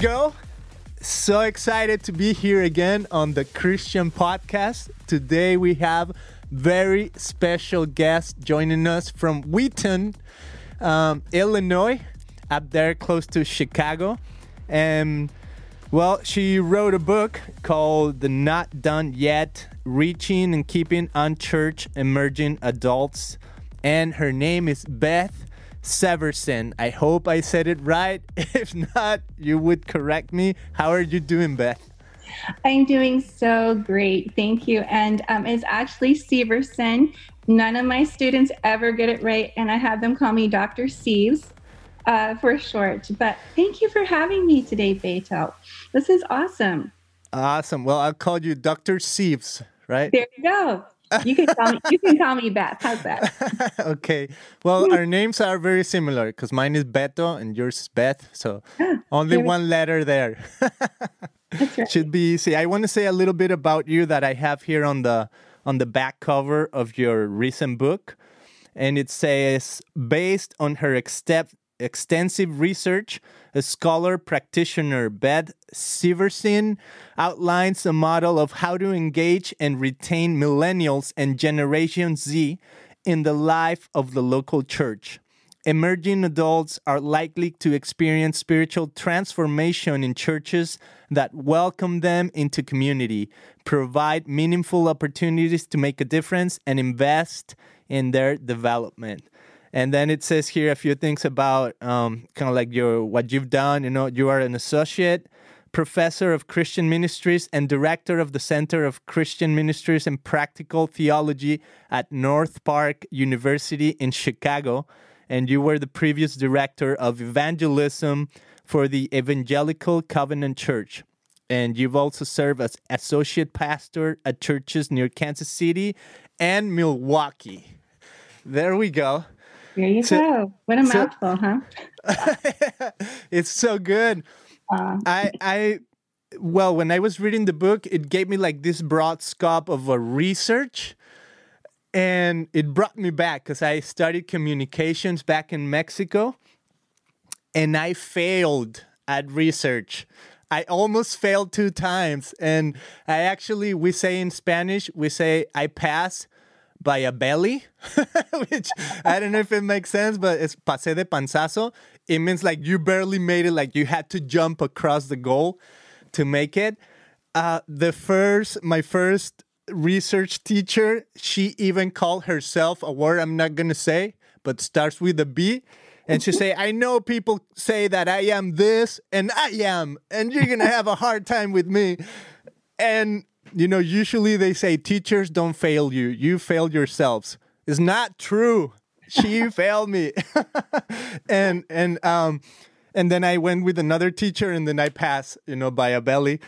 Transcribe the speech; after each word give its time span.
go. 0.00 0.32
So 1.02 1.40
excited 1.40 2.02
to 2.04 2.12
be 2.12 2.32
here 2.32 2.62
again 2.62 3.06
on 3.10 3.34
the 3.34 3.44
Christian 3.44 4.10
podcast. 4.10 4.88
Today 5.06 5.58
we 5.58 5.74
have 5.74 6.12
very 6.50 7.10
special 7.16 7.84
guest 7.84 8.36
joining 8.42 8.86
us 8.86 9.10
from 9.10 9.42
Wheaton, 9.42 10.14
um, 10.80 11.22
Illinois, 11.32 12.00
up 12.50 12.70
there 12.70 12.94
close 12.94 13.26
to 13.26 13.44
Chicago. 13.44 14.18
And 14.70 15.30
well, 15.90 16.20
she 16.22 16.58
wrote 16.58 16.94
a 16.94 16.98
book 16.98 17.38
called 17.62 18.20
The 18.20 18.30
Not 18.30 18.80
Done 18.80 19.12
Yet 19.12 19.68
Reaching 19.84 20.54
and 20.54 20.66
Keeping 20.66 21.10
Unchurched 21.14 21.88
Emerging 21.94 22.58
Adults. 22.62 23.36
And 23.84 24.14
her 24.14 24.32
name 24.32 24.66
is 24.66 24.82
Beth 24.86 25.49
Severson. 25.82 26.72
I 26.78 26.90
hope 26.90 27.26
I 27.28 27.40
said 27.40 27.66
it 27.66 27.80
right. 27.82 28.22
If 28.36 28.74
not, 28.94 29.20
you 29.38 29.58
would 29.58 29.86
correct 29.86 30.32
me. 30.32 30.54
How 30.72 30.90
are 30.90 31.00
you 31.00 31.20
doing, 31.20 31.56
Beth? 31.56 31.90
I'm 32.64 32.84
doing 32.84 33.20
so 33.20 33.74
great. 33.74 34.34
Thank 34.36 34.68
you. 34.68 34.80
And 34.82 35.22
um, 35.28 35.46
it's 35.46 35.64
actually 35.66 36.14
Seversen. 36.14 37.14
None 37.46 37.76
of 37.76 37.84
my 37.86 38.04
students 38.04 38.52
ever 38.64 38.92
get 38.92 39.08
it 39.08 39.22
right, 39.22 39.52
and 39.56 39.70
I 39.70 39.76
have 39.76 40.00
them 40.00 40.14
call 40.14 40.32
me 40.32 40.46
Dr. 40.46 40.84
Seves 40.84 41.46
uh, 42.06 42.36
for 42.36 42.58
short. 42.58 43.08
But 43.18 43.36
thank 43.56 43.80
you 43.80 43.88
for 43.88 44.04
having 44.04 44.46
me 44.46 44.62
today, 44.62 44.94
Beto. 44.94 45.52
This 45.92 46.08
is 46.08 46.22
awesome. 46.30 46.92
Awesome. 47.32 47.84
Well, 47.84 47.98
I'll 47.98 48.14
call 48.14 48.38
you 48.38 48.54
Dr. 48.54 48.96
Seves, 48.96 49.62
right? 49.88 50.10
There 50.12 50.26
you 50.36 50.42
go. 50.42 50.84
You 51.24 51.34
can 51.34 51.46
call 51.46 51.72
me. 51.72 51.78
You 51.90 51.98
can 51.98 52.18
call 52.18 52.34
me 52.36 52.50
Beth. 52.50 52.78
How's 52.80 53.02
that? 53.02 53.74
okay. 53.80 54.28
Well, 54.64 54.92
our 54.92 55.06
names 55.06 55.40
are 55.40 55.58
very 55.58 55.84
similar 55.84 56.26
because 56.26 56.52
mine 56.52 56.76
is 56.76 56.84
Beto 56.84 57.40
and 57.40 57.56
yours 57.56 57.80
is 57.80 57.88
Beth. 57.88 58.28
So 58.32 58.62
only 59.12 59.36
one 59.36 59.68
letter 59.68 60.04
there. 60.04 60.38
right. 61.60 61.90
Should 61.90 62.10
be 62.10 62.34
easy. 62.34 62.54
I 62.54 62.66
want 62.66 62.82
to 62.82 62.88
say 62.88 63.06
a 63.06 63.12
little 63.12 63.34
bit 63.34 63.50
about 63.50 63.88
you 63.88 64.06
that 64.06 64.22
I 64.22 64.34
have 64.34 64.62
here 64.62 64.84
on 64.84 65.02
the 65.02 65.28
on 65.66 65.78
the 65.78 65.86
back 65.86 66.20
cover 66.20 66.68
of 66.72 66.96
your 66.96 67.26
recent 67.26 67.78
book, 67.78 68.16
and 68.74 68.96
it 68.96 69.10
says 69.10 69.82
based 69.94 70.54
on 70.58 70.76
her 70.76 70.94
extent, 70.94 71.50
extensive 71.78 72.60
research, 72.60 73.20
scholar 73.58 74.18
practitioner, 74.18 75.10
Beth 75.10 75.52
Seversen, 75.74 76.76
outlines 77.18 77.84
a 77.84 77.92
model 77.92 78.38
of 78.38 78.52
how 78.52 78.78
to 78.78 78.92
engage 78.92 79.54
and 79.58 79.80
retain 79.80 80.38
millennials 80.38 81.12
and 81.16 81.38
Generation 81.38 82.16
Z 82.16 82.58
in 83.04 83.22
the 83.22 83.32
life 83.32 83.88
of 83.94 84.14
the 84.14 84.22
local 84.22 84.62
church. 84.62 85.20
Emerging 85.66 86.24
adults 86.24 86.80
are 86.86 87.00
likely 87.00 87.50
to 87.50 87.74
experience 87.74 88.38
spiritual 88.38 88.88
transformation 88.88 90.02
in 90.02 90.14
churches 90.14 90.78
that 91.10 91.34
welcome 91.34 92.00
them 92.00 92.30
into 92.32 92.62
community, 92.62 93.28
provide 93.64 94.26
meaningful 94.26 94.88
opportunities 94.88 95.66
to 95.66 95.76
make 95.76 96.00
a 96.00 96.04
difference, 96.04 96.58
and 96.66 96.80
invest 96.80 97.54
in 97.90 98.12
their 98.12 98.36
development. 98.36 99.28
And 99.72 99.94
then 99.94 100.10
it 100.10 100.22
says 100.22 100.48
here 100.48 100.72
a 100.72 100.74
few 100.74 100.94
things 100.94 101.24
about 101.24 101.80
um, 101.80 102.26
kind 102.34 102.48
of 102.48 102.54
like 102.54 102.72
your 102.72 103.04
what 103.04 103.30
you've 103.30 103.50
done. 103.50 103.84
You 103.84 103.90
know, 103.90 104.06
you 104.06 104.28
are 104.28 104.40
an 104.40 104.54
associate 104.54 105.28
professor 105.72 106.32
of 106.32 106.46
Christian 106.48 106.88
ministries 106.88 107.48
and 107.52 107.68
director 107.68 108.18
of 108.18 108.32
the 108.32 108.40
Center 108.40 108.84
of 108.84 109.06
Christian 109.06 109.54
Ministries 109.54 110.06
and 110.06 110.22
Practical 110.22 110.86
Theology 110.86 111.60
at 111.90 112.10
North 112.10 112.64
Park 112.64 113.06
University 113.10 113.90
in 113.90 114.10
Chicago. 114.10 114.86
And 115.28 115.48
you 115.48 115.60
were 115.60 115.78
the 115.78 115.86
previous 115.86 116.34
director 116.34 116.96
of 116.96 117.20
evangelism 117.20 118.28
for 118.64 118.88
the 118.88 119.08
Evangelical 119.14 120.02
Covenant 120.02 120.56
Church. 120.56 121.04
And 121.48 121.76
you've 121.76 121.96
also 121.96 122.24
served 122.24 122.60
as 122.60 122.76
associate 122.88 123.52
pastor 123.52 124.18
at 124.24 124.40
churches 124.40 124.90
near 124.90 125.08
Kansas 125.08 125.48
City 125.48 125.94
and 126.38 126.74
Milwaukee. 126.74 127.66
There 128.44 128.76
we 128.76 128.90
go. 128.90 129.24
There 129.76 129.88
you 129.88 130.02
so, 130.02 130.18
go. 130.18 130.52
What 130.66 130.78
a 130.78 130.86
so, 130.86 130.98
mouthful, 130.98 131.36
huh? 131.36 132.90
it's 133.30 133.50
so 133.50 133.78
good. 133.78 134.24
Uh, 134.72 134.98
I 135.06 135.30
I 135.40 135.78
well, 136.38 136.74
when 136.74 136.90
I 136.90 136.98
was 136.98 137.18
reading 137.18 137.44
the 137.44 137.52
book, 137.52 137.86
it 137.86 138.08
gave 138.08 138.28
me 138.28 138.36
like 138.36 138.62
this 138.62 138.82
broad 138.82 139.22
scope 139.22 139.68
of 139.68 139.88
a 139.88 139.98
research 139.98 140.94
and 141.92 142.48
it 142.52 142.72
brought 142.72 142.96
me 142.96 143.10
back 143.10 143.44
because 143.44 143.62
I 143.62 143.80
studied 143.80 144.28
communications 144.28 145.22
back 145.22 145.52
in 145.52 145.68
Mexico 145.68 146.36
and 147.54 147.76
I 147.76 147.94
failed 147.94 148.86
at 149.08 149.30
research. 149.30 150.06
I 150.52 150.64
almost 150.64 151.16
failed 151.16 151.52
two 151.52 151.70
times. 151.70 152.34
And 152.40 152.76
I 153.06 153.18
actually, 153.18 153.74
we 153.74 153.92
say 153.92 154.20
in 154.20 154.30
Spanish, 154.30 154.90
we 154.94 155.08
say 155.08 155.46
I 155.54 155.66
pass 155.66 156.26
by 156.82 156.98
a 156.98 157.12
belly, 157.12 157.64
which 158.48 158.70
I 159.04 159.20
don't 159.20 159.32
know 159.32 159.40
if 159.40 159.52
it 159.52 159.62
makes 159.62 159.90
sense, 159.90 160.18
but 160.18 160.40
it's 160.40 160.54
pase 160.54 160.94
de 160.94 161.04
panzazo. 161.04 161.72
It 162.08 162.20
means 162.20 162.42
like 162.42 162.64
you 162.64 162.78
barely 162.78 163.18
made 163.18 163.46
it, 163.46 163.52
like 163.52 163.74
you 163.74 163.86
had 163.86 164.08
to 164.10 164.20
jump 164.20 164.60
across 164.60 165.06
the 165.06 165.16
goal 165.16 165.60
to 166.12 166.24
make 166.24 166.56
it. 166.56 166.76
Uh, 167.34 167.60
the 167.68 167.92
first, 167.92 168.62
my 168.62 168.82
first 168.82 169.44
research 169.70 170.42
teacher, 170.42 171.06
she 171.16 171.54
even 171.58 171.90
called 171.90 172.24
herself 172.24 172.82
a 172.82 172.90
word 172.90 173.20
I'm 173.20 173.36
not 173.36 173.54
gonna 173.54 173.74
say, 173.74 174.14
but 174.42 174.60
starts 174.60 175.00
with 175.00 175.20
a 175.20 175.26
B. 175.26 175.62
And 176.08 176.20
she 176.20 176.32
say, 176.32 176.52
I 176.54 176.72
know 176.72 176.98
people 176.98 177.38
say 177.54 177.86
that 177.86 178.08
I 178.08 178.22
am 178.22 178.56
this 178.56 179.00
and 179.12 179.30
I 179.36 179.50
am, 179.50 179.96
and 180.10 180.32
you're 180.32 180.46
gonna 180.46 180.66
have 180.66 180.88
a 180.88 180.96
hard 180.96 181.24
time 181.24 181.52
with 181.52 181.66
me. 181.68 181.98
And 182.80 183.24
you 183.54 183.68
know, 183.68 183.78
usually 183.78 184.36
they 184.36 184.52
say 184.52 184.76
teachers 184.76 185.30
don't 185.30 185.54
fail 185.54 185.92
you, 185.92 186.08
you 186.08 186.38
fail 186.38 186.70
yourselves. 186.70 187.38
It's 187.66 187.80
not 187.80 188.18
true. 188.18 188.72
She 189.10 189.50
failed 189.50 189.90
me. 189.90 190.12
and 191.28 191.64
and 191.68 191.98
um 192.04 192.42
and 192.94 193.10
then 193.10 193.24
I 193.24 193.38
went 193.38 193.64
with 193.64 193.76
another 193.76 194.12
teacher 194.12 194.52
and 194.52 194.68
then 194.68 194.78
I 194.78 194.88
passed, 194.88 195.36
you 195.48 195.56
know, 195.56 195.72
by 195.72 195.88
a 195.88 196.00
belly. 196.00 196.38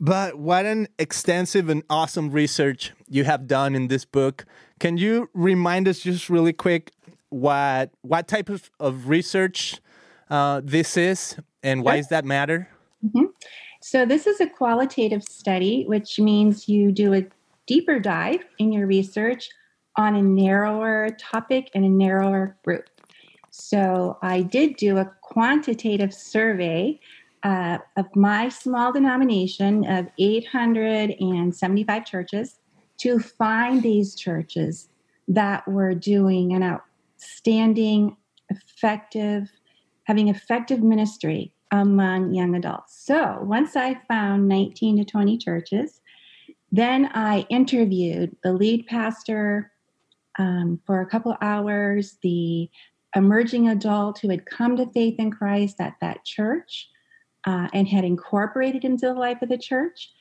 But 0.00 0.38
what 0.38 0.64
an 0.64 0.88
extensive 0.98 1.68
and 1.68 1.82
awesome 1.90 2.30
research 2.30 2.92
you 3.08 3.24
have 3.24 3.46
done 3.46 3.74
in 3.74 3.88
this 3.88 4.06
book. 4.06 4.46
Can 4.80 4.96
you 4.96 5.28
remind 5.34 5.86
us 5.86 6.00
just 6.00 6.30
really 6.30 6.54
quick 6.54 6.92
what 7.28 7.90
what 8.00 8.26
type 8.26 8.48
of, 8.48 8.70
of 8.80 9.10
research 9.10 9.78
uh, 10.30 10.62
this 10.64 10.96
is 10.96 11.36
and 11.62 11.84
why 11.84 11.96
does 11.96 12.08
that 12.08 12.24
matter? 12.24 12.70
Mm-hmm. 13.04 13.27
So, 13.90 14.04
this 14.04 14.26
is 14.26 14.38
a 14.38 14.46
qualitative 14.46 15.22
study, 15.22 15.84
which 15.86 16.20
means 16.20 16.68
you 16.68 16.92
do 16.92 17.14
a 17.14 17.24
deeper 17.66 17.98
dive 17.98 18.44
in 18.58 18.70
your 18.70 18.86
research 18.86 19.48
on 19.96 20.14
a 20.14 20.20
narrower 20.20 21.08
topic 21.18 21.70
and 21.74 21.86
a 21.86 21.88
narrower 21.88 22.58
group. 22.66 22.90
So, 23.48 24.18
I 24.20 24.42
did 24.42 24.76
do 24.76 24.98
a 24.98 25.10
quantitative 25.22 26.12
survey 26.12 27.00
uh, 27.44 27.78
of 27.96 28.14
my 28.14 28.50
small 28.50 28.92
denomination 28.92 29.86
of 29.86 30.08
875 30.18 32.04
churches 32.04 32.58
to 32.98 33.18
find 33.18 33.82
these 33.82 34.14
churches 34.14 34.90
that 35.28 35.66
were 35.66 35.94
doing 35.94 36.52
an 36.52 36.62
outstanding, 36.62 38.18
effective, 38.50 39.50
having 40.04 40.28
effective 40.28 40.82
ministry 40.82 41.54
among 41.70 42.32
young 42.34 42.54
adults. 42.54 42.98
So 43.04 43.38
once 43.42 43.76
I 43.76 44.00
found 44.08 44.48
19 44.48 44.98
to 44.98 45.04
20 45.04 45.38
churches, 45.38 46.00
then 46.72 47.10
I 47.14 47.46
interviewed 47.48 48.36
the 48.42 48.52
lead 48.52 48.86
pastor 48.86 49.72
um, 50.38 50.80
for 50.86 51.00
a 51.00 51.06
couple 51.06 51.36
hours, 51.40 52.18
the 52.22 52.70
emerging 53.16 53.68
adult 53.68 54.18
who 54.18 54.28
had 54.28 54.46
come 54.46 54.76
to 54.76 54.86
faith 54.92 55.16
in 55.18 55.30
Christ 55.30 55.80
at 55.80 55.94
that 56.00 56.24
church 56.24 56.88
uh, 57.46 57.68
and 57.72 57.88
had 57.88 58.04
incorporated 58.04 58.84
into 58.84 59.06
the 59.06 59.14
life 59.14 59.42
of 59.42 59.48
the 59.48 59.58
church. 59.58 60.12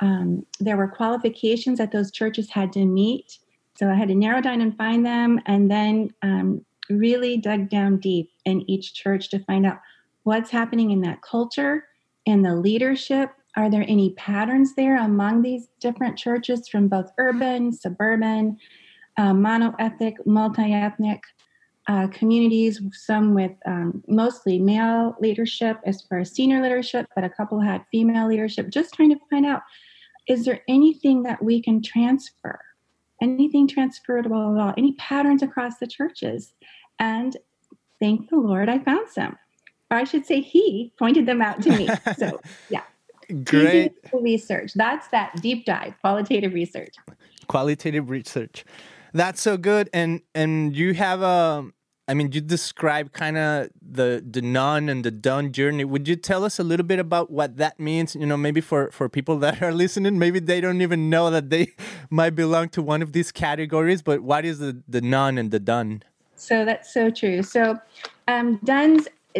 Um, 0.00 0.46
there 0.60 0.76
were 0.76 0.88
qualifications 0.88 1.78
that 1.78 1.92
those 1.92 2.12
churches 2.12 2.50
had 2.50 2.72
to 2.74 2.84
meet. 2.84 3.38
So 3.76 3.90
I 3.90 3.94
had 3.94 4.08
to 4.08 4.14
narrow 4.14 4.40
down 4.40 4.60
and 4.60 4.76
find 4.76 5.04
them 5.04 5.40
and 5.46 5.70
then 5.70 6.10
um, 6.22 6.64
really 6.88 7.36
dug 7.36 7.68
down 7.68 7.98
deep 7.98 8.30
in 8.44 8.68
each 8.70 8.94
church 8.94 9.28
to 9.30 9.40
find 9.40 9.66
out 9.66 9.80
what's 10.28 10.50
happening 10.50 10.90
in 10.90 11.00
that 11.00 11.22
culture 11.22 11.86
and 12.26 12.44
the 12.44 12.54
leadership. 12.54 13.30
Are 13.56 13.70
there 13.70 13.86
any 13.88 14.10
patterns 14.10 14.74
there 14.74 14.98
among 14.98 15.40
these 15.40 15.68
different 15.80 16.18
churches 16.18 16.68
from 16.68 16.86
both 16.86 17.10
urban, 17.16 17.72
suburban, 17.72 18.58
uh, 19.16 19.32
monoethnic, 19.32 20.14
multi 20.26 20.74
ethnic 20.74 21.22
uh, 21.88 22.08
communities? 22.08 22.78
Some 22.92 23.32
with 23.32 23.52
um, 23.64 24.04
mostly 24.06 24.58
male 24.58 25.16
leadership 25.18 25.78
as 25.86 26.02
far 26.02 26.18
as 26.18 26.30
senior 26.30 26.62
leadership, 26.62 27.06
but 27.14 27.24
a 27.24 27.30
couple 27.30 27.58
had 27.58 27.86
female 27.90 28.28
leadership. 28.28 28.68
Just 28.68 28.92
trying 28.92 29.10
to 29.10 29.20
find 29.30 29.46
out 29.46 29.62
is 30.28 30.44
there 30.44 30.60
anything 30.68 31.22
that 31.22 31.42
we 31.42 31.62
can 31.62 31.82
transfer? 31.82 32.60
Anything 33.22 33.66
transferable 33.66 34.54
at 34.54 34.62
all? 34.62 34.74
Any 34.76 34.92
patterns 34.96 35.42
across 35.42 35.78
the 35.78 35.86
churches? 35.86 36.52
And 36.98 37.34
thank 37.98 38.28
the 38.28 38.36
Lord, 38.36 38.68
I 38.68 38.78
found 38.78 39.08
some. 39.08 39.38
I 39.90 40.04
should 40.04 40.26
say, 40.26 40.40
he 40.40 40.92
pointed 40.98 41.26
them 41.26 41.40
out 41.40 41.62
to 41.62 41.70
me. 41.70 41.88
So, 42.16 42.40
yeah. 42.68 42.82
Great 43.44 43.92
research. 44.12 44.72
That's 44.74 45.08
that 45.08 45.40
deep 45.42 45.66
dive, 45.66 45.94
qualitative 46.00 46.54
research. 46.54 46.94
Qualitative 47.46 48.08
research. 48.08 48.64
That's 49.12 49.40
so 49.40 49.56
good. 49.58 49.90
And 49.92 50.22
and 50.34 50.74
you 50.74 50.94
have 50.94 51.20
a 51.20 51.26
um, 51.26 51.74
mean, 52.14 52.32
you 52.32 52.40
describe 52.40 53.12
kind 53.12 53.36
of 53.36 53.68
the 53.82 54.24
the 54.28 54.40
none 54.40 54.88
and 54.88 55.04
the 55.04 55.10
done 55.10 55.52
journey. 55.52 55.84
Would 55.84 56.08
you 56.08 56.16
tell 56.16 56.42
us 56.42 56.58
a 56.58 56.64
little 56.64 56.86
bit 56.86 56.98
about 56.98 57.30
what 57.30 57.58
that 57.58 57.78
means? 57.78 58.14
You 58.14 58.24
know, 58.24 58.36
maybe 58.36 58.62
for 58.62 58.90
for 58.90 59.08
people 59.10 59.38
that 59.44 59.62
are 59.62 59.72
listening, 59.72 60.18
maybe 60.18 60.40
they 60.40 60.60
don't 60.60 60.80
even 60.80 61.10
know 61.10 61.30
that 61.30 61.50
they 61.50 61.72
might 62.10 62.34
belong 62.34 62.70
to 62.70 62.82
one 62.82 63.02
of 63.02 63.12
these 63.12 63.30
categories. 63.30 64.00
But 64.00 64.20
what 64.20 64.44
is 64.44 64.58
the 64.58 64.82
the 64.88 65.02
none 65.02 65.36
and 65.36 65.50
the 65.50 65.60
done? 65.60 66.02
So 66.34 66.64
that's 66.64 66.94
so 66.94 67.10
true. 67.10 67.42
So 67.42 67.78
um, 68.26 68.58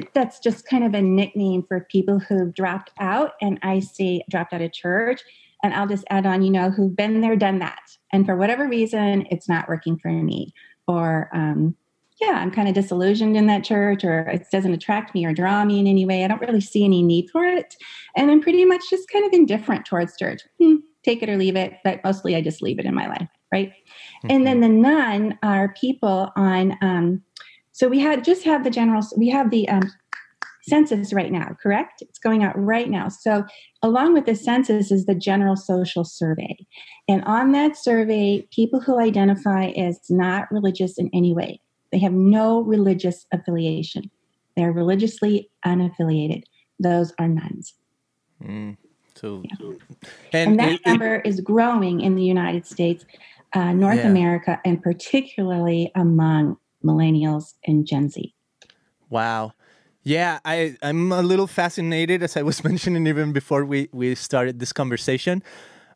done's 0.00 0.12
that's 0.14 0.38
just 0.38 0.66
kind 0.66 0.84
of 0.84 0.94
a 0.94 1.02
nickname 1.02 1.64
for 1.66 1.86
people 1.90 2.18
who've 2.18 2.54
dropped 2.54 2.90
out, 2.98 3.32
and 3.40 3.58
I 3.62 3.80
say 3.80 4.22
dropped 4.30 4.52
out 4.52 4.62
of 4.62 4.72
church. 4.72 5.22
And 5.64 5.74
I'll 5.74 5.88
just 5.88 6.04
add 6.08 6.24
on, 6.24 6.42
you 6.42 6.52
know, 6.52 6.70
who've 6.70 6.94
been 6.94 7.20
there, 7.20 7.34
done 7.34 7.58
that, 7.58 7.82
and 8.12 8.24
for 8.24 8.36
whatever 8.36 8.68
reason, 8.68 9.26
it's 9.28 9.48
not 9.48 9.68
working 9.68 9.98
for 9.98 10.08
me, 10.08 10.52
or 10.86 11.28
um, 11.34 11.74
yeah, 12.20 12.32
I'm 12.32 12.50
kind 12.50 12.68
of 12.68 12.74
disillusioned 12.74 13.36
in 13.36 13.46
that 13.46 13.64
church 13.64 14.04
or 14.04 14.28
it 14.28 14.46
doesn't 14.50 14.72
attract 14.72 15.14
me 15.14 15.24
or 15.24 15.32
draw 15.32 15.64
me 15.64 15.78
in 15.78 15.86
any 15.86 16.04
way. 16.04 16.24
I 16.24 16.28
don't 16.28 16.40
really 16.40 16.60
see 16.60 16.84
any 16.84 17.02
need 17.02 17.30
for 17.30 17.44
it. 17.44 17.76
And 18.16 18.30
I'm 18.30 18.40
pretty 18.40 18.64
much 18.64 18.82
just 18.90 19.08
kind 19.08 19.24
of 19.24 19.32
indifferent 19.32 19.86
towards 19.86 20.16
church. 20.16 20.40
Hmm, 20.60 20.76
take 21.04 21.22
it 21.22 21.28
or 21.28 21.36
leave 21.36 21.56
it, 21.56 21.74
but 21.84 22.00
mostly 22.02 22.34
I 22.34 22.40
just 22.40 22.60
leave 22.60 22.78
it 22.78 22.86
in 22.86 22.94
my 22.94 23.06
life, 23.06 23.28
right? 23.52 23.68
Mm-hmm. 23.68 24.30
And 24.30 24.46
then 24.46 24.60
the 24.60 24.68
none 24.68 25.38
are 25.42 25.74
people 25.80 26.32
on, 26.36 26.76
um, 26.82 27.22
so 27.78 27.86
we 27.86 28.00
had 28.00 28.24
just 28.24 28.42
have 28.42 28.64
the 28.64 28.70
general, 28.70 29.06
we 29.16 29.28
have 29.28 29.50
the 29.52 29.68
um, 29.68 29.84
census 30.62 31.12
right 31.12 31.30
now, 31.30 31.56
correct? 31.62 32.02
It's 32.02 32.18
going 32.18 32.42
out 32.42 32.58
right 32.58 32.90
now. 32.90 33.08
So, 33.08 33.44
along 33.84 34.14
with 34.14 34.26
the 34.26 34.34
census 34.34 34.90
is 34.90 35.06
the 35.06 35.14
general 35.14 35.54
social 35.54 36.04
survey. 36.04 36.56
And 37.06 37.22
on 37.22 37.52
that 37.52 37.76
survey, 37.76 38.48
people 38.50 38.80
who 38.80 38.98
identify 38.98 39.66
as 39.66 40.00
not 40.10 40.50
religious 40.50 40.98
in 40.98 41.08
any 41.14 41.32
way, 41.32 41.60
they 41.92 42.00
have 42.00 42.12
no 42.12 42.62
religious 42.62 43.26
affiliation. 43.32 44.10
They're 44.56 44.72
religiously 44.72 45.48
unaffiliated. 45.64 46.42
Those 46.80 47.12
are 47.20 47.28
nones. 47.28 47.74
Mm, 48.42 48.76
so, 49.14 49.44
yeah. 49.44 49.68
and, 50.32 50.50
and, 50.50 50.58
that 50.58 50.72
it, 50.72 50.80
number 50.84 51.14
it, 51.14 51.26
is 51.26 51.40
growing 51.40 52.00
in 52.00 52.16
the 52.16 52.24
United 52.24 52.66
States, 52.66 53.04
uh, 53.52 53.72
North 53.72 53.98
yeah. 53.98 54.08
America, 54.08 54.60
and 54.64 54.82
particularly 54.82 55.92
among 55.94 56.56
millennials 56.88 57.54
and 57.66 57.86
Gen 57.86 58.08
Z. 58.08 58.34
Wow. 59.10 59.52
Yeah, 60.02 60.38
I, 60.44 60.76
I'm 60.82 61.12
a 61.12 61.22
little 61.22 61.46
fascinated, 61.46 62.22
as 62.22 62.36
I 62.36 62.42
was 62.42 62.64
mentioning 62.70 63.06
even 63.06 63.32
before 63.32 63.64
we, 63.64 63.88
we 63.92 64.14
started 64.14 64.58
this 64.58 64.72
conversation, 64.72 65.42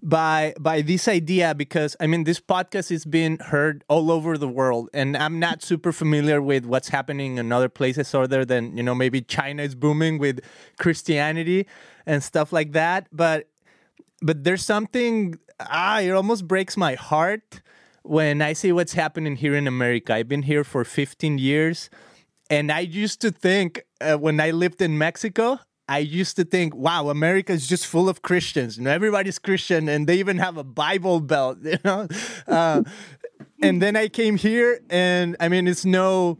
by 0.02 0.52
by 0.58 0.82
this 0.82 1.06
idea 1.06 1.54
because 1.54 1.94
I 2.00 2.08
mean 2.08 2.24
this 2.24 2.40
podcast 2.40 2.90
is 2.90 3.04
being 3.04 3.38
heard 3.38 3.84
all 3.88 4.10
over 4.10 4.36
the 4.36 4.48
world, 4.48 4.90
and 4.92 5.16
I'm 5.16 5.38
not 5.38 5.62
super 5.62 5.92
familiar 5.92 6.42
with 6.42 6.66
what's 6.66 6.88
happening 6.88 7.38
in 7.38 7.52
other 7.52 7.68
places 7.68 8.12
other 8.14 8.44
than 8.44 8.76
you 8.76 8.82
know 8.82 8.94
maybe 8.94 9.20
China 9.22 9.62
is 9.62 9.74
booming 9.74 10.18
with 10.18 10.40
Christianity 10.78 11.66
and 12.04 12.22
stuff 12.22 12.52
like 12.52 12.72
that. 12.72 13.06
But 13.12 13.48
but 14.20 14.42
there's 14.42 14.64
something 14.64 15.38
ah, 15.60 16.00
it 16.00 16.10
almost 16.10 16.48
breaks 16.48 16.76
my 16.76 16.94
heart 16.94 17.62
when 18.02 18.42
I 18.42 18.52
see 18.52 18.72
what's 18.72 18.94
happening 18.94 19.36
here 19.36 19.54
in 19.54 19.66
America. 19.66 20.14
I've 20.14 20.28
been 20.28 20.42
here 20.42 20.64
for 20.64 20.84
15 20.84 21.38
years. 21.38 21.90
And 22.50 22.70
I 22.70 22.80
used 22.80 23.20
to 23.22 23.30
think 23.30 23.84
uh, 24.00 24.16
when 24.16 24.40
I 24.40 24.50
lived 24.50 24.82
in 24.82 24.98
Mexico, 24.98 25.58
I 25.88 25.98
used 25.98 26.36
to 26.36 26.44
think, 26.44 26.74
wow, 26.74 27.08
America 27.08 27.52
is 27.52 27.66
just 27.66 27.86
full 27.86 28.08
of 28.08 28.22
Christians. 28.22 28.78
You 28.78 28.84
know, 28.84 28.90
everybody's 28.90 29.38
Christian, 29.38 29.88
and 29.88 30.06
they 30.06 30.18
even 30.18 30.38
have 30.38 30.56
a 30.56 30.64
Bible 30.64 31.20
belt. 31.20 31.58
You 31.64 31.78
know, 31.84 32.08
uh, 32.46 32.82
and 33.62 33.80
then 33.80 33.96
I 33.96 34.08
came 34.08 34.36
here, 34.36 34.80
and 34.90 35.36
I 35.40 35.48
mean, 35.48 35.66
it's 35.66 35.84
no. 35.84 36.38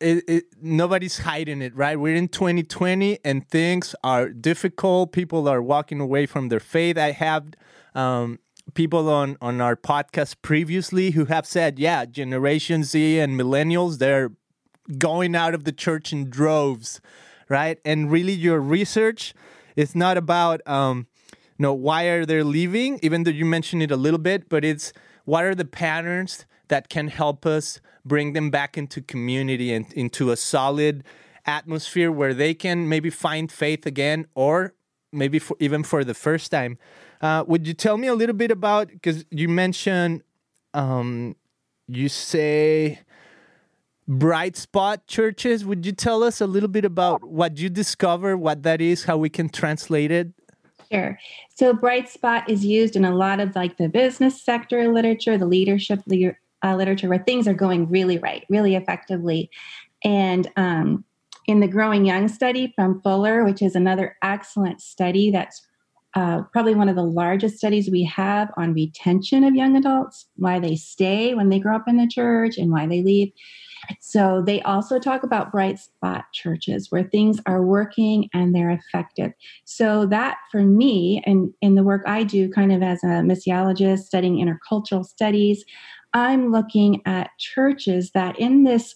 It, 0.00 0.24
it, 0.28 0.44
nobody's 0.62 1.18
hiding 1.18 1.60
it, 1.60 1.74
right? 1.74 1.98
We're 1.98 2.14
in 2.14 2.28
2020 2.28 3.18
and 3.24 3.48
things 3.48 3.96
are 4.04 4.28
difficult. 4.28 5.10
People 5.10 5.48
are 5.48 5.60
walking 5.60 5.98
away 5.98 6.24
from 6.24 6.50
their 6.50 6.60
faith. 6.60 6.96
I 6.96 7.10
have 7.10 7.48
um, 7.96 8.38
people 8.74 9.08
on, 9.08 9.36
on 9.40 9.60
our 9.60 9.76
podcast 9.76 10.36
previously 10.42 11.12
who 11.12 11.26
have 11.26 11.46
said, 11.46 11.78
yeah, 11.78 12.04
Generation 12.04 12.84
Z 12.84 13.18
and 13.18 13.38
millennials, 13.38 13.98
they're 13.98 14.32
going 14.96 15.34
out 15.34 15.54
of 15.54 15.64
the 15.64 15.72
church 15.72 16.12
in 16.12 16.30
droves 16.30 17.00
right? 17.48 17.78
And 17.84 18.10
really, 18.10 18.32
your 18.32 18.60
research 18.60 19.34
is 19.76 19.94
not 19.94 20.16
about, 20.16 20.66
um, 20.66 21.06
you 21.32 21.62
know, 21.62 21.72
why 21.72 22.04
are 22.04 22.24
they 22.24 22.42
leaving, 22.42 22.98
even 23.02 23.24
though 23.24 23.30
you 23.30 23.44
mentioned 23.44 23.82
it 23.82 23.90
a 23.90 23.96
little 23.96 24.18
bit, 24.18 24.48
but 24.48 24.64
it's 24.64 24.92
what 25.24 25.44
are 25.44 25.54
the 25.54 25.64
patterns 25.64 26.46
that 26.68 26.88
can 26.88 27.08
help 27.08 27.46
us 27.46 27.80
bring 28.04 28.32
them 28.32 28.50
back 28.50 28.78
into 28.78 29.00
community 29.00 29.72
and 29.72 29.92
into 29.94 30.30
a 30.30 30.36
solid 30.36 31.04
atmosphere 31.46 32.12
where 32.12 32.34
they 32.34 32.54
can 32.54 32.88
maybe 32.88 33.10
find 33.10 33.50
faith 33.50 33.86
again 33.86 34.26
or 34.34 34.74
maybe 35.12 35.38
for, 35.38 35.56
even 35.60 35.82
for 35.82 36.04
the 36.04 36.14
first 36.14 36.50
time. 36.50 36.78
Uh, 37.20 37.44
would 37.46 37.66
you 37.66 37.74
tell 37.74 37.96
me 37.96 38.06
a 38.06 38.14
little 38.14 38.34
bit 38.34 38.50
about 38.50 38.88
because 38.88 39.24
you 39.30 39.48
mentioned 39.48 40.22
um, 40.74 41.34
you 41.88 42.08
say 42.08 43.00
bright 44.06 44.56
spot 44.56 45.06
churches. 45.06 45.64
Would 45.64 45.84
you 45.84 45.92
tell 45.92 46.22
us 46.22 46.40
a 46.40 46.46
little 46.46 46.68
bit 46.68 46.84
about 46.84 47.24
what 47.24 47.58
you 47.58 47.68
discover, 47.68 48.36
what 48.36 48.62
that 48.62 48.80
is, 48.80 49.04
how 49.04 49.18
we 49.18 49.28
can 49.28 49.48
translate 49.48 50.10
it? 50.10 50.32
Sure. 50.90 51.18
So 51.54 51.74
bright 51.74 52.08
spot 52.08 52.48
is 52.48 52.64
used 52.64 52.96
in 52.96 53.04
a 53.04 53.14
lot 53.14 53.40
of 53.40 53.54
like 53.54 53.76
the 53.76 53.88
business 53.88 54.40
sector 54.40 54.88
literature, 54.88 55.36
the 55.36 55.46
leadership 55.46 56.00
uh, 56.64 56.76
literature, 56.76 57.08
where 57.08 57.18
things 57.18 57.46
are 57.46 57.54
going 57.54 57.88
really 57.90 58.16
right, 58.18 58.44
really 58.48 58.74
effectively. 58.74 59.50
And 60.02 60.50
um, 60.56 61.04
in 61.46 61.60
the 61.60 61.68
Growing 61.68 62.06
Young 62.06 62.28
study 62.28 62.72
from 62.74 63.02
Fuller, 63.02 63.44
which 63.44 63.60
is 63.60 63.74
another 63.74 64.16
excellent 64.22 64.80
study 64.80 65.30
that's 65.30 65.66
uh, 66.14 66.42
probably 66.52 66.74
one 66.74 66.88
of 66.88 66.96
the 66.96 67.02
largest 67.02 67.58
studies 67.58 67.90
we 67.90 68.02
have 68.04 68.50
on 68.56 68.74
retention 68.74 69.44
of 69.44 69.54
young 69.54 69.76
adults, 69.76 70.26
why 70.36 70.58
they 70.58 70.74
stay 70.74 71.34
when 71.34 71.48
they 71.48 71.58
grow 71.58 71.76
up 71.76 71.84
in 71.86 71.96
the 71.96 72.08
church 72.08 72.56
and 72.56 72.70
why 72.72 72.86
they 72.86 73.02
leave. 73.02 73.30
So 74.00 74.42
they 74.44 74.60
also 74.62 74.98
talk 74.98 75.22
about 75.22 75.52
bright 75.52 75.78
spot 75.78 76.24
churches 76.32 76.90
where 76.90 77.04
things 77.04 77.40
are 77.46 77.62
working 77.62 78.28
and 78.34 78.54
they're 78.54 78.70
effective. 78.70 79.32
So 79.64 80.06
that 80.06 80.38
for 80.50 80.62
me 80.62 81.22
and 81.26 81.52
in 81.62 81.74
the 81.74 81.82
work 81.82 82.02
I 82.06 82.24
do 82.24 82.50
kind 82.50 82.72
of 82.72 82.82
as 82.82 83.02
a 83.04 83.22
missiologist 83.22 84.00
studying 84.00 84.36
intercultural 84.36 85.04
studies, 85.04 85.64
I'm 86.14 86.50
looking 86.50 87.02
at 87.06 87.30
churches 87.38 88.10
that 88.12 88.38
in 88.38 88.64
this 88.64 88.94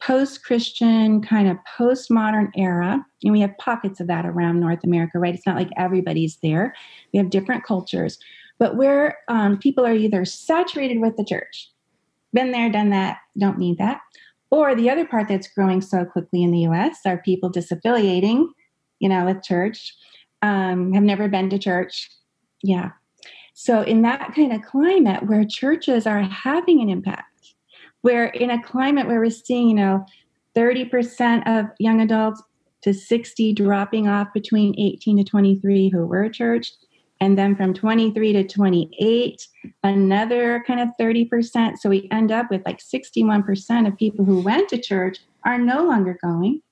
post-Christian 0.00 1.20
kind 1.22 1.48
of 1.48 1.56
postmodern 1.76 2.50
era, 2.56 3.04
and 3.22 3.32
we 3.32 3.40
have 3.40 3.56
pockets 3.58 4.00
of 4.00 4.06
that 4.06 4.24
around 4.24 4.60
North 4.60 4.84
America, 4.84 5.18
right? 5.18 5.34
It's 5.34 5.46
not 5.46 5.56
like 5.56 5.70
everybody's 5.76 6.36
there. 6.42 6.74
We 7.12 7.18
have 7.18 7.30
different 7.30 7.64
cultures, 7.64 8.18
but 8.58 8.76
where 8.76 9.18
um, 9.28 9.58
people 9.58 9.84
are 9.84 9.94
either 9.94 10.24
saturated 10.24 11.00
with 11.00 11.16
the 11.16 11.24
church, 11.24 11.70
been 12.32 12.52
there, 12.52 12.70
done 12.70 12.90
that, 12.90 13.18
don't 13.38 13.58
need 13.58 13.78
that, 13.78 14.00
or 14.50 14.74
the 14.74 14.90
other 14.90 15.06
part 15.06 15.28
that's 15.28 15.48
growing 15.48 15.80
so 15.80 16.04
quickly 16.04 16.42
in 16.42 16.50
the 16.50 16.60
US 16.60 17.00
are 17.04 17.18
people 17.18 17.50
disaffiliating, 17.50 18.48
you 19.00 19.08
know, 19.08 19.24
with 19.24 19.42
church, 19.42 19.94
um, 20.42 20.92
have 20.92 21.02
never 21.02 21.28
been 21.28 21.50
to 21.50 21.58
church. 21.58 22.10
Yeah. 22.62 22.90
So, 23.54 23.82
in 23.82 24.02
that 24.02 24.34
kind 24.34 24.52
of 24.52 24.62
climate 24.62 25.26
where 25.26 25.44
churches 25.44 26.06
are 26.06 26.22
having 26.22 26.80
an 26.80 26.88
impact, 26.88 27.27
where 28.02 28.26
in 28.26 28.50
a 28.50 28.62
climate 28.62 29.06
where 29.06 29.20
we're 29.20 29.30
seeing, 29.30 29.68
you 29.68 29.74
know, 29.74 30.06
30% 30.54 31.46
of 31.46 31.66
young 31.78 32.00
adults 32.00 32.42
to 32.82 32.94
60 32.94 33.52
dropping 33.54 34.08
off 34.08 34.28
between 34.32 34.78
18 34.78 35.18
to 35.18 35.24
23 35.24 35.88
who 35.88 36.06
were 36.06 36.28
church, 36.28 36.72
and 37.20 37.36
then 37.36 37.56
from 37.56 37.74
23 37.74 38.32
to 38.32 38.46
28 38.46 39.48
another 39.82 40.62
kind 40.66 40.80
of 40.80 40.88
30% 41.00 41.76
so 41.76 41.88
we 41.88 42.08
end 42.12 42.30
up 42.30 42.48
with 42.50 42.62
like 42.64 42.78
61% 42.78 43.88
of 43.88 43.96
people 43.96 44.24
who 44.24 44.40
went 44.40 44.68
to 44.68 44.80
church 44.80 45.18
are 45.44 45.58
no 45.58 45.84
longer 45.84 46.16
going 46.22 46.62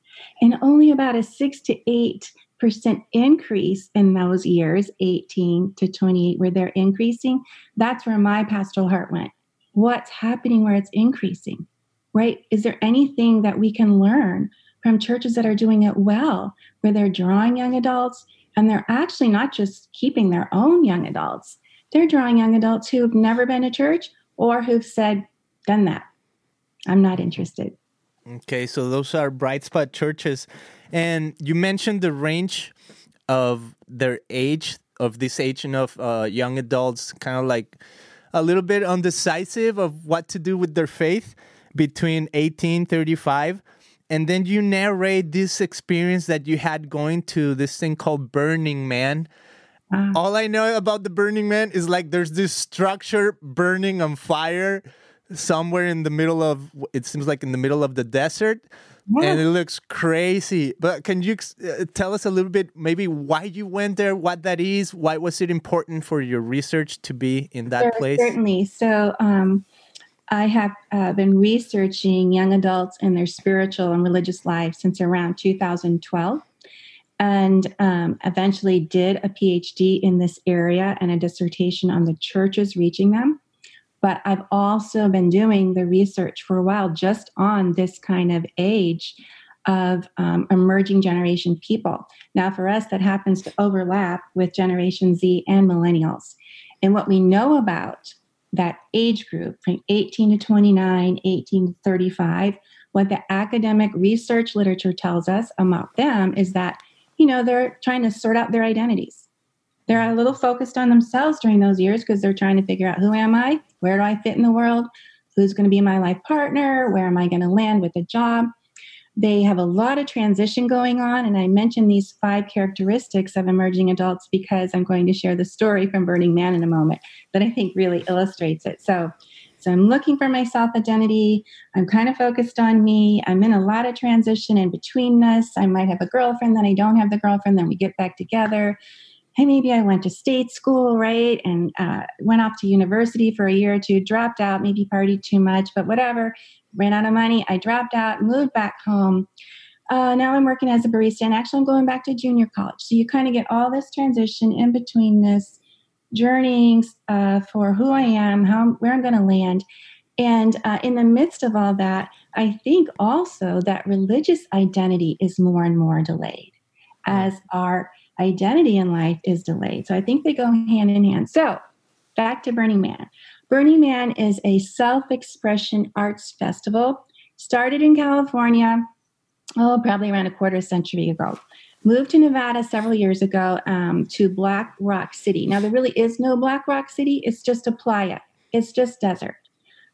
and 0.41 0.57
only 0.63 0.91
about 0.91 1.17
a 1.17 1.23
6 1.23 1.61
to 1.63 1.91
8 1.91 2.33
percent 2.59 3.03
increase 3.13 3.91
in 3.95 4.15
those 4.15 4.47
years 4.47 4.91
18 5.01 5.75
to 5.77 5.89
28 5.89 6.39
where 6.39 6.51
they're 6.51 6.69
increasing. 6.69 7.43
That's 7.77 8.07
where 8.07 8.19
my 8.19 8.45
pastoral 8.45 8.89
heart 8.89 9.13
went 9.13 9.31
what's 9.77 10.11
happening 10.11 10.65
where 10.65 10.75
it's 10.75 10.91
increasing 10.93 11.67
right 12.13 12.45
is 12.51 12.63
there 12.63 12.79
anything 12.83 13.43
that 13.43 13.59
we 13.59 13.73
can 13.73 14.01
learn 14.01 14.51
from 14.83 14.99
churches 14.99 15.35
that 15.35 15.47
are 15.47 15.55
doing 15.55 15.83
it 15.83 15.97
well 15.97 16.55
where 16.81 16.93
they're 16.93 17.09
drawing 17.09 17.57
young 17.57 17.75
adults 17.75 18.27
and 18.57 18.71
they're 18.71 18.85
actually 18.89 19.29
not 19.29 19.53
just 19.53 19.89
keeping 19.93 20.31
their 20.31 20.49
own 20.53 20.85
young 20.85 21.07
adults, 21.07 21.59
they're 21.93 22.07
drawing 22.07 22.39
young 22.39 22.57
adults 22.57 22.89
who've 22.89 23.15
never 23.15 23.47
been 23.47 23.63
to 23.63 23.71
church 23.71 24.11
or 24.37 24.63
who've 24.63 24.85
said, 24.85 25.27
done 25.67 25.85
that. 25.85 26.05
I'm 26.87 27.03
not 27.03 27.21
interested. 27.21 27.77
Okay, 28.29 28.67
so 28.67 28.89
those 28.89 29.15
are 29.15 29.31
bright 29.31 29.65
spot 29.65 29.93
churches. 29.93 30.47
And 30.91 31.35
you 31.39 31.55
mentioned 31.55 32.01
the 32.01 32.13
range 32.13 32.73
of 33.29 33.75
their 33.87 34.21
age, 34.31 34.79
of 34.99 35.19
this 35.19 35.39
age 35.39 35.65
and 35.65 35.77
of 35.77 35.99
uh, 36.01 36.27
young 36.31 36.59
adults, 36.59 37.13
kind 37.13 37.37
of 37.37 37.45
like 37.45 37.77
a 38.37 38.43
little 38.43 38.63
bit 38.63 38.83
undecisive 38.83 39.79
of 39.79 40.05
what 40.05 40.29
to 40.29 40.39
do 40.39 40.59
with 40.59 40.75
their 40.75 40.87
faith 40.87 41.35
between 41.75 42.29
18 42.35 42.87
35 42.87 43.63
and 44.09 44.29
then 44.29 44.45
you 44.45 44.63
narrate 44.63 45.33
this 45.33 45.61
experience 45.61 46.27
that 46.27 46.47
you 46.47 46.59
had 46.59 46.91
going 46.91 47.23
to 47.23 47.55
this 47.55 47.77
thing 47.79 47.97
called 47.97 48.31
burning 48.31 48.87
man. 48.87 49.27
Uh, 49.93 50.13
all 50.15 50.37
i 50.37 50.47
know 50.49 50.77
about 50.77 51.05
the 51.05 51.11
burning 51.11 51.49
man 51.49 51.71
is 51.71 51.89
like 51.89 52.11
there's 52.11 52.33
this 52.33 52.53
structure 52.53 53.39
burning 53.41 54.03
on 54.03 54.17
fire 54.17 54.83
somewhere 55.33 55.87
in 55.87 56.03
the 56.03 56.11
middle 56.11 56.43
of 56.43 56.71
it 56.93 57.07
seems 57.07 57.27
like 57.27 57.43
in 57.43 57.53
the 57.53 57.59
middle 57.59 57.83
of 57.83 57.95
the 57.95 58.05
desert. 58.05 58.61
And 59.15 59.41
it 59.41 59.49
looks 59.49 59.79
crazy. 59.79 60.75
But 60.81 61.05
can 61.05 61.23
you 61.23 61.37
uh, 61.65 61.85
tell 61.95 62.15
us 62.15 62.27
a 62.27 62.31
little 62.31 62.51
bit 62.51 62.71
maybe 62.77 63.07
why 63.09 63.45
you 63.45 63.67
went 63.67 63.97
there 63.97 64.17
what 64.17 64.43
that 64.43 64.61
is 64.61 64.93
why 64.93 65.17
was 65.17 65.41
it 65.41 65.51
important 65.51 66.05
for 66.05 66.21
your 66.21 66.41
research 66.41 67.01
to 67.03 67.15
be 67.15 67.49
in 67.53 67.69
that 67.71 67.83
sure, 67.83 67.93
place? 67.99 68.19
certainly. 68.19 68.65
So 68.65 69.15
um, 69.21 69.65
I 70.31 70.47
have 70.47 70.73
uh, 70.91 71.13
been 71.13 71.39
researching 71.39 72.33
young 72.33 72.53
adults 72.53 72.97
and 73.01 73.17
their 73.17 73.27
spiritual 73.27 73.93
and 73.93 74.03
religious 74.03 74.45
lives 74.45 74.79
since 74.79 75.01
around 75.01 75.39
2012, 75.39 76.43
and 77.21 77.75
um, 77.79 78.19
eventually 78.25 78.81
did 78.81 79.17
a 79.23 79.29
PhD 79.29 80.01
in 80.03 80.19
this 80.19 80.41
area 80.47 80.97
and 81.01 81.13
a 81.13 81.17
dissertation 81.17 81.91
on 81.91 82.05
the 82.05 82.17
churches 82.21 82.77
reaching 82.77 83.13
them. 83.13 83.41
But 84.03 84.21
I've 84.25 84.43
also 84.51 85.09
been 85.09 85.31
doing 85.31 85.75
the 85.75 85.87
research 85.87 86.43
for 86.43 86.59
a 86.59 86.63
while 86.63 86.91
just 86.91 87.31
on 87.37 87.73
this 87.73 87.99
kind 87.99 88.31
of 88.31 88.47
age 88.59 89.15
of 89.67 90.09
um, 90.17 90.47
emerging 90.51 91.03
generation 91.03 91.59
people. 91.61 92.07
Now, 92.35 92.51
for 92.51 92.69
us, 92.69 92.87
that 92.87 93.01
happens 93.01 93.43
to 93.43 93.53
overlap 93.59 94.23
with 94.35 94.55
Generation 94.55 95.17
Z 95.17 95.45
and 95.49 95.69
millennials. 95.69 96.35
And 96.83 96.95
what 96.95 97.09
we 97.09 97.19
know 97.21 97.57
about 97.57 98.15
that 98.53 98.79
age 98.95 99.29
group 99.29 99.59
from 99.65 99.83
18 99.89 100.39
to 100.39 100.47
29, 100.47 101.19
18 101.25 101.67
to 101.67 101.75
35, 101.85 102.55
what 102.93 103.09
the 103.09 103.21
academic 103.31 103.91
research 103.95 104.55
literature 104.55 104.93
tells 104.93 105.29
us 105.29 105.51
about 105.59 105.95
them 105.97 106.33
is 106.37 106.53
that, 106.53 106.81
you 107.19 107.27
know, 107.27 107.43
they're 107.43 107.79
trying 107.83 108.03
to 108.03 108.11
sort 108.11 108.37
out 108.37 108.53
their 108.53 108.65
identities. 108.65 109.29
They're 109.87 110.11
a 110.11 110.15
little 110.15 110.33
focused 110.33 110.79
on 110.79 110.89
themselves 110.89 111.39
during 111.41 111.61
those 111.61 111.79
years 111.79 112.01
because 112.01 112.21
they're 112.21 112.35
trying 112.35 112.57
to 112.57 112.65
figure 112.65 112.89
out 112.89 112.99
who 112.99 113.13
am 113.13 113.35
I? 113.35 113.61
Where 113.81 113.97
do 113.97 114.03
I 114.03 114.21
fit 114.23 114.37
in 114.37 114.43
the 114.43 114.53
world? 114.53 114.87
Who's 115.37 115.53
going 115.53 115.65
to 115.65 115.71
be 115.71 115.81
my 115.81 115.99
life 115.99 116.19
partner? 116.27 116.91
Where 116.91 117.07
am 117.07 117.19
I 117.19 117.29
going 117.29 117.43
to 117.43 117.49
land 117.49 117.83
with 117.83 117.93
a 117.97 118.03
job? 118.03 118.47
They 119.19 119.43
have 119.43 119.57
a 119.57 119.65
lot 119.65 119.99
of 119.99 120.07
transition 120.07 120.67
going 120.67 121.01
on. 121.01 121.25
And 121.25 121.39
I 121.39 121.47
mentioned 121.47 121.91
these 121.91 122.15
five 122.21 122.49
characteristics 122.49 123.35
of 123.35 123.49
emerging 123.49 123.91
adults 123.91 124.29
because 124.31 124.71
I'm 124.75 124.85
going 124.85 125.07
to 125.07 125.15
share 125.15 125.35
the 125.35 125.45
story 125.45 125.87
from 125.87 126.05
Burning 126.05 126.35
Man 126.35 126.55
in 126.55 126.63
a 126.63 126.67
moment 126.67 127.01
that 127.33 127.43
I 127.43 127.51
think 127.51 127.73
really 127.75 128.05
illustrates 128.09 128.67
it. 128.67 128.83
So, 128.83 129.11
so 129.59 129.73
I'm 129.73 129.89
looking 129.89 130.19
for 130.19 130.29
my 130.29 130.45
self 130.45 130.71
identity. 130.77 131.45
I'm 131.75 131.87
kind 131.87 132.11
of 132.11 132.17
focused 132.17 132.59
on 132.59 132.85
me. 132.85 133.23
I'm 133.27 133.43
in 133.43 133.55
a 133.55 133.65
lot 133.65 133.87
of 133.87 133.95
transition 133.95 134.59
in 134.59 134.71
betweenness. 134.71 135.47
I 135.57 135.67
might 135.67 135.89
have 135.89 136.03
a 136.03 136.07
girlfriend, 136.07 136.55
then 136.55 136.67
I 136.67 136.75
don't 136.75 136.97
have 136.97 137.11
the 137.11 137.19
girlfriend, 137.19 137.59
then 137.59 137.69
we 137.69 137.75
get 137.75 137.97
back 137.97 138.19
together 138.19 138.79
hey, 139.37 139.45
maybe 139.45 139.71
I 139.71 139.83
went 139.83 140.03
to 140.05 140.11
state 140.11 140.51
school, 140.51 140.97
right? 140.97 141.41
And 141.45 141.71
uh, 141.79 142.05
went 142.21 142.41
off 142.41 142.53
to 142.61 142.67
university 142.67 143.35
for 143.35 143.47
a 143.47 143.53
year 143.53 143.75
or 143.75 143.79
two, 143.79 144.01
dropped 144.01 144.41
out, 144.41 144.63
maybe 144.63 144.89
partied 144.91 145.23
too 145.23 145.41
much, 145.41 145.69
but 145.77 145.87
whatever 145.87 146.35
ran 146.75 146.95
out 146.95 147.05
of 147.05 147.13
money. 147.13 147.45
I 147.49 147.59
dropped 147.59 147.95
out, 147.95 148.23
moved 148.23 148.55
back 148.55 148.77
home. 148.85 149.29
Uh, 149.91 150.15
now 150.15 150.33
I'm 150.33 150.45
working 150.45 150.71
as 150.71 150.85
a 150.85 150.89
barista, 150.89 151.23
and 151.23 151.35
actually 151.35 151.59
I'm 151.59 151.67
going 151.67 151.87
back 151.87 152.03
to 152.05 152.15
junior 152.15 152.49
college. 152.55 152.81
So 152.81 152.95
you 152.95 153.07
kind 153.07 153.29
of 153.29 153.35
get 153.35 153.47
all 153.51 153.71
this 153.71 153.91
transition 153.91 154.53
in 154.53 154.73
between 154.73 155.23
this 155.23 155.61
journeying 156.15 156.85
uh, 157.09 157.41
for 157.53 157.75
who 157.75 157.93
I 157.93 158.01
am, 158.01 158.45
how 158.45 158.77
where 158.79 158.93
I'm 158.93 159.03
going 159.03 159.15
to 159.15 159.23
land, 159.23 159.65
and 160.19 160.57
uh, 160.65 160.79
in 160.83 160.95
the 160.95 161.05
midst 161.05 161.43
of 161.43 161.55
all 161.55 161.75
that, 161.75 162.09
I 162.35 162.59
think 162.65 162.89
also 162.99 163.61
that 163.67 163.87
religious 163.87 164.41
identity 164.53 165.19
is 165.21 165.39
more 165.39 165.63
and 165.63 165.79
more 165.79 166.03
delayed 166.03 166.53
as 167.07 167.35
our 167.53 167.91
identity 168.21 168.77
in 168.77 168.93
life 168.93 169.19
is 169.25 169.43
delayed. 169.43 169.87
So 169.87 169.95
I 169.95 170.01
think 170.01 170.25
they 170.25 170.35
go 170.35 170.47
hand 170.47 170.91
in 170.91 171.05
hand. 171.05 171.29
So 171.31 171.59
back 172.17 172.43
to 172.45 172.53
Burning 172.53 172.81
Man. 172.81 173.09
Burning 173.49 173.81
Man 173.81 174.13
is 174.13 174.41
a 174.45 174.59
self 174.59 175.05
expression 175.11 175.93
arts 175.95 176.33
festival, 176.39 177.05
started 177.37 177.83
in 177.83 177.95
California, 177.95 178.85
oh, 179.57 179.81
probably 179.83 180.11
around 180.11 180.27
a 180.27 180.31
quarter 180.31 180.61
century 180.61 181.11
ago. 181.11 181.39
Moved 181.85 182.11
to 182.11 182.19
Nevada 182.19 182.65
several 182.65 182.95
years 182.95 183.23
ago 183.23 183.61
um, 183.67 184.07
to 184.07 184.29
Black 184.29 184.75
Rock 184.81 185.15
City. 185.15 185.47
Now, 185.47 185.61
there 185.61 185.71
really 185.71 185.91
is 185.91 186.19
no 186.19 186.37
Black 186.37 186.67
Rock 186.67 186.91
City, 186.91 187.23
it's 187.25 187.43
just 187.43 187.67
a 187.67 187.73
playa, 187.73 188.21
it's 188.53 188.73
just 188.73 189.01
desert. 189.01 189.37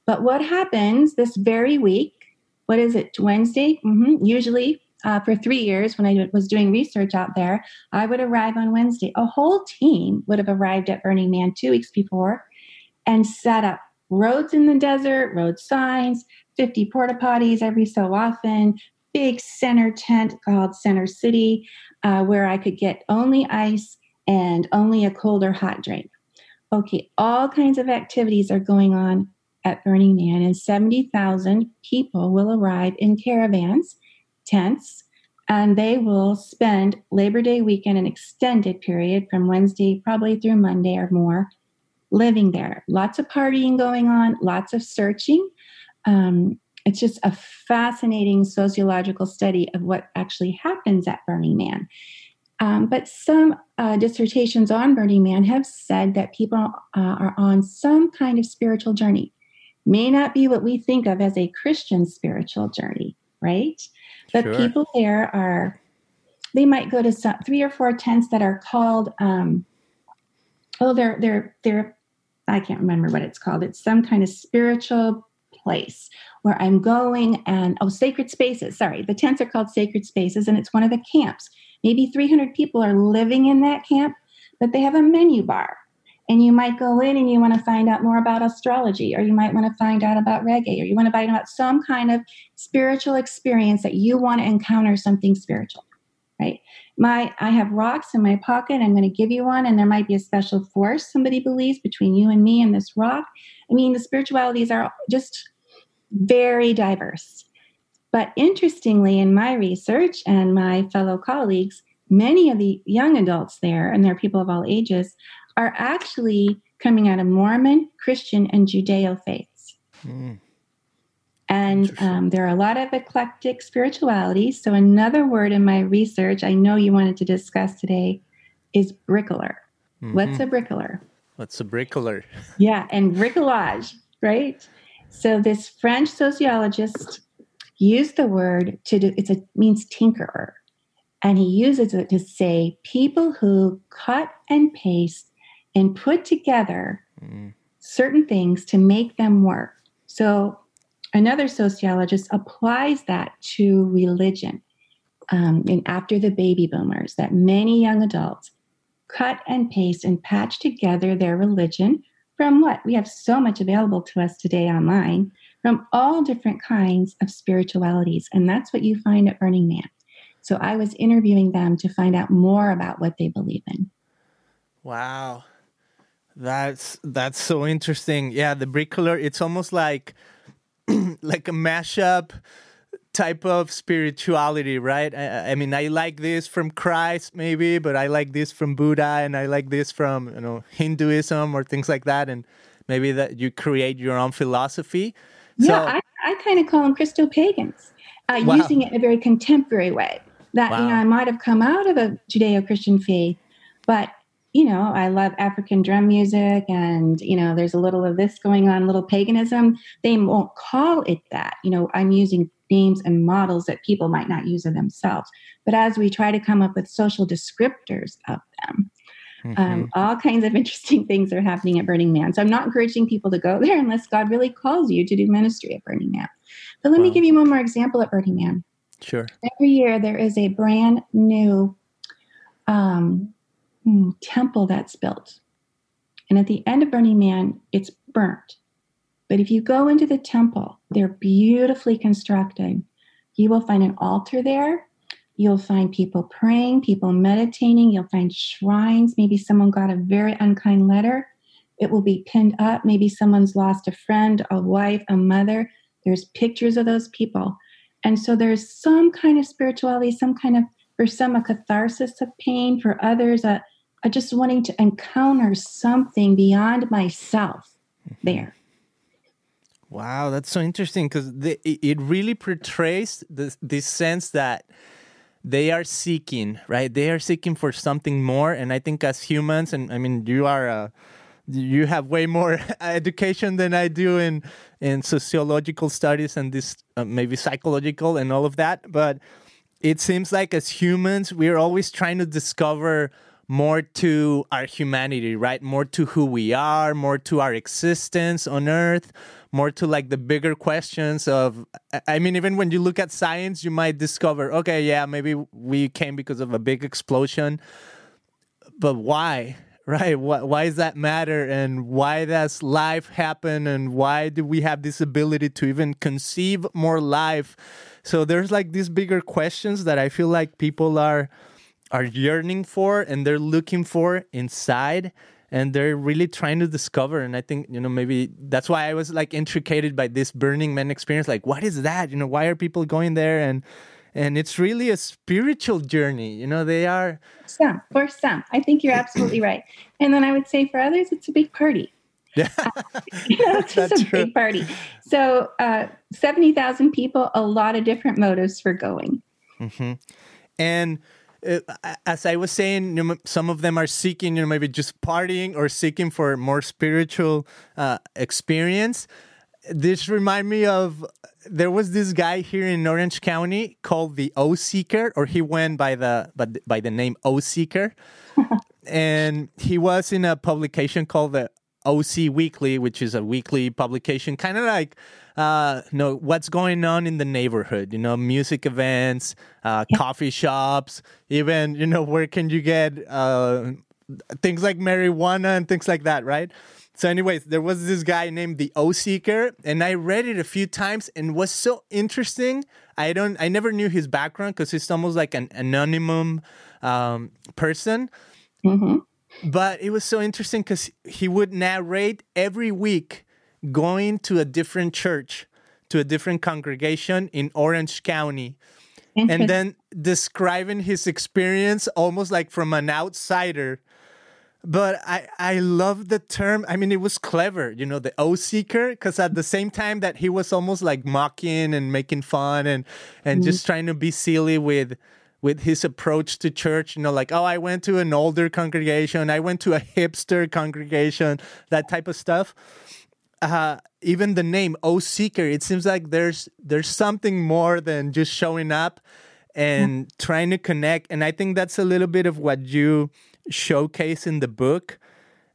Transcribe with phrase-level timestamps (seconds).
[0.07, 2.14] But what happens this very week?
[2.67, 3.81] What is it, Wednesday?
[3.85, 4.25] Mm-hmm.
[4.25, 8.56] Usually uh, for three years when I was doing research out there, I would arrive
[8.56, 9.12] on Wednesday.
[9.16, 12.44] A whole team would have arrived at Burning Man two weeks before
[13.06, 13.80] and set up
[14.11, 16.25] roads in the desert, road signs,
[16.56, 18.75] 50 porta potties every so often,
[19.12, 21.68] big center tent called Center City,
[22.02, 26.11] uh, where I could get only ice and only a cold or hot drink.
[26.73, 29.28] Okay, all kinds of activities are going on
[29.64, 33.97] at Burning Man, and 70,000 people will arrive in caravans,
[34.46, 35.04] tents,
[35.49, 40.96] and they will spend Labor Day weekend, an extended period from Wednesday probably through Monday
[40.96, 41.49] or more,
[42.11, 42.84] living there.
[42.88, 45.49] Lots of partying going on, lots of searching.
[46.04, 51.88] Um, it's just a fascinating sociological study of what actually happens at Burning Man.
[52.61, 56.58] Um, but some uh, dissertations on Burning Man have said that people
[56.96, 59.32] uh, are on some kind of spiritual journey.
[59.84, 63.80] May not be what we think of as a Christian spiritual journey, right?
[64.32, 64.56] But sure.
[64.56, 65.80] people there are,
[66.54, 69.66] they might go to some, three or four tents that are called, um,
[70.80, 71.96] oh, they're they're they're
[72.49, 73.62] I can't remember what it's called.
[73.62, 75.26] It's some kind of spiritual
[75.62, 76.11] place
[76.42, 78.76] where I'm going and, oh, sacred spaces.
[78.76, 81.49] Sorry, the tents are called sacred spaces, and it's one of the camps.
[81.84, 84.16] Maybe 300 people are living in that camp,
[84.61, 85.76] but they have a menu bar.
[86.29, 89.21] And you might go in and you want to find out more about astrology, or
[89.21, 91.83] you might want to find out about reggae, or you want to find out some
[91.83, 92.21] kind of
[92.55, 95.85] spiritual experience that you want to encounter something spiritual
[96.43, 96.61] right?
[96.99, 98.81] My I have rocks in my pocket.
[98.81, 101.79] I'm going to give you one, and there might be a special force somebody believes
[101.79, 103.25] between you and me and this rock.
[103.71, 105.49] I mean, the spiritualities are just
[106.11, 107.45] very diverse.
[108.12, 113.91] But interestingly, in my research and my fellow colleagues, many of the young adults there,
[113.91, 115.14] and there are people of all ages,
[115.56, 119.76] are actually coming out of Mormon, Christian, and Judeo faiths.
[120.04, 120.38] Mm.
[121.49, 124.62] And um, there are a lot of eclectic spiritualities.
[124.62, 128.23] So, another word in my research I know you wanted to discuss today
[128.73, 129.56] is bricoleur.
[130.02, 130.14] Mm-hmm.
[130.14, 131.00] What's a bricoleur?
[131.37, 132.23] What's a bricoleur?
[132.59, 134.66] yeah, and bricolage, right?
[135.11, 137.21] So, this French sociologist
[137.76, 140.52] used the word to do it's a means tinkerer.
[141.25, 145.31] And he uses it to say people who cut and paste
[145.75, 147.52] and put together mm.
[147.79, 149.73] certain things to make them work.
[150.07, 150.59] So
[151.14, 154.62] another sociologist applies that to religion.
[155.31, 158.50] Um, and after the baby boomers, that many young adults
[159.09, 162.02] cut and paste and patch together their religion
[162.37, 162.85] from what?
[162.85, 165.31] We have so much available to us today online
[165.62, 168.29] from all different kinds of spiritualities.
[168.33, 169.88] And that's what you find at Burning Man.
[170.41, 173.88] So I was interviewing them to find out more about what they believe in.
[174.83, 175.45] Wow.
[176.36, 178.32] That's that's so interesting.
[178.32, 180.14] Yeah, the bricoleur, it's almost like
[180.88, 182.32] like a mashup
[183.12, 185.14] type of spirituality, right?
[185.14, 189.20] I, I, mean, I like this from Christ, maybe, but I like this from Buddha,
[189.20, 192.46] and I like this from you know Hinduism or things like that, and
[192.88, 195.14] maybe that you create your own philosophy.
[195.58, 197.92] Yeah, so, I, I kind of call them Christo pagans,
[198.28, 198.54] uh, wow.
[198.54, 200.20] using it in a very contemporary way.
[200.54, 200.82] That wow.
[200.82, 203.36] you know, I might have come out of a Judeo-Christian faith,
[203.86, 204.10] but
[204.52, 208.38] you know, I love African drum music and, you know, there's a little of this
[208.38, 209.78] going on, little paganism.
[210.02, 211.56] They won't call it that.
[211.64, 215.30] You know, I'm using names and models that people might not use of themselves.
[215.64, 218.90] But as we try to come up with social descriptors of them,
[219.44, 219.62] um, mm-hmm.
[219.62, 222.35] um, all kinds of interesting things are happening at Burning Man.
[222.35, 225.26] So I'm not encouraging people to go there unless God really calls you to do
[225.28, 226.28] ministry at Burning Man.
[226.82, 227.04] But let wow.
[227.04, 228.64] me give you one more example at Burning Man.
[229.00, 229.26] Sure.
[229.54, 231.76] Every year there is a brand new
[232.66, 233.32] um,
[234.20, 235.40] temple that's built.
[236.30, 238.56] And at the end of Burning Man, it's burnt.
[239.28, 242.82] But if you go into the temple, they're beautifully constructed.
[243.36, 244.86] You will find an altar there.
[245.36, 247.90] You'll find people praying, people meditating.
[247.90, 249.14] You'll find shrines.
[249.16, 251.26] Maybe someone got a very unkind letter.
[251.78, 252.84] It will be pinned up.
[252.84, 255.70] Maybe someone's lost a friend, a wife, a mother.
[256.04, 257.56] There's pictures of those people.
[258.04, 260.64] And so there's some kind of spirituality, some kind of,
[260.97, 263.64] for some, a catharsis of pain, for others, a,
[264.08, 267.71] just wanting to encounter something beyond myself
[268.23, 268.56] there.
[269.91, 271.32] Wow, that's so interesting because
[271.65, 274.65] it really portrays this, this sense that
[275.45, 276.93] they are seeking, right?
[276.93, 280.47] They are seeking for something more, and I think as humans, and I mean, you
[280.47, 280.88] are a, uh,
[281.49, 284.45] you have way more education than I do in
[284.80, 289.19] in sociological studies and this uh, maybe psychological and all of that, but
[289.80, 293.10] it seems like as humans, we're always trying to discover
[293.49, 295.63] more to our humanity, right?
[295.63, 299.13] More to who we are, more to our existence on earth,
[299.52, 301.67] more to like the bigger questions of
[302.09, 305.89] I mean even when you look at science, you might discover, okay, yeah, maybe we
[305.89, 307.61] came because of a big explosion.
[308.78, 309.57] But why?
[309.85, 310.17] Right?
[310.17, 311.45] Why, why does that matter?
[311.45, 313.67] And why does life happen?
[313.67, 317.57] And why do we have this ability to even conceive more life?
[318.05, 321.28] So there's like these bigger questions that I feel like people are
[321.93, 325.13] are yearning for and they're looking for inside
[325.50, 327.21] and they're really trying to discover.
[327.21, 330.75] And i think you know maybe that's why i was like intricated by this burning
[330.75, 331.28] man experience.
[331.28, 332.11] Like what is that?
[332.11, 333.39] You know why are people going there?
[333.41, 333.63] And
[334.15, 336.35] and it's really a spiritual journey.
[336.35, 338.43] You know they are some for some.
[338.50, 339.63] I think you're absolutely right.
[340.00, 341.93] And then i would say for others it's a big party.
[342.35, 342.49] Yeah,
[343.26, 344.25] you know, it's just a true.
[344.25, 344.67] big party.
[345.02, 349.21] So, uh, 70,000 people, a lot of different motives for going.
[349.61, 349.93] Mm-hmm.
[350.59, 350.99] And
[352.07, 355.00] as I was saying, you know, some of them are seeking, you know, maybe just
[355.00, 359.09] partying or seeking for more spiritual uh, experience.
[359.71, 361.05] This remind me of
[361.47, 365.78] there was this guy here in Orange County called the O Seeker, or he went
[365.78, 367.95] by the by, by the name O Seeker,
[368.87, 371.50] and he was in a publication called the
[371.84, 374.97] OC Weekly, which is a weekly publication, kind of like
[375.36, 377.92] uh, you know what's going on in the neighborhood.
[377.92, 379.99] You know, music events, uh, yeah.
[379.99, 383.73] coffee shops, even you know where can you get uh,
[384.40, 386.50] things like marijuana and things like that, right?
[386.95, 390.45] So, anyways, there was this guy named the O Seeker, and I read it a
[390.45, 392.64] few times and was so interesting.
[392.99, 396.42] I don't, I never knew his background because he's almost like an anonymous
[396.82, 398.10] um, person.
[398.64, 398.99] Mm-hmm.
[399.45, 403.25] But it was so interesting because he would narrate every week
[403.71, 405.47] going to a different church,
[405.88, 408.56] to a different congregation in Orange County,
[409.16, 413.80] and then describing his experience almost like from an outsider.
[414.64, 416.64] But I, I love the term.
[416.68, 420.00] I mean, it was clever, you know, the O seeker, because at the same time
[420.00, 422.84] that he was almost like mocking and making fun and
[423.25, 423.50] and mm-hmm.
[423.50, 424.97] just trying to be silly with
[425.43, 429.28] with his approach to church, you know, like, oh, I went to an older congregation,
[429.28, 432.55] I went to a hipster congregation, that type of stuff.
[433.43, 438.33] Uh, even the name O Seeker, it seems like there's there's something more than just
[438.33, 439.00] showing up
[439.55, 440.25] and mm-hmm.
[440.25, 441.09] trying to connect.
[441.11, 443.11] And I think that's a little bit of what you
[443.50, 444.99] showcase in the book.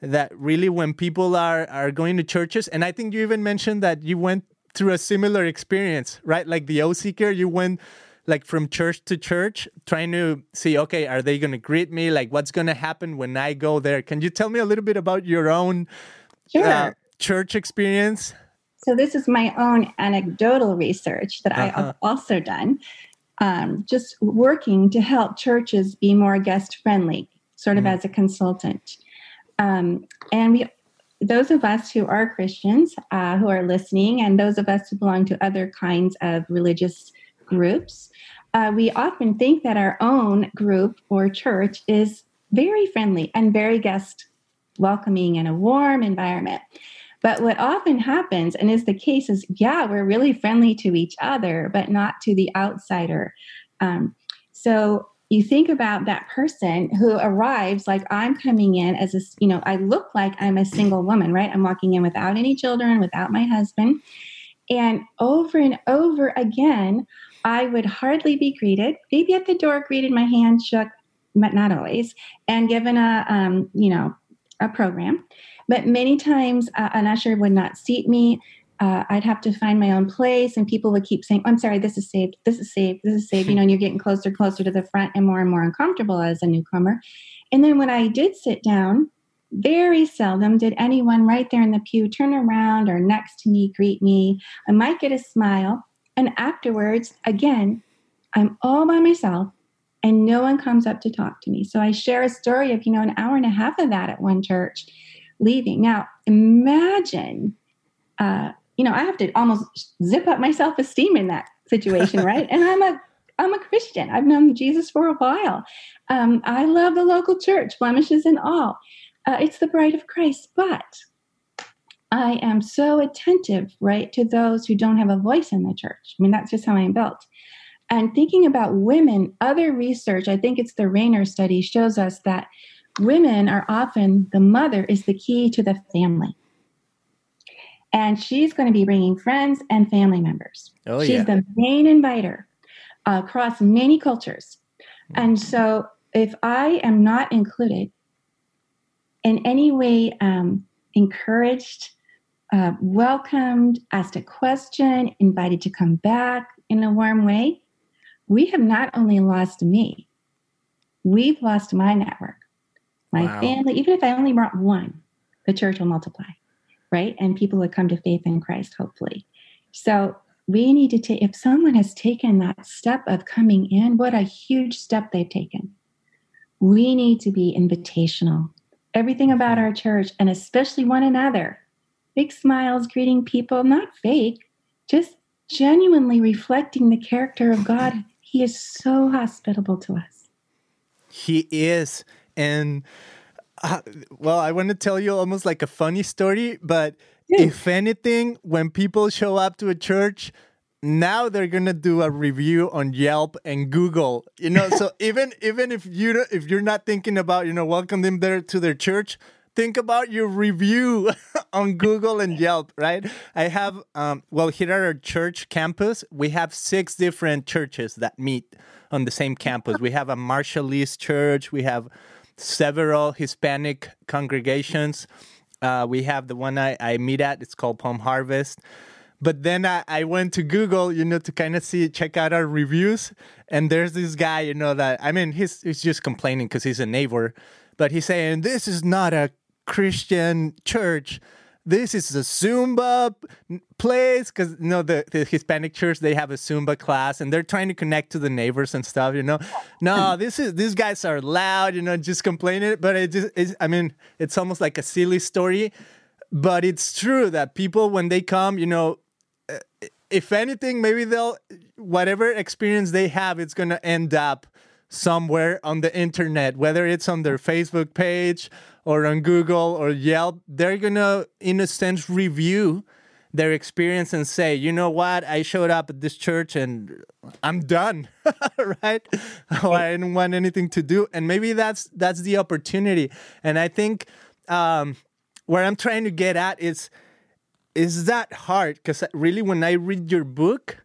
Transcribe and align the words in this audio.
That 0.02 0.38
really, 0.38 0.68
when 0.70 0.94
people 0.94 1.36
are 1.36 1.66
are 1.70 1.92
going 1.92 2.18
to 2.18 2.24
churches, 2.24 2.68
and 2.68 2.84
I 2.84 2.92
think 2.92 3.14
you 3.14 3.22
even 3.22 3.42
mentioned 3.42 3.82
that 3.84 4.04
you 4.04 4.18
went 4.18 4.44
through 4.74 4.92
a 4.92 4.98
similar 4.98 5.46
experience, 5.46 6.20
right? 6.24 6.46
Like 6.46 6.68
the 6.68 6.82
O 6.82 6.92
Seeker, 6.94 7.32
you 7.32 7.48
went 7.48 7.80
like 8.28 8.46
from 8.46 8.68
church 8.68 9.04
to 9.06 9.18
church 9.18 9.68
trying 9.86 10.12
to 10.12 10.44
see 10.54 10.78
okay 10.78 11.08
are 11.08 11.22
they 11.22 11.40
going 11.40 11.52
to 11.52 11.58
greet 11.58 11.92
me 11.92 12.12
like 12.12 12.32
what's 12.32 12.52
going 12.52 12.68
to 12.68 12.74
happen 12.74 13.18
when 13.18 13.38
i 13.38 13.54
go 13.54 13.80
there 13.80 14.02
can 14.02 14.22
you 14.22 14.30
tell 14.30 14.50
me 14.50 14.60
a 14.60 14.66
little 14.66 14.84
bit 14.84 14.98
about 14.98 15.26
your 15.26 15.50
own 15.50 15.88
sure. 16.52 16.66
uh, 16.66 16.92
church 17.20 17.56
experience? 17.56 18.34
So 18.78 18.96
this 18.96 19.16
is 19.16 19.28
my 19.28 19.54
own 19.58 19.92
anecdotal 19.98 20.76
research 20.76 21.44
that 21.44 21.52
uh-huh. 21.52 21.62
I 21.62 21.68
have 21.68 21.96
also 22.02 22.40
done, 22.40 22.80
um, 23.42 23.86
just 23.88 24.16
working 24.22 24.90
to 24.92 25.02
help 25.02 25.38
churches 25.38 25.96
be 25.96 26.14
more 26.14 26.40
guest 26.40 26.78
friendly, 26.84 27.30
sort 27.56 27.78
of 27.78 27.84
mm. 27.84 27.94
as 27.94 28.06
a 28.06 28.10
consultant. 28.10 28.98
Um, 29.60 30.06
and 30.32 30.54
we, 30.54 30.68
those 31.20 31.50
of 31.50 31.64
us 31.64 31.92
who 31.92 32.06
are 32.06 32.34
Christians, 32.34 32.96
uh, 33.12 33.38
who 33.38 33.50
are 33.50 33.64
listening, 33.64 34.22
and 34.22 34.40
those 34.40 34.60
of 34.60 34.70
us 34.70 34.90
who 34.90 34.98
belong 34.98 35.26
to 35.26 35.44
other 35.44 35.72
kinds 35.72 36.16
of 36.22 36.46
religious 36.48 37.12
groups, 37.48 38.12
uh, 38.54 38.72
we 38.76 38.92
often 38.92 39.38
think 39.38 39.64
that 39.64 39.78
our 39.78 39.98
own 40.02 40.52
group 40.56 41.00
or 41.10 41.30
church 41.30 41.82
is 41.88 42.24
very 42.52 42.86
friendly 42.88 43.32
and 43.36 43.54
very 43.54 43.80
guest 43.80 44.26
welcoming 44.80 45.38
and 45.38 45.48
a 45.48 45.54
warm 45.54 46.04
environment. 46.04 46.62
But 47.24 47.42
what 47.42 47.60
often 47.60 48.00
happens 48.00 48.56
and 48.56 48.70
is 48.70 48.86
the 48.86 48.94
case 48.94 49.30
is, 49.30 49.46
yeah, 49.50 49.86
we're 49.86 50.06
really 50.06 50.34
friendly 50.34 50.76
to 50.76 50.96
each 50.96 51.16
other, 51.20 51.70
but 51.74 51.90
not 51.90 52.16
to 52.24 52.36
the 52.36 52.50
outsider. 52.56 53.34
Um, 53.82 54.16
so 54.52 55.08
you 55.30 55.44
think 55.44 55.68
about 55.68 56.06
that 56.06 56.28
person 56.30 56.94
who 56.96 57.18
arrives 57.18 57.88
like 57.88 58.06
I'm 58.10 58.36
coming 58.38 58.76
in 58.76 58.96
as 58.96 59.14
a, 59.14 59.20
you 59.40 59.48
know, 59.48 59.62
I 59.66 59.76
look 59.76 60.08
like 60.16 60.34
I'm 60.40 60.58
a 60.58 60.66
single 60.66 61.04
woman, 61.04 61.34
right? 61.34 61.50
I'm 61.52 61.64
walking 61.64 61.96
in 61.96 62.02
without 62.02 62.38
any 62.38 62.56
children, 62.56 63.00
without 63.00 63.32
my 63.32 63.44
husband. 63.44 64.02
And 64.70 65.02
over 65.20 65.58
and 65.58 65.80
over 65.88 66.34
again, 66.38 67.06
I 67.48 67.68
would 67.68 67.86
hardly 67.86 68.36
be 68.36 68.58
greeted, 68.60 68.98
maybe 69.10 69.34
at 69.34 69.46
the 69.46 69.56
door, 69.56 69.86
greeted, 69.88 70.12
my 70.12 70.26
hand 70.26 70.62
shook, 70.62 70.90
but 71.34 71.54
not 71.54 71.72
always, 71.72 72.14
and 72.50 72.68
given 72.68 72.98
a, 72.98 73.26
um, 73.30 73.70
you 73.74 73.90
know, 73.90 74.14
a 74.60 74.68
program. 74.68 75.24
But 75.70 75.88
many 75.88 76.18
times, 76.18 76.70
uh, 76.76 76.90
an 76.94 77.08
usher 77.08 77.38
would 77.38 77.54
not 77.54 77.78
seat 77.78 78.10
me. 78.10 78.42
Uh, 78.82 79.06
I'd 79.10 79.24
have 79.24 79.40
to 79.42 79.54
find 79.54 79.80
my 79.80 79.92
own 79.92 80.10
place, 80.10 80.58
and 80.58 80.68
people 80.68 80.92
would 80.92 81.06
keep 81.06 81.24
saying, 81.24 81.42
"I'm 81.46 81.58
sorry, 81.58 81.80
this 81.80 81.98
is 81.98 82.10
saved. 82.12 82.36
This 82.44 82.60
is 82.60 82.74
saved. 82.74 83.00
This 83.06 83.14
is 83.14 83.30
saved." 83.30 83.48
You 83.48 83.56
know, 83.56 83.62
and 83.62 83.72
you're 83.72 83.80
getting 83.80 83.98
closer, 83.98 84.28
and 84.28 84.38
closer 84.38 84.66
to 84.66 84.72
the 84.72 84.84
front, 84.84 85.14
and 85.16 85.26
more 85.26 85.40
and 85.40 85.50
more 85.50 85.64
uncomfortable 85.64 86.22
as 86.22 86.44
a 86.44 86.48
newcomer. 86.48 87.00
And 87.54 87.64
then 87.64 87.78
when 87.78 87.90
I 87.90 88.10
did 88.10 88.36
sit 88.36 88.62
down, 88.62 89.10
very 89.54 90.06
seldom 90.06 90.58
did 90.58 90.74
anyone 90.78 91.26
right 91.26 91.50
there 91.50 91.62
in 91.62 91.72
the 91.72 91.80
pew 91.90 92.10
turn 92.10 92.34
around 92.34 92.90
or 92.90 93.00
next 93.00 93.40
to 93.44 93.50
me 93.50 93.72
greet 93.78 94.02
me. 94.02 94.42
I 94.68 94.74
might 94.74 95.00
get 95.00 95.14
a 95.14 95.20
smile, 95.20 95.87
and 96.18 96.32
afterwards, 96.38 97.14
again, 97.26 97.84
I'm 98.34 98.58
all 98.62 98.86
by 98.86 99.00
myself 99.00 99.50
and 100.04 100.26
no 100.26 100.42
one 100.42 100.58
comes 100.58 100.86
up 100.86 101.00
to 101.02 101.12
talk 101.12 101.42
to 101.42 101.52
me. 101.52 101.64
So 101.64 101.80
I 101.80 101.92
share 101.92 102.24
a 102.24 102.30
story 102.30 102.74
of, 102.74 102.86
you 102.86 102.92
know, 102.92 103.02
an 103.02 103.14
hour 103.18 103.36
and 103.36 103.46
a 103.46 103.50
half 103.50 103.78
of 103.80 103.90
that 103.92 104.10
at 104.10 104.22
one 104.22 104.42
church 104.42 104.88
leaving. 105.40 105.82
Now, 105.82 106.08
imagine, 106.26 107.56
uh, 108.20 108.52
you 108.78 108.84
know, 108.84 108.94
I 108.94 109.04
have 109.04 109.18
to 109.18 109.32
almost 109.34 109.66
zip 110.04 110.28
up 110.28 110.40
my 110.40 110.52
self 110.52 110.78
esteem 110.80 111.16
in 111.16 111.28
that 111.28 111.48
situation, 111.68 112.20
right? 112.24 112.48
and 112.50 112.64
I'm 112.64 112.82
a 112.82 113.02
I'm 113.40 113.54
a 113.54 113.60
Christian. 113.60 114.10
I've 114.10 114.26
known 114.26 114.56
Jesus 114.56 114.90
for 114.90 115.08
a 115.08 115.14
while. 115.14 115.64
Um, 116.10 116.42
I 116.44 116.66
love 116.66 116.96
the 116.96 117.04
local 117.04 117.40
church, 117.40 117.78
blemishes 117.78 118.26
and 118.26 118.40
all. 118.40 118.80
Uh, 119.28 119.38
it's 119.40 119.60
the 119.60 119.68
bride 119.68 119.94
of 119.94 120.08
Christ, 120.08 120.50
but 120.56 120.82
I 122.12 122.34
am 122.42 122.62
so 122.62 123.00
attentive, 123.00 123.76
right, 123.82 124.12
to 124.14 124.24
those 124.24 124.66
who 124.66 124.76
don't 124.76 124.98
have 124.98 125.10
a 125.10 125.18
voice 125.18 125.52
in 125.52 125.64
the 125.64 125.74
church. 125.74 126.16
I 126.18 126.24
mean, 126.24 126.32
that's 126.32 126.52
just 126.52 126.66
how 126.66 126.76
I'm 126.76 126.94
built. 126.94 127.26
And 127.90 128.14
thinking 128.14 128.46
about 128.46 128.76
women, 128.76 129.34
other 129.42 129.74
research, 129.74 130.28
I 130.28 130.38
think 130.38 130.60
it's 130.60 130.74
the 130.74 130.90
Rainer 130.90 131.26
study, 131.26 131.62
shows 131.62 131.98
us 131.98 132.20
that 132.20 132.48
women 133.00 133.48
are 133.48 133.66
often 133.70 134.28
the 134.32 134.40
mother 134.40 134.86
is 134.86 135.06
the 135.06 135.14
key 135.14 135.50
to 135.52 135.64
the 135.64 135.82
family. 135.94 136.36
And 137.94 138.22
she's 138.22 138.54
going 138.54 138.68
to 138.68 138.74
be 138.74 138.86
bringing 138.86 139.18
friends 139.18 139.62
and 139.70 139.90
family 139.90 140.20
members. 140.20 140.72
Oh, 140.86 141.00
she's 141.02 141.10
yeah. 141.10 141.24
the 141.24 141.44
main 141.56 141.88
inviter 141.88 142.48
uh, 143.06 143.22
across 143.24 143.62
many 143.62 144.00
cultures. 144.00 144.58
Mm-hmm. 145.12 145.24
And 145.24 145.40
so 145.40 145.88
if 146.14 146.36
I 146.44 146.82
am 146.84 147.04
not 147.04 147.32
included, 147.32 147.92
in 149.24 149.46
any 149.46 149.72
way 149.72 150.16
um, 150.22 150.66
encouraged, 150.94 151.92
uh, 152.54 152.74
welcomed, 152.82 153.80
asked 153.92 154.16
a 154.16 154.22
question, 154.22 155.16
invited 155.20 155.62
to 155.62 155.70
come 155.70 155.96
back 155.96 156.50
in 156.70 156.84
a 156.84 156.92
warm 156.92 157.26
way, 157.26 157.62
we 158.28 158.48
have 158.48 158.62
not 158.62 158.90
only 158.94 159.20
lost 159.20 159.62
me, 159.62 160.08
we've 161.04 161.42
lost 161.42 161.74
my 161.74 161.94
network, 161.94 162.38
my 163.12 163.24
wow. 163.26 163.42
family. 163.42 163.74
Even 163.74 163.94
if 163.94 164.04
I 164.04 164.12
only 164.12 164.34
brought 164.34 164.58
one, 164.58 165.02
the 165.46 165.54
church 165.54 165.80
will 165.80 165.88
multiply, 165.88 166.26
right? 166.92 167.16
And 167.20 167.36
people 167.36 167.60
will 167.60 167.70
come 167.70 167.88
to 167.90 168.02
faith 168.02 168.22
in 168.26 168.42
Christ, 168.42 168.76
hopefully. 168.78 169.26
So 169.72 170.16
we 170.48 170.74
need 170.74 170.92
to 170.92 171.00
take, 171.00 171.22
if 171.22 171.36
someone 171.36 171.76
has 171.76 171.94
taken 171.94 172.40
that 172.40 172.66
step 172.66 173.04
of 173.08 173.26
coming 173.26 173.70
in, 173.72 173.98
what 173.98 174.14
a 174.14 174.22
huge 174.22 174.78
step 174.78 175.12
they've 175.12 175.30
taken. 175.30 175.74
We 176.60 176.96
need 176.96 177.20
to 177.22 177.32
be 177.32 177.56
invitational. 177.58 178.52
Everything 178.94 179.32
about 179.32 179.60
our 179.60 179.74
church, 179.74 180.12
and 180.20 180.30
especially 180.30 180.86
one 180.86 181.04
another, 181.04 181.60
big 182.18 182.34
smiles, 182.34 182.88
greeting 182.88 183.24
people, 183.24 183.64
not 183.64 183.96
fake, 183.96 184.50
just 184.90 185.16
genuinely 185.50 186.20
reflecting 186.20 186.90
the 186.90 186.98
character 186.98 187.52
of 187.52 187.64
God 187.64 187.94
he 188.20 188.44
is 188.44 188.60
so 188.60 189.10
hospitable 189.10 189.78
to 189.78 189.96
us. 189.96 190.28
He 191.10 191.48
is. 191.50 192.04
And 192.36 192.84
uh, 193.64 193.82
well, 194.12 194.38
I 194.38 194.52
want 194.52 194.68
to 194.70 194.76
tell 194.76 195.00
you 195.00 195.14
almost 195.14 195.46
like 195.46 195.62
a 195.62 195.68
funny 195.68 196.04
story, 196.04 196.60
but 196.62 196.96
if 197.30 197.68
anything, 197.68 198.38
when 198.42 198.70
people 198.70 199.10
show 199.10 199.38
up 199.38 199.56
to 199.58 199.70
a 199.70 199.76
church, 199.76 200.34
now 200.84 201.30
they're 201.30 201.48
gonna 201.48 201.74
do 201.74 202.02
a 202.02 202.12
review 202.12 202.70
on 202.72 202.94
Yelp 202.94 203.38
and 203.46 203.70
Google. 203.70 204.26
You 204.40 204.50
know, 204.50 204.70
so 204.70 204.92
even 205.00 205.34
even 205.42 205.72
if 205.72 205.86
you 205.86 206.26
if 206.32 206.50
you're 206.50 206.62
not 206.62 206.86
thinking 206.86 207.18
about 207.18 207.48
you 207.48 207.54
know 207.54 207.66
welcome 207.66 208.02
them 208.02 208.20
there 208.20 208.42
to 208.42 208.60
their 208.60 208.76
church, 208.76 209.18
think 209.58 209.76
about 209.76 210.12
your 210.12 210.28
review 210.28 211.10
on 211.52 211.74
Google 211.74 212.20
and 212.20 212.40
Yelp, 212.40 212.72
right? 212.78 213.04
I 213.34 213.46
have, 213.46 213.82
um, 213.96 214.22
well, 214.30 214.50
here 214.50 214.72
at 214.72 214.80
our 214.80 214.94
church 214.94 215.50
campus, 215.50 216.04
we 216.12 216.30
have 216.30 216.54
six 216.54 216.94
different 216.94 217.48
churches 217.48 217.96
that 217.96 218.20
meet 218.20 218.56
on 218.92 219.06
the 219.06 219.10
same 219.10 219.34
campus. 219.36 219.80
We 219.80 219.90
have 219.92 220.10
a 220.10 220.16
Marshallese 220.16 220.96
church, 220.96 221.52
we 221.52 221.64
have 221.64 221.88
several 222.38 223.14
Hispanic 223.14 223.90
congregations. 224.06 225.08
Uh, 225.60 225.88
we 225.90 226.04
have 226.04 226.28
the 226.28 226.36
one 226.36 226.60
I, 226.60 226.78
I 226.80 227.00
meet 227.00 227.20
at, 227.20 227.42
it's 227.42 227.56
called 227.56 227.80
Palm 227.80 227.98
Harvest. 227.98 228.60
But 229.20 229.42
then 229.42 229.66
I, 229.66 229.84
I 229.88 230.04
went 230.04 230.34
to 230.34 230.44
Google, 230.44 230.94
you 230.94 231.04
know, 231.04 231.18
to 231.18 231.32
kind 231.32 231.56
of 231.56 231.64
see, 231.64 231.90
check 231.90 232.16
out 232.16 232.32
our 232.32 232.46
reviews. 232.46 233.12
And 233.48 233.72
there's 233.72 233.94
this 233.94 234.14
guy, 234.14 234.42
you 234.42 234.54
know, 234.54 234.76
that, 234.76 235.00
I 235.02 235.12
mean, 235.12 235.32
he's, 235.32 235.64
he's 235.64 235.82
just 235.82 236.04
complaining 236.04 236.46
because 236.46 236.62
he's 236.62 236.80
a 236.80 236.86
neighbor 236.86 237.34
but 237.78 237.92
he's 237.92 238.06
saying 238.06 238.42
this 238.42 238.68
is 238.68 238.84
not 238.84 239.14
a 239.14 239.30
Christian 239.68 240.54
church. 240.66 241.20
This 241.66 241.94
is 241.94 242.16
a 242.16 242.20
Zumba 242.20 243.14
place 243.78 244.32
because 244.32 244.52
you 244.52 244.70
know 244.70 244.82
the, 244.82 245.04
the 245.12 245.26
Hispanic 245.26 245.74
church 245.74 246.00
they 246.00 246.14
have 246.14 246.32
a 246.32 246.36
Zumba 246.36 246.80
class 246.80 247.20
and 247.20 247.32
they're 247.32 247.44
trying 247.44 247.68
to 247.68 247.74
connect 247.74 248.14
to 248.14 248.20
the 248.20 248.30
neighbors 248.30 248.74
and 248.74 248.86
stuff. 248.86 249.14
You 249.14 249.24
know, 249.24 249.38
no, 249.82 250.16
this 250.16 250.40
is 250.40 250.56
these 250.56 250.74
guys 250.76 251.04
are 251.04 251.20
loud. 251.20 251.76
You 251.76 251.82
know, 251.82 251.98
just 251.98 252.24
complaining. 252.24 252.78
But 252.80 252.96
it 252.96 253.12
just 253.12 253.28
is. 253.36 253.56
I 253.60 253.68
mean, 253.68 253.94
it's 254.18 254.38
almost 254.38 254.62
like 254.62 254.78
a 254.78 254.82
silly 254.82 255.20
story, 255.20 255.74
but 256.32 256.64
it's 256.64 256.98
true 256.98 257.30
that 257.32 257.54
people 257.54 257.90
when 257.90 258.08
they 258.08 258.22
come, 258.22 258.58
you 258.58 258.66
know, 258.66 259.00
eh, 259.50 259.60
if 260.10 260.32
anything, 260.32 260.82
maybe 260.82 261.04
they'll 261.04 261.38
whatever 261.76 262.32
experience 262.32 262.92
they 262.92 263.10
have, 263.10 263.40
it's 263.42 263.54
gonna 263.54 263.82
end 263.84 264.14
up 264.14 264.48
somewhere 264.90 265.60
on 265.64 265.82
the 265.82 265.96
internet, 265.96 266.58
whether 266.58 266.86
it's 266.86 267.10
on 267.10 267.24
their 267.24 267.38
Facebook 267.38 267.94
page 267.94 268.50
or 268.86 269.06
on 269.06 269.22
Google 269.22 269.76
or 269.78 269.90
Yelp, 269.90 270.40
they're 270.48 270.78
gonna, 270.78 271.26
in 271.40 271.60
a 271.60 271.68
sense, 271.68 272.10
review 272.10 272.84
their 273.34 273.52
experience 273.52 274.14
and 274.14 274.28
say, 274.28 274.56
you 274.56 274.72
know 274.72 274.90
what, 274.90 275.24
I 275.24 275.42
showed 275.42 275.70
up 275.70 275.90
at 275.90 276.02
this 276.02 276.16
church 276.16 276.56
and 276.56 277.04
I'm 277.44 277.60
done, 277.62 278.08
right? 278.84 279.06
Oh, 279.64 279.72
I 279.72 279.92
didn't 279.92 280.14
want 280.14 280.34
anything 280.34 280.70
to 280.70 280.84
do, 280.84 281.08
and 281.14 281.28
maybe 281.28 281.54
that's 281.54 281.90
that's 281.94 282.22
the 282.22 282.38
opportunity. 282.38 283.12
And 283.44 283.60
I 283.60 283.68
think 283.68 284.06
um, 284.48 284.96
where 285.46 285.64
I'm 285.64 285.76
trying 285.76 286.06
to 286.06 286.12
get 286.12 286.36
at 286.36 286.62
is 286.62 286.90
is 287.76 288.06
that 288.06 288.34
hard? 288.34 288.78
Because 288.78 289.04
really, 289.14 289.42
when 289.42 289.64
I 289.64 289.74
read 289.74 290.12
your 290.12 290.24
book, 290.24 290.84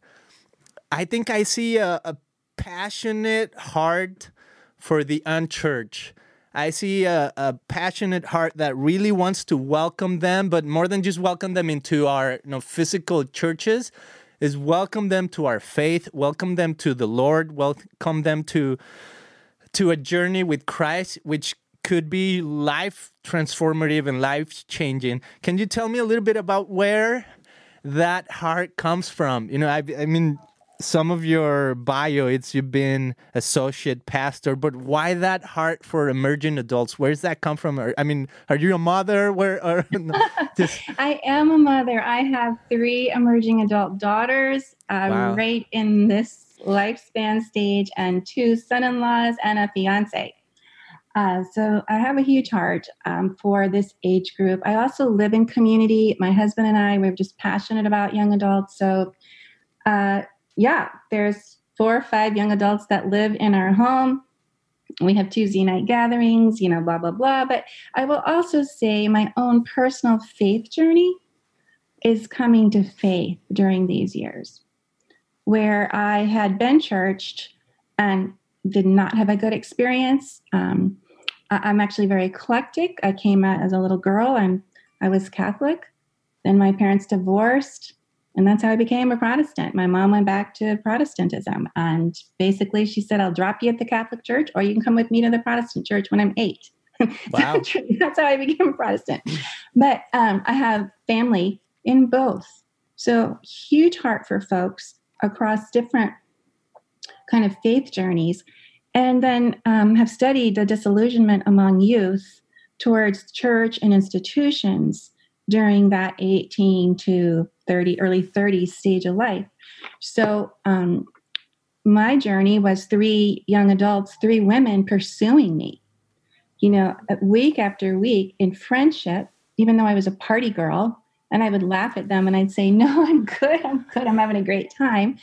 I 0.90 1.04
think 1.06 1.30
I 1.30 1.42
see 1.42 1.78
a, 1.78 2.00
a 2.04 2.16
passionate 2.56 3.54
heart 3.54 4.30
for 4.78 5.04
the 5.04 5.22
unchurched. 5.24 6.12
I 6.54 6.70
see 6.70 7.04
a, 7.04 7.32
a, 7.36 7.54
passionate 7.68 8.26
heart 8.26 8.52
that 8.56 8.76
really 8.76 9.12
wants 9.12 9.44
to 9.46 9.56
welcome 9.56 10.18
them, 10.18 10.48
but 10.50 10.64
more 10.64 10.86
than 10.86 11.02
just 11.02 11.18
welcome 11.18 11.54
them 11.54 11.70
into 11.70 12.06
our 12.06 12.32
you 12.32 12.50
know, 12.50 12.60
physical 12.60 13.24
churches, 13.24 13.90
is 14.38 14.56
welcome 14.56 15.08
them 15.08 15.28
to 15.30 15.46
our 15.46 15.60
faith, 15.60 16.08
welcome 16.12 16.56
them 16.56 16.74
to 16.74 16.94
the 16.94 17.06
Lord, 17.06 17.56
welcome 17.56 18.22
them 18.22 18.44
to 18.44 18.76
to 19.72 19.90
a 19.90 19.96
journey 19.96 20.42
with 20.42 20.66
Christ, 20.66 21.18
which 21.22 21.54
could 21.82 22.10
be 22.10 22.42
life 22.42 23.12
transformative 23.24 24.06
and 24.06 24.20
life 24.20 24.66
changing. 24.66 25.20
Can 25.42 25.58
you 25.58 25.66
tell 25.66 25.88
me 25.88 25.98
a 25.98 26.04
little 26.04 26.24
bit 26.24 26.36
about 26.36 26.68
where 26.68 27.24
that 27.82 28.30
heart 28.30 28.76
comes 28.76 29.08
from? 29.08 29.48
You 29.48 29.58
know, 29.58 29.68
I, 29.68 29.82
I 29.98 30.06
mean, 30.06 30.38
some 30.82 31.10
of 31.10 31.24
your 31.24 31.74
bio 31.74 32.26
it's 32.26 32.54
you've 32.54 32.70
been 32.70 33.14
associate 33.34 34.04
pastor 34.06 34.56
but 34.56 34.74
why 34.76 35.14
that 35.14 35.44
heart 35.44 35.84
for 35.84 36.08
emerging 36.08 36.58
adults 36.58 36.98
where 36.98 37.10
does 37.10 37.20
that 37.20 37.40
come 37.40 37.56
from 37.56 37.92
i 37.96 38.02
mean 38.02 38.28
are 38.48 38.56
you 38.56 38.74
a 38.74 38.78
mother 38.78 39.32
where 39.32 39.64
or 39.64 39.86
just... 40.56 40.80
i 40.98 41.20
am 41.24 41.50
a 41.50 41.58
mother 41.58 42.00
i 42.02 42.20
have 42.20 42.56
three 42.68 43.10
emerging 43.10 43.60
adult 43.60 43.98
daughters 43.98 44.74
um, 44.88 45.10
wow. 45.10 45.34
right 45.34 45.66
in 45.72 46.08
this 46.08 46.58
lifespan 46.66 47.42
stage 47.42 47.90
and 47.96 48.26
two 48.26 48.56
son-in-laws 48.56 49.36
and 49.42 49.58
a 49.58 49.70
fiance 49.74 50.34
uh, 51.14 51.42
so 51.52 51.82
I 51.90 51.98
have 51.98 52.16
a 52.16 52.22
huge 52.22 52.48
heart 52.48 52.86
um, 53.04 53.36
for 53.38 53.68
this 53.68 53.92
age 54.02 54.34
group. 54.34 54.62
I 54.64 54.76
also 54.76 55.10
live 55.10 55.34
in 55.34 55.44
community. 55.44 56.16
My 56.18 56.32
husband 56.32 56.66
and 56.66 56.78
I, 56.78 56.96
we're 56.96 57.12
just 57.12 57.36
passionate 57.36 57.84
about 57.84 58.14
young 58.14 58.32
adults. 58.32 58.78
So 58.78 59.12
uh, 59.84 60.22
yeah, 60.56 60.88
there's 61.10 61.58
four 61.76 61.96
or 61.96 62.02
five 62.02 62.36
young 62.36 62.52
adults 62.52 62.86
that 62.86 63.08
live 63.08 63.36
in 63.40 63.54
our 63.54 63.72
home. 63.72 64.22
We 65.00 65.14
have 65.14 65.30
Tuesday 65.30 65.64
night 65.64 65.86
gatherings, 65.86 66.60
you 66.60 66.68
know, 66.68 66.82
blah, 66.82 66.98
blah, 66.98 67.12
blah. 67.12 67.46
But 67.46 67.64
I 67.94 68.04
will 68.04 68.22
also 68.26 68.62
say 68.62 69.08
my 69.08 69.32
own 69.36 69.64
personal 69.64 70.18
faith 70.18 70.70
journey 70.70 71.14
is 72.04 72.26
coming 72.26 72.70
to 72.72 72.82
faith 72.82 73.38
during 73.52 73.86
these 73.86 74.14
years 74.14 74.60
where 75.44 75.94
I 75.94 76.18
had 76.20 76.58
been 76.58 76.80
churched 76.80 77.50
and 77.98 78.32
did 78.68 78.86
not 78.86 79.16
have 79.16 79.28
a 79.28 79.36
good 79.36 79.52
experience. 79.52 80.40
Um, 80.52 80.96
I'm 81.50 81.80
actually 81.80 82.06
very 82.06 82.26
eclectic. 82.26 82.98
I 83.02 83.12
came 83.12 83.44
out 83.44 83.60
as 83.60 83.72
a 83.72 83.78
little 83.78 83.98
girl 83.98 84.36
and 84.36 84.62
I 85.00 85.08
was 85.08 85.28
Catholic. 85.28 85.86
Then 86.44 86.58
my 86.58 86.72
parents 86.72 87.06
divorced. 87.06 87.94
And 88.34 88.46
that's 88.46 88.62
how 88.62 88.70
I 88.70 88.76
became 88.76 89.12
a 89.12 89.16
Protestant. 89.16 89.74
My 89.74 89.86
mom 89.86 90.12
went 90.12 90.26
back 90.26 90.54
to 90.54 90.78
Protestantism. 90.78 91.68
And 91.76 92.14
basically, 92.38 92.86
she 92.86 93.00
said, 93.00 93.20
I'll 93.20 93.32
drop 93.32 93.62
you 93.62 93.70
at 93.70 93.78
the 93.78 93.84
Catholic 93.84 94.24
Church, 94.24 94.50
or 94.54 94.62
you 94.62 94.72
can 94.72 94.82
come 94.82 94.94
with 94.94 95.10
me 95.10 95.20
to 95.22 95.30
the 95.30 95.38
Protestant 95.38 95.86
Church 95.86 96.10
when 96.10 96.20
I'm 96.20 96.34
eight. 96.36 96.70
Wow. 97.32 97.60
that's 97.98 98.18
how 98.18 98.26
I 98.26 98.36
became 98.36 98.68
a 98.68 98.72
Protestant. 98.72 99.22
But 99.74 100.02
um, 100.12 100.42
I 100.46 100.52
have 100.52 100.88
family 101.08 101.60
in 101.84 102.06
both. 102.06 102.46
So, 102.94 103.38
huge 103.42 103.98
heart 103.98 104.26
for 104.28 104.40
folks 104.40 104.94
across 105.22 105.70
different 105.70 106.12
kind 107.28 107.44
of 107.44 107.56
faith 107.62 107.90
journeys. 107.90 108.44
And 108.94 109.22
then 109.22 109.60
um, 109.66 109.96
have 109.96 110.08
studied 110.08 110.54
the 110.54 110.66
disillusionment 110.66 111.42
among 111.46 111.80
youth 111.80 112.42
towards 112.78 113.32
church 113.32 113.78
and 113.82 113.92
institutions 113.92 115.10
during 115.48 115.90
that 115.90 116.14
18 116.18 116.96
to 116.96 117.48
30, 117.66 118.00
early 118.00 118.22
30s 118.22 118.68
stage 118.68 119.04
of 119.04 119.16
life. 119.16 119.46
So, 120.00 120.52
um, 120.64 121.06
my 121.84 122.16
journey 122.16 122.60
was 122.60 122.84
three 122.84 123.44
young 123.48 123.70
adults, 123.70 124.16
three 124.20 124.38
women 124.38 124.84
pursuing 124.84 125.56
me, 125.56 125.82
you 126.60 126.70
know, 126.70 126.94
week 127.20 127.58
after 127.58 127.98
week 127.98 128.36
in 128.38 128.54
friendship, 128.54 129.28
even 129.56 129.76
though 129.76 129.86
I 129.86 129.94
was 129.94 130.06
a 130.06 130.12
party 130.12 130.50
girl. 130.50 130.96
And 131.32 131.42
I 131.42 131.50
would 131.50 131.62
laugh 131.62 131.96
at 131.96 132.08
them 132.08 132.26
and 132.26 132.36
I'd 132.36 132.52
say, 132.52 132.70
No, 132.70 133.04
I'm 133.04 133.24
good. 133.24 133.64
I'm 133.64 133.84
good. 133.92 134.06
I'm 134.06 134.18
having 134.18 134.36
a 134.36 134.44
great 134.44 134.72
time. 134.76 135.18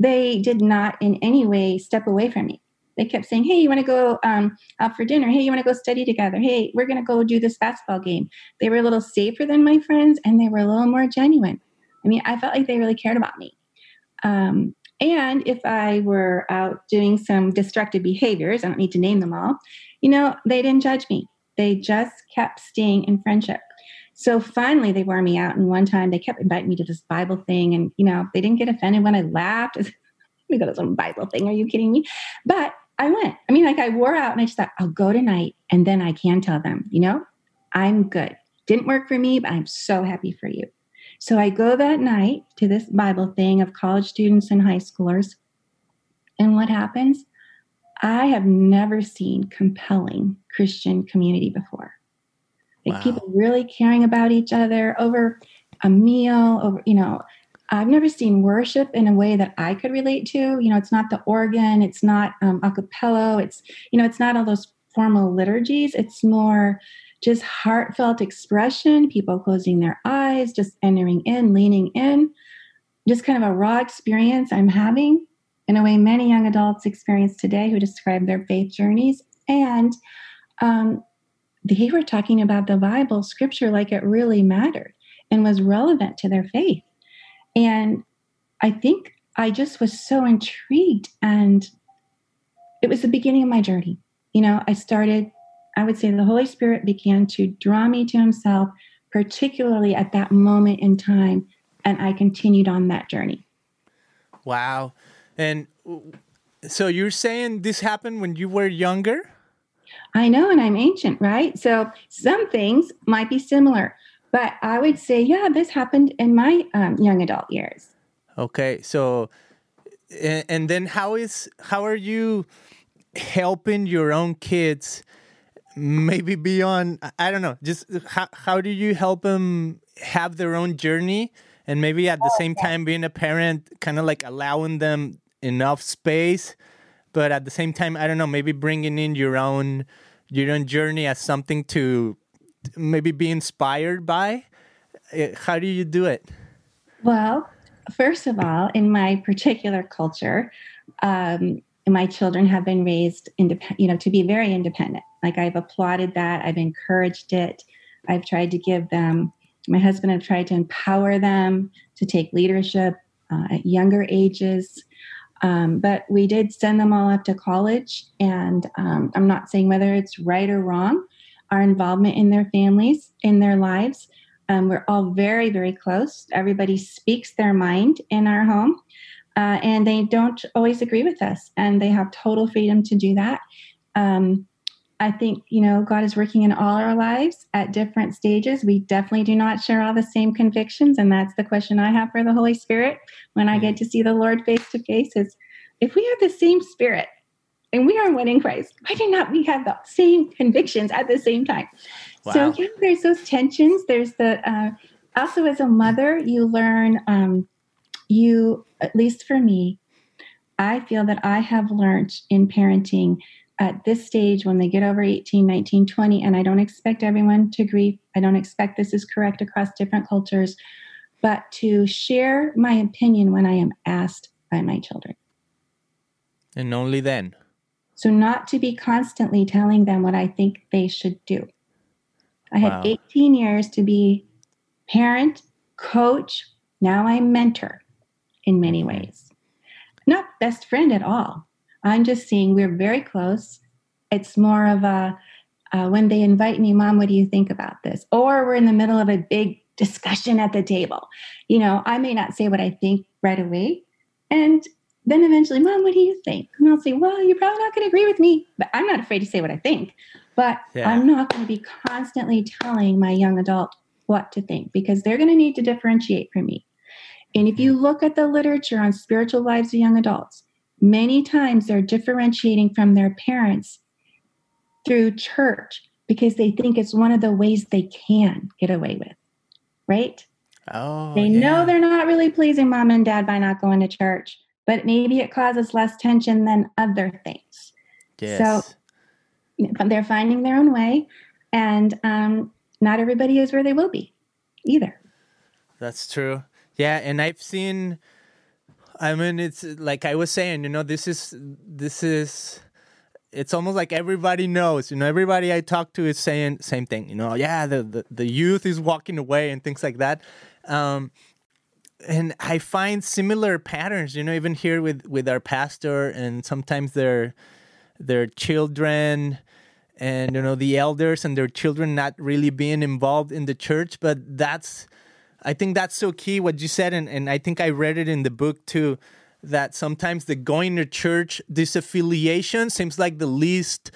They 0.00 0.38
did 0.38 0.62
not 0.62 0.96
in 1.02 1.16
any 1.16 1.46
way 1.46 1.76
step 1.76 2.06
away 2.06 2.30
from 2.30 2.46
me 2.46 2.62
they 2.98 3.04
kept 3.04 3.26
saying, 3.26 3.44
Hey, 3.44 3.60
you 3.60 3.68
want 3.68 3.80
to 3.80 3.86
go 3.86 4.18
um, 4.24 4.56
out 4.80 4.96
for 4.96 5.04
dinner? 5.04 5.28
Hey, 5.28 5.40
you 5.40 5.50
want 5.50 5.64
to 5.64 5.64
go 5.64 5.72
study 5.72 6.04
together? 6.04 6.38
Hey, 6.38 6.72
we're 6.74 6.86
going 6.86 6.98
to 6.98 7.02
go 7.02 7.22
do 7.22 7.40
this 7.40 7.56
basketball 7.56 8.00
game. 8.00 8.28
They 8.60 8.68
were 8.68 8.78
a 8.78 8.82
little 8.82 9.00
safer 9.00 9.46
than 9.46 9.64
my 9.64 9.78
friends 9.78 10.20
and 10.24 10.38
they 10.38 10.48
were 10.48 10.58
a 10.58 10.66
little 10.66 10.86
more 10.86 11.06
genuine. 11.06 11.60
I 12.08 12.10
mean, 12.10 12.22
I 12.24 12.38
felt 12.38 12.54
like 12.54 12.66
they 12.66 12.78
really 12.78 12.94
cared 12.94 13.18
about 13.18 13.38
me. 13.38 13.52
Um, 14.22 14.74
and 14.98 15.46
if 15.46 15.60
I 15.64 16.00
were 16.00 16.46
out 16.50 16.80
doing 16.90 17.18
some 17.18 17.50
destructive 17.50 18.02
behaviors, 18.02 18.64
I 18.64 18.68
don't 18.68 18.78
need 18.78 18.92
to 18.92 18.98
name 18.98 19.20
them 19.20 19.34
all, 19.34 19.58
you 20.00 20.08
know, 20.08 20.34
they 20.46 20.62
didn't 20.62 20.82
judge 20.82 21.04
me. 21.10 21.26
They 21.58 21.74
just 21.74 22.14
kept 22.34 22.60
staying 22.60 23.04
in 23.04 23.20
friendship. 23.22 23.60
So 24.14 24.40
finally, 24.40 24.90
they 24.90 25.04
wore 25.04 25.20
me 25.20 25.36
out. 25.36 25.54
And 25.54 25.68
one 25.68 25.84
time 25.84 26.10
they 26.10 26.18
kept 26.18 26.40
inviting 26.40 26.68
me 26.68 26.76
to 26.76 26.84
this 26.84 27.02
Bible 27.10 27.36
thing. 27.46 27.74
And, 27.74 27.92
you 27.98 28.06
know, 28.06 28.26
they 28.32 28.40
didn't 28.40 28.58
get 28.58 28.70
offended 28.70 29.04
when 29.04 29.14
I 29.14 29.20
laughed. 29.20 29.76
Let 29.76 29.92
me 30.48 30.58
go 30.58 30.66
to 30.66 30.74
some 30.74 30.94
Bible 30.94 31.26
thing. 31.26 31.46
Are 31.46 31.52
you 31.52 31.66
kidding 31.66 31.92
me? 31.92 32.04
But 32.46 32.72
I 32.98 33.10
went. 33.10 33.36
I 33.48 33.52
mean, 33.52 33.66
like 33.66 33.78
I 33.78 33.90
wore 33.90 34.16
out 34.16 34.32
and 34.32 34.40
I 34.40 34.46
just 34.46 34.56
thought, 34.56 34.70
I'll 34.80 34.88
go 34.88 35.12
tonight 35.12 35.54
and 35.70 35.86
then 35.86 36.00
I 36.00 36.12
can 36.12 36.40
tell 36.40 36.60
them, 36.60 36.86
you 36.88 37.00
know, 37.00 37.22
I'm 37.74 38.08
good. 38.08 38.34
Didn't 38.66 38.86
work 38.86 39.08
for 39.08 39.18
me, 39.18 39.40
but 39.40 39.52
I'm 39.52 39.66
so 39.66 40.02
happy 40.02 40.32
for 40.32 40.48
you. 40.48 40.64
So 41.18 41.38
I 41.38 41.50
go 41.50 41.76
that 41.76 42.00
night 42.00 42.44
to 42.56 42.68
this 42.68 42.84
Bible 42.84 43.32
thing 43.36 43.60
of 43.60 43.72
college 43.72 44.06
students 44.06 44.50
and 44.50 44.62
high 44.62 44.76
schoolers. 44.76 45.34
And 46.38 46.54
what 46.54 46.68
happens? 46.68 47.24
I 48.02 48.26
have 48.26 48.44
never 48.44 49.02
seen 49.02 49.44
compelling 49.44 50.36
Christian 50.54 51.04
community 51.04 51.50
before. 51.50 51.92
Like 52.86 52.96
wow. 52.96 53.02
people 53.02 53.32
really 53.34 53.64
caring 53.64 54.04
about 54.04 54.30
each 54.30 54.52
other 54.52 54.94
over 55.00 55.40
a 55.82 55.90
meal, 55.90 56.60
over, 56.62 56.82
you 56.86 56.94
know, 56.94 57.20
I've 57.70 57.88
never 57.88 58.08
seen 58.08 58.42
worship 58.42 58.88
in 58.94 59.08
a 59.08 59.12
way 59.12 59.36
that 59.36 59.52
I 59.58 59.74
could 59.74 59.92
relate 59.92 60.26
to. 60.28 60.38
You 60.38 60.70
know, 60.70 60.76
it's 60.76 60.92
not 60.92 61.10
the 61.10 61.20
organ, 61.26 61.82
it's 61.82 62.02
not 62.02 62.32
um, 62.40 62.60
a 62.62 62.70
cappella, 62.70 63.42
it's, 63.42 63.62
you 63.90 63.98
know, 63.98 64.06
it's 64.06 64.20
not 64.20 64.36
all 64.36 64.44
those 64.44 64.68
formal 64.94 65.34
liturgies. 65.34 65.94
It's 65.94 66.24
more 66.24 66.80
just 67.22 67.42
heartfelt 67.42 68.20
expression, 68.20 69.08
people 69.08 69.38
closing 69.38 69.80
their 69.80 70.00
eyes, 70.04 70.52
just 70.52 70.76
entering 70.82 71.20
in, 71.22 71.52
leaning 71.52 71.88
in, 71.88 72.30
just 73.08 73.24
kind 73.24 73.42
of 73.42 73.48
a 73.48 73.54
raw 73.54 73.78
experience 73.78 74.52
I'm 74.52 74.68
having 74.68 75.26
in 75.66 75.76
a 75.76 75.82
way 75.82 75.96
many 75.96 76.28
young 76.28 76.46
adults 76.46 76.86
experience 76.86 77.36
today 77.36 77.70
who 77.70 77.78
describe 77.78 78.26
their 78.26 78.44
faith 78.46 78.72
journeys. 78.72 79.22
And 79.48 79.92
um, 80.60 81.02
they 81.64 81.90
were 81.90 82.02
talking 82.02 82.40
about 82.40 82.66
the 82.66 82.76
Bible, 82.76 83.22
scripture, 83.22 83.70
like 83.70 83.92
it 83.92 84.02
really 84.02 84.42
mattered 84.42 84.94
and 85.30 85.44
was 85.44 85.60
relevant 85.60 86.18
to 86.18 86.28
their 86.28 86.44
faith. 86.44 86.82
And 87.54 88.02
I 88.62 88.70
think 88.70 89.12
I 89.36 89.50
just 89.50 89.80
was 89.80 89.98
so 89.98 90.24
intrigued. 90.24 91.10
And 91.20 91.68
it 92.82 92.88
was 92.88 93.02
the 93.02 93.08
beginning 93.08 93.42
of 93.42 93.48
my 93.48 93.60
journey. 93.60 93.98
You 94.32 94.42
know, 94.42 94.62
I 94.66 94.72
started 94.72 95.30
I 95.78 95.84
would 95.84 95.96
say 95.96 96.10
the 96.10 96.24
Holy 96.24 96.44
Spirit 96.44 96.84
began 96.84 97.24
to 97.28 97.46
draw 97.46 97.86
me 97.86 98.04
to 98.06 98.18
Himself, 98.18 98.68
particularly 99.12 99.94
at 99.94 100.10
that 100.10 100.32
moment 100.32 100.80
in 100.80 100.96
time. 100.96 101.46
And 101.84 102.02
I 102.02 102.12
continued 102.12 102.66
on 102.66 102.88
that 102.88 103.08
journey. 103.08 103.46
Wow. 104.44 104.92
And 105.38 105.68
so 106.66 106.88
you're 106.88 107.12
saying 107.12 107.62
this 107.62 107.78
happened 107.78 108.20
when 108.20 108.34
you 108.34 108.48
were 108.48 108.66
younger? 108.66 109.30
I 110.14 110.28
know, 110.28 110.50
and 110.50 110.60
I'm 110.60 110.76
ancient, 110.76 111.20
right? 111.20 111.56
So 111.56 111.90
some 112.08 112.50
things 112.50 112.90
might 113.06 113.30
be 113.30 113.38
similar, 113.38 113.94
but 114.32 114.54
I 114.62 114.80
would 114.80 114.98
say, 114.98 115.20
yeah, 115.20 115.48
this 115.48 115.70
happened 115.70 116.12
in 116.18 116.34
my 116.34 116.66
um, 116.74 116.96
young 116.96 117.22
adult 117.22 117.46
years. 117.50 117.90
Okay, 118.36 118.82
so 118.82 119.30
and 120.10 120.68
then 120.68 120.86
how 120.86 121.14
is 121.14 121.48
how 121.60 121.84
are 121.84 121.94
you 121.94 122.46
helping 123.14 123.86
your 123.86 124.12
own 124.12 124.34
kids 124.34 125.02
maybe 125.78 126.34
beyond 126.34 126.98
i 127.18 127.30
don't 127.30 127.42
know. 127.42 127.56
Just 127.62 127.86
how, 128.06 128.28
how 128.32 128.60
do 128.60 128.70
you 128.70 128.94
help 128.94 129.22
them 129.22 129.80
have 130.02 130.36
their 130.36 130.54
own 130.54 130.76
journey? 130.76 131.32
And 131.66 131.82
maybe 131.82 132.08
at 132.08 132.18
the 132.18 132.30
same 132.38 132.54
time 132.54 132.84
being 132.84 133.04
a 133.04 133.10
parent 133.10 133.68
kind 133.80 133.98
of 133.98 134.06
like 134.06 134.24
allowing 134.24 134.78
them 134.78 135.20
enough 135.42 135.82
space 135.82 136.56
but 137.12 137.30
at 137.30 137.44
the 137.44 137.50
same 137.50 137.72
time 137.72 137.96
i 137.96 138.06
don't 138.08 138.18
know 138.18 138.26
maybe 138.26 138.50
bringing 138.50 138.98
in 138.98 139.14
your 139.14 139.36
own 139.36 139.86
your 140.30 140.50
own 140.50 140.66
journey 140.66 141.06
as 141.06 141.18
something 141.18 141.64
to 141.64 142.16
maybe 142.76 143.12
be 143.12 143.30
inspired 143.30 144.04
by. 144.04 144.44
Eh, 145.12 145.32
how 145.36 145.58
do 145.58 145.66
you 145.66 145.84
do 145.84 146.06
it? 146.06 146.28
Well 147.02 147.48
first 147.92 148.26
of 148.26 148.38
all 148.38 148.70
in 148.74 148.90
my 148.90 149.22
particular 149.24 149.82
culture 149.82 150.52
um, 151.02 151.62
my 151.92 152.06
children 152.06 152.46
have 152.46 152.64
been 152.64 152.84
raised 152.84 153.28
you 153.38 153.88
know, 153.88 153.96
to 153.96 154.10
be 154.10 154.22
very 154.22 154.52
independent. 154.52 155.04
Like 155.22 155.38
I've 155.38 155.56
applauded 155.56 156.14
that, 156.14 156.44
I've 156.44 156.56
encouraged 156.56 157.32
it. 157.32 157.62
I've 158.08 158.24
tried 158.24 158.50
to 158.52 158.58
give 158.58 158.88
them 158.90 159.32
my 159.68 159.78
husband 159.78 160.12
have 160.12 160.22
tried 160.22 160.46
to 160.48 160.54
empower 160.54 161.18
them 161.18 161.70
to 161.96 162.06
take 162.06 162.32
leadership 162.32 162.94
uh, 163.30 163.44
at 163.50 163.66
younger 163.66 164.06
ages. 164.08 164.82
Um, 165.42 165.78
but 165.78 166.04
we 166.10 166.26
did 166.26 166.52
send 166.52 166.80
them 166.80 166.92
all 166.92 167.10
up 167.10 167.24
to 167.24 167.34
college. 167.34 168.04
And 168.18 168.68
um, 168.76 169.12
I'm 169.14 169.28
not 169.28 169.50
saying 169.50 169.68
whether 169.68 169.94
it's 169.94 170.18
right 170.18 170.50
or 170.50 170.62
wrong, 170.62 171.06
our 171.50 171.60
involvement 171.60 172.16
in 172.16 172.30
their 172.30 172.48
families, 172.52 173.12
in 173.22 173.38
their 173.38 173.56
lives. 173.56 174.08
Um, 174.48 174.68
we're 174.68 174.84
all 174.88 175.10
very, 175.10 175.50
very 175.50 175.72
close. 175.72 176.26
Everybody 176.32 176.78
speaks 176.78 177.34
their 177.34 177.52
mind 177.52 178.00
in 178.10 178.26
our 178.26 178.44
home. 178.44 178.80
Uh, 179.38 179.60
and 179.62 179.86
they 179.86 180.02
don't 180.02 180.44
always 180.56 180.82
agree 180.82 181.04
with 181.04 181.22
us, 181.22 181.52
and 181.56 181.80
they 181.80 181.88
have 181.88 182.10
total 182.10 182.48
freedom 182.48 182.82
to 182.82 182.96
do 182.96 183.14
that. 183.14 183.40
Um, 183.94 184.48
I 185.00 185.12
think, 185.12 185.44
you 185.48 185.60
know, 185.60 185.84
God 185.88 186.02
is 186.02 186.16
working 186.16 186.42
in 186.42 186.50
all 186.50 186.74
our 186.76 186.96
lives 186.96 187.46
at 187.54 187.72
different 187.72 188.16
stages. 188.16 188.64
We 188.64 188.80
definitely 188.80 189.22
do 189.22 189.36
not 189.36 189.60
share 189.60 189.80
all 189.80 189.94
the 189.94 190.02
same 190.02 190.34
convictions. 190.34 190.98
And 190.98 191.12
that's 191.12 191.34
the 191.36 191.44
question 191.44 191.78
I 191.78 191.92
have 191.92 192.10
for 192.10 192.24
the 192.24 192.32
Holy 192.32 192.54
Spirit 192.54 192.98
when 193.34 193.48
I 193.48 193.60
get 193.60 193.76
to 193.76 193.84
see 193.84 194.02
the 194.02 194.12
Lord 194.12 194.44
face 194.44 194.68
to 194.72 194.82
face 194.82 195.12
is 195.14 195.36
if 195.80 195.94
we 195.94 196.04
have 196.04 196.18
the 196.18 196.36
same 196.36 196.60
spirit 196.60 197.06
and 197.72 197.86
we 197.86 197.96
are 197.96 198.10
one 198.10 198.26
in 198.26 198.40
Christ, 198.40 198.74
why 198.88 198.96
do 198.96 199.08
not 199.08 199.30
we 199.30 199.44
have 199.44 199.64
the 199.64 199.76
same 199.84 200.32
convictions 200.32 200.90
at 200.90 201.06
the 201.06 201.18
same 201.18 201.44
time? 201.44 201.68
Wow. 202.24 202.32
So 202.32 202.54
yeah, 202.60 202.68
there's 202.80 203.02
those 203.02 203.22
tensions. 203.22 203.86
There's 203.86 204.14
the, 204.14 204.40
uh, 204.50 204.70
also 205.14 205.44
as 205.44 205.60
a 205.60 205.68
mother, 205.68 206.18
you 206.18 206.44
learn, 206.44 207.00
um, 207.06 207.46
you, 208.08 208.66
at 208.80 208.96
least 208.96 209.24
for 209.24 209.38
me, 209.38 209.78
I 210.58 210.80
feel 210.80 211.04
that 211.06 211.24
I 211.24 211.38
have 211.38 211.70
learned 211.70 212.14
in 212.30 212.48
parenting 212.48 213.18
at 213.60 213.84
this 213.84 214.06
stage 214.06 214.44
when 214.44 214.58
they 214.58 214.68
get 214.68 214.82
over 214.82 215.02
18 215.02 215.44
19 215.44 215.84
20 215.84 216.22
and 216.22 216.36
i 216.36 216.44
don't 216.44 216.60
expect 216.60 217.02
everyone 217.02 217.50
to 217.50 217.60
agree 217.60 217.98
i 218.14 218.20
don't 218.20 218.36
expect 218.36 218.76
this 218.76 218.94
is 218.94 219.04
correct 219.04 219.40
across 219.40 219.72
different 219.76 220.08
cultures 220.08 220.56
but 221.22 221.42
to 221.50 221.84
share 221.84 222.52
my 222.54 222.72
opinion 222.72 223.32
when 223.32 223.44
i 223.44 223.52
am 223.52 223.72
asked 223.84 224.28
by 224.50 224.62
my 224.62 224.78
children. 224.78 225.14
And 226.56 226.72
only 226.72 227.00
then. 227.00 227.34
So 227.94 228.10
not 228.10 228.46
to 228.48 228.58
be 228.58 228.74
constantly 228.74 229.44
telling 229.44 229.84
them 229.84 230.02
what 230.02 230.14
i 230.14 230.26
think 230.26 230.62
they 230.72 230.88
should 230.88 231.24
do. 231.24 231.48
I 232.52 232.60
wow. 232.60 232.82
had 232.82 232.86
18 232.86 233.34
years 233.34 233.68
to 233.70 233.82
be 233.82 234.26
parent 234.88 235.42
coach 235.76 236.46
now 236.80 237.06
i'm 237.06 237.30
mentor 237.30 237.82
in 238.48 238.60
many 238.60 238.82
ways 238.82 239.30
not 240.06 240.24
best 240.40 240.68
friend 240.68 240.92
at 240.92 241.02
all 241.02 241.48
I'm 241.84 242.04
just 242.04 242.28
seeing 242.28 242.54
we're 242.54 242.74
very 242.74 243.00
close. 243.00 243.60
It's 244.10 244.36
more 244.36 244.66
of 244.66 244.84
a 244.84 245.18
uh, 245.70 245.88
when 245.88 246.08
they 246.08 246.22
invite 246.22 246.58
me, 246.58 246.72
Mom, 246.72 246.96
what 246.96 247.08
do 247.08 247.14
you 247.14 247.26
think 247.26 247.50
about 247.50 247.82
this? 247.84 248.06
Or 248.10 248.46
we're 248.46 248.54
in 248.54 248.64
the 248.64 248.72
middle 248.72 248.98
of 248.98 249.10
a 249.10 249.18
big 249.18 249.60
discussion 249.76 250.40
at 250.40 250.54
the 250.54 250.62
table. 250.62 251.08
You 251.48 251.58
know, 251.58 251.82
I 251.84 251.98
may 251.98 252.14
not 252.14 252.34
say 252.34 252.48
what 252.48 252.60
I 252.60 252.70
think 252.70 253.06
right 253.22 253.38
away. 253.38 253.82
And 254.30 254.64
then 255.04 255.22
eventually, 255.24 255.60
Mom, 255.60 255.82
what 255.82 255.92
do 255.92 256.00
you 256.00 256.20
think? 256.24 256.48
And 256.58 256.68
I'll 256.68 256.80
say, 256.80 256.94
Well, 256.94 257.22
you're 257.22 257.36
probably 257.36 257.62
not 257.62 257.74
going 257.74 257.84
to 257.84 257.88
agree 257.88 258.06
with 258.06 258.18
me, 258.18 258.46
but 258.56 258.68
I'm 258.72 258.86
not 258.86 259.00
afraid 259.00 259.20
to 259.20 259.26
say 259.26 259.40
what 259.40 259.50
I 259.50 259.56
think. 259.58 259.94
But 260.36 260.58
yeah. 260.74 260.88
I'm 260.88 261.06
not 261.06 261.30
going 261.30 261.42
to 261.42 261.48
be 261.48 261.64
constantly 261.86 262.44
telling 262.62 262.98
my 262.98 263.10
young 263.10 263.38
adult 263.38 263.74
what 264.06 264.32
to 264.32 264.40
think 264.40 264.72
because 264.72 265.02
they're 265.02 265.16
going 265.16 265.28
to 265.28 265.34
need 265.34 265.54
to 265.56 265.62
differentiate 265.62 266.30
from 266.32 266.46
me. 266.46 266.64
And 267.38 267.48
if 267.48 267.58
you 267.58 267.72
mm-hmm. 267.72 267.82
look 267.82 268.02
at 268.02 268.16
the 268.16 268.26
literature 268.26 268.80
on 268.80 268.92
spiritual 268.92 269.42
lives 269.42 269.68
of 269.68 269.74
young 269.74 269.96
adults, 269.96 270.42
Many 270.80 271.22
times 271.22 271.66
they're 271.66 271.82
differentiating 271.82 272.74
from 272.74 272.94
their 272.94 273.16
parents 273.26 273.80
through 274.86 275.16
church 275.16 275.82
because 276.06 276.36
they 276.36 276.52
think 276.52 276.78
it's 276.78 276.94
one 276.94 277.12
of 277.12 277.20
the 277.20 277.32
ways 277.32 277.66
they 277.66 277.82
can 277.82 278.48
get 278.60 278.70
away 278.70 278.96
with, 278.96 279.16
right? 279.88 280.24
Oh, 280.72 281.14
they 281.14 281.26
yeah. 281.26 281.40
know 281.40 281.66
they're 281.66 281.80
not 281.80 282.06
really 282.06 282.30
pleasing 282.30 282.68
mom 282.68 282.90
and 282.90 283.04
dad 283.04 283.26
by 283.26 283.38
not 283.38 283.60
going 283.60 283.80
to 283.80 283.88
church, 283.88 284.38
but 284.66 284.86
maybe 284.86 285.18
it 285.18 285.32
causes 285.32 285.74
less 285.74 285.96
tension 285.96 286.44
than 286.44 286.70
other 286.78 287.20
things. 287.24 287.72
Yes. 288.20 288.38
So 289.58 289.66
they're 289.86 290.04
finding 290.04 290.42
their 290.42 290.56
own 290.56 290.72
way, 290.72 291.08
and 291.52 291.98
um, 292.04 292.52
not 292.80 293.00
everybody 293.00 293.38
is 293.38 293.52
where 293.52 293.64
they 293.64 293.72
will 293.72 293.90
be 293.90 294.14
either. 294.64 295.00
That's 295.80 296.06
true. 296.06 296.44
Yeah, 296.78 296.98
and 296.98 297.20
I've 297.20 297.42
seen 297.42 297.98
I 299.00 299.14
mean, 299.14 299.38
it's 299.38 299.62
like 299.62 300.04
I 300.04 300.14
was 300.14 300.30
saying, 300.30 300.64
you 300.64 300.68
know, 300.68 300.82
this 300.82 301.06
is 301.06 301.34
this 301.38 302.02
is 302.02 302.60
it's 303.32 303.54
almost 303.54 303.76
like 303.76 303.92
everybody 303.92 304.46
knows, 304.46 304.90
you 304.90 304.96
know, 304.96 305.06
everybody 305.06 305.52
I 305.52 305.60
talk 305.60 305.92
to 305.94 306.06
is 306.06 306.18
saying 306.18 306.58
same 306.60 306.86
thing, 306.86 307.08
you 307.08 307.14
know, 307.14 307.34
yeah, 307.34 307.66
the 307.66 307.82
the, 307.82 308.04
the 308.10 308.30
youth 308.30 308.66
is 308.66 308.80
walking 308.80 309.18
away 309.18 309.50
and 309.50 309.62
things 309.62 309.82
like 309.82 309.98
that. 309.98 310.22
Um, 310.66 311.12
and 312.08 312.34
I 312.40 312.58
find 312.58 313.04
similar 313.04 313.58
patterns, 313.58 314.16
you 314.16 314.24
know, 314.24 314.32
even 314.34 314.54
here 314.54 314.82
with 314.82 315.06
with 315.06 315.28
our 315.28 315.40
pastor 315.40 316.10
and 316.10 316.44
sometimes 316.44 316.92
their 316.94 317.34
their 318.00 318.26
children 318.26 319.38
and 319.98 320.34
you 320.36 320.42
know 320.42 320.56
the 320.56 320.78
elders 320.78 321.24
and 321.24 321.38
their 321.38 321.48
children 321.48 321.94
not 321.94 322.14
really 322.18 322.50
being 322.50 322.82
involved 322.82 323.32
in 323.32 323.46
the 323.46 323.54
church, 323.54 324.00
but 324.00 324.38
that's 324.38 324.87
I 325.42 325.52
think 325.54 325.74
that's 325.74 325.94
so 325.94 326.12
key 326.12 326.40
what 326.40 326.60
you 326.60 326.68
said, 326.68 326.92
and, 326.92 327.08
and 327.08 327.30
I 327.30 327.38
think 327.38 327.60
I 327.60 327.70
read 327.70 327.98
it 327.98 328.08
in 328.08 328.22
the 328.22 328.30
book 328.30 328.64
too, 328.66 328.98
that 329.42 329.74
sometimes 329.74 330.24
the 330.24 330.34
going 330.34 330.76
to 330.76 330.84
church 330.84 331.40
disaffiliation 331.52 332.70
seems 332.72 332.98
like 332.98 333.18
the 333.18 333.26
least 333.26 333.90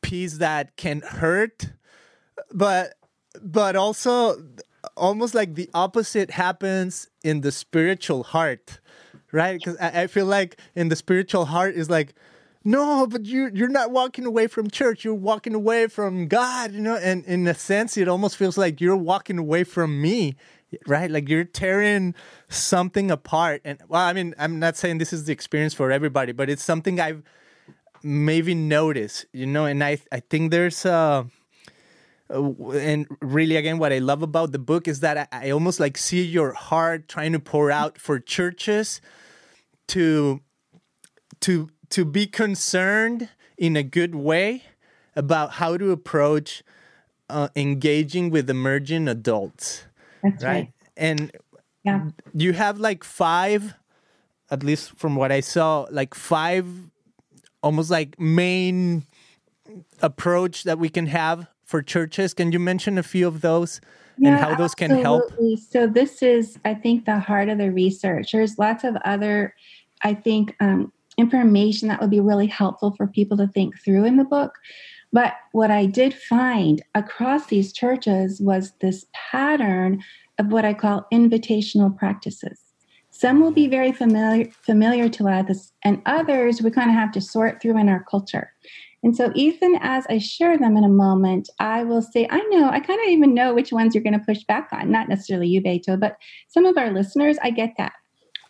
piece 0.00 0.38
that 0.38 0.76
can 0.76 1.02
hurt, 1.02 1.70
but 2.52 2.94
but 3.40 3.76
also 3.76 4.42
almost 4.96 5.34
like 5.34 5.54
the 5.54 5.70
opposite 5.74 6.30
happens 6.32 7.08
in 7.22 7.42
the 7.42 7.52
spiritual 7.52 8.24
heart, 8.24 8.80
right? 9.30 9.58
Because 9.58 9.76
I, 9.78 10.02
I 10.02 10.06
feel 10.08 10.26
like 10.26 10.58
in 10.74 10.88
the 10.88 10.96
spiritual 10.96 11.44
heart 11.44 11.74
is 11.74 11.88
like 11.88 12.14
no 12.64 13.06
but 13.06 13.24
you 13.24 13.50
you're 13.54 13.68
not 13.68 13.90
walking 13.90 14.26
away 14.26 14.46
from 14.46 14.70
church. 14.70 15.04
You're 15.04 15.14
walking 15.14 15.54
away 15.54 15.86
from 15.86 16.28
god 16.28 16.72
you 16.72 16.80
know 16.80 16.96
and 16.96 17.24
in 17.24 17.46
a 17.46 17.54
sense 17.54 17.96
it 17.96 18.08
almost 18.08 18.36
feels 18.36 18.58
like 18.58 18.80
you're 18.80 18.96
walking 18.96 19.38
away 19.38 19.64
from 19.64 20.00
me 20.00 20.36
right? 20.86 21.10
Like 21.10 21.28
you're 21.28 21.44
tearing 21.44 22.14
something 22.48 23.10
apart. 23.10 23.62
And 23.64 23.80
well 23.88 24.02
i 24.02 24.12
mean 24.12 24.34
i'm 24.38 24.58
not 24.58 24.76
saying 24.76 24.98
this 24.98 25.12
is 25.12 25.24
the 25.24 25.32
experience 25.32 25.74
for 25.74 25.90
everybody 25.90 26.32
but 26.32 26.48
it's 26.50 26.62
something 26.62 27.00
i've 27.00 27.22
maybe 28.02 28.54
noticed 28.54 29.26
you 29.32 29.46
know 29.46 29.66
and 29.66 29.84
i 29.84 29.98
i 30.10 30.20
think 30.20 30.50
there's 30.50 30.86
uh 30.86 31.22
and 32.30 33.06
really 33.20 33.56
again 33.56 33.78
what 33.78 33.92
i 33.92 33.98
love 33.98 34.22
about 34.22 34.52
the 34.52 34.58
book 34.58 34.88
is 34.88 35.00
that 35.00 35.28
I, 35.32 35.48
I 35.48 35.50
almost 35.50 35.80
like 35.80 35.98
see 35.98 36.24
your 36.24 36.52
heart 36.52 37.08
trying 37.08 37.32
to 37.32 37.40
pour 37.40 37.70
out 37.70 37.98
for 37.98 38.18
churches 38.18 39.02
to 39.88 40.40
to 41.40 41.68
to 41.90 42.04
be 42.04 42.26
concerned 42.26 43.28
in 43.58 43.76
a 43.76 43.82
good 43.82 44.14
way 44.14 44.64
about 45.14 45.52
how 45.52 45.76
to 45.76 45.90
approach 45.90 46.62
uh, 47.28 47.48
engaging 47.54 48.30
with 48.30 48.48
emerging 48.48 49.08
adults. 49.08 49.84
That's 50.22 50.42
right. 50.42 50.50
right. 50.50 50.72
And 50.96 51.32
yeah. 51.84 52.08
you 52.34 52.52
have 52.52 52.78
like 52.78 53.04
five, 53.04 53.74
at 54.50 54.62
least 54.62 54.96
from 54.96 55.16
what 55.16 55.32
I 55.32 55.40
saw, 55.40 55.86
like 55.90 56.14
five 56.14 56.66
almost 57.62 57.90
like 57.90 58.18
main 58.18 59.04
approach 60.00 60.64
that 60.64 60.78
we 60.78 60.88
can 60.88 61.06
have 61.06 61.46
for 61.64 61.82
churches. 61.82 62.34
Can 62.34 62.52
you 62.52 62.58
mention 62.58 62.98
a 62.98 63.02
few 63.02 63.26
of 63.28 63.40
those? 63.40 63.80
Yeah, 64.18 64.30
and 64.30 64.40
how 64.40 64.54
those 64.54 64.74
can 64.74 64.90
help? 64.90 65.32
So 65.70 65.86
this 65.86 66.22
is, 66.22 66.58
I 66.64 66.74
think, 66.74 67.06
the 67.06 67.18
heart 67.18 67.48
of 67.48 67.58
the 67.58 67.70
research. 67.70 68.32
There's 68.32 68.58
lots 68.58 68.84
of 68.84 68.96
other, 69.04 69.54
I 70.02 70.14
think, 70.14 70.56
um, 70.60 70.92
information 71.20 71.88
that 71.88 72.00
would 72.00 72.10
be 72.10 72.20
really 72.20 72.46
helpful 72.46 72.94
for 72.96 73.06
people 73.06 73.36
to 73.36 73.48
think 73.48 73.78
through 73.82 74.04
in 74.04 74.16
the 74.16 74.24
book. 74.24 74.54
But 75.12 75.34
what 75.52 75.70
I 75.70 75.86
did 75.86 76.14
find 76.14 76.82
across 76.94 77.46
these 77.46 77.72
churches 77.72 78.40
was 78.40 78.72
this 78.80 79.06
pattern 79.12 80.02
of 80.38 80.52
what 80.52 80.64
I 80.64 80.74
call 80.74 81.06
invitational 81.12 81.96
practices. 81.96 82.60
Some 83.10 83.40
will 83.40 83.50
be 83.50 83.66
very 83.66 83.92
familiar 83.92 84.46
familiar 84.62 85.08
to 85.10 85.28
us, 85.28 85.72
and 85.84 86.00
others 86.06 86.62
we 86.62 86.70
kind 86.70 86.90
of 86.90 86.96
have 86.96 87.12
to 87.12 87.20
sort 87.20 87.60
through 87.60 87.76
in 87.76 87.88
our 87.88 88.04
culture. 88.04 88.52
And 89.02 89.16
so, 89.16 89.32
even 89.34 89.78
as 89.80 90.06
I 90.08 90.18
share 90.18 90.58
them 90.58 90.76
in 90.76 90.84
a 90.84 90.88
moment, 90.88 91.48
I 91.58 91.84
will 91.84 92.02
say, 92.02 92.26
I 92.30 92.40
know, 92.50 92.68
I 92.68 92.80
kind 92.80 93.00
of 93.00 93.08
even 93.08 93.34
know 93.34 93.54
which 93.54 93.72
ones 93.72 93.94
you're 93.94 94.04
going 94.04 94.18
to 94.18 94.24
push 94.24 94.44
back 94.44 94.68
on. 94.72 94.90
Not 94.90 95.08
necessarily 95.08 95.48
you, 95.48 95.60
Beto, 95.60 95.98
but 95.98 96.18
some 96.48 96.66
of 96.66 96.76
our 96.76 96.90
listeners, 96.90 97.36
I 97.42 97.50
get 97.50 97.74
that. 97.78 97.92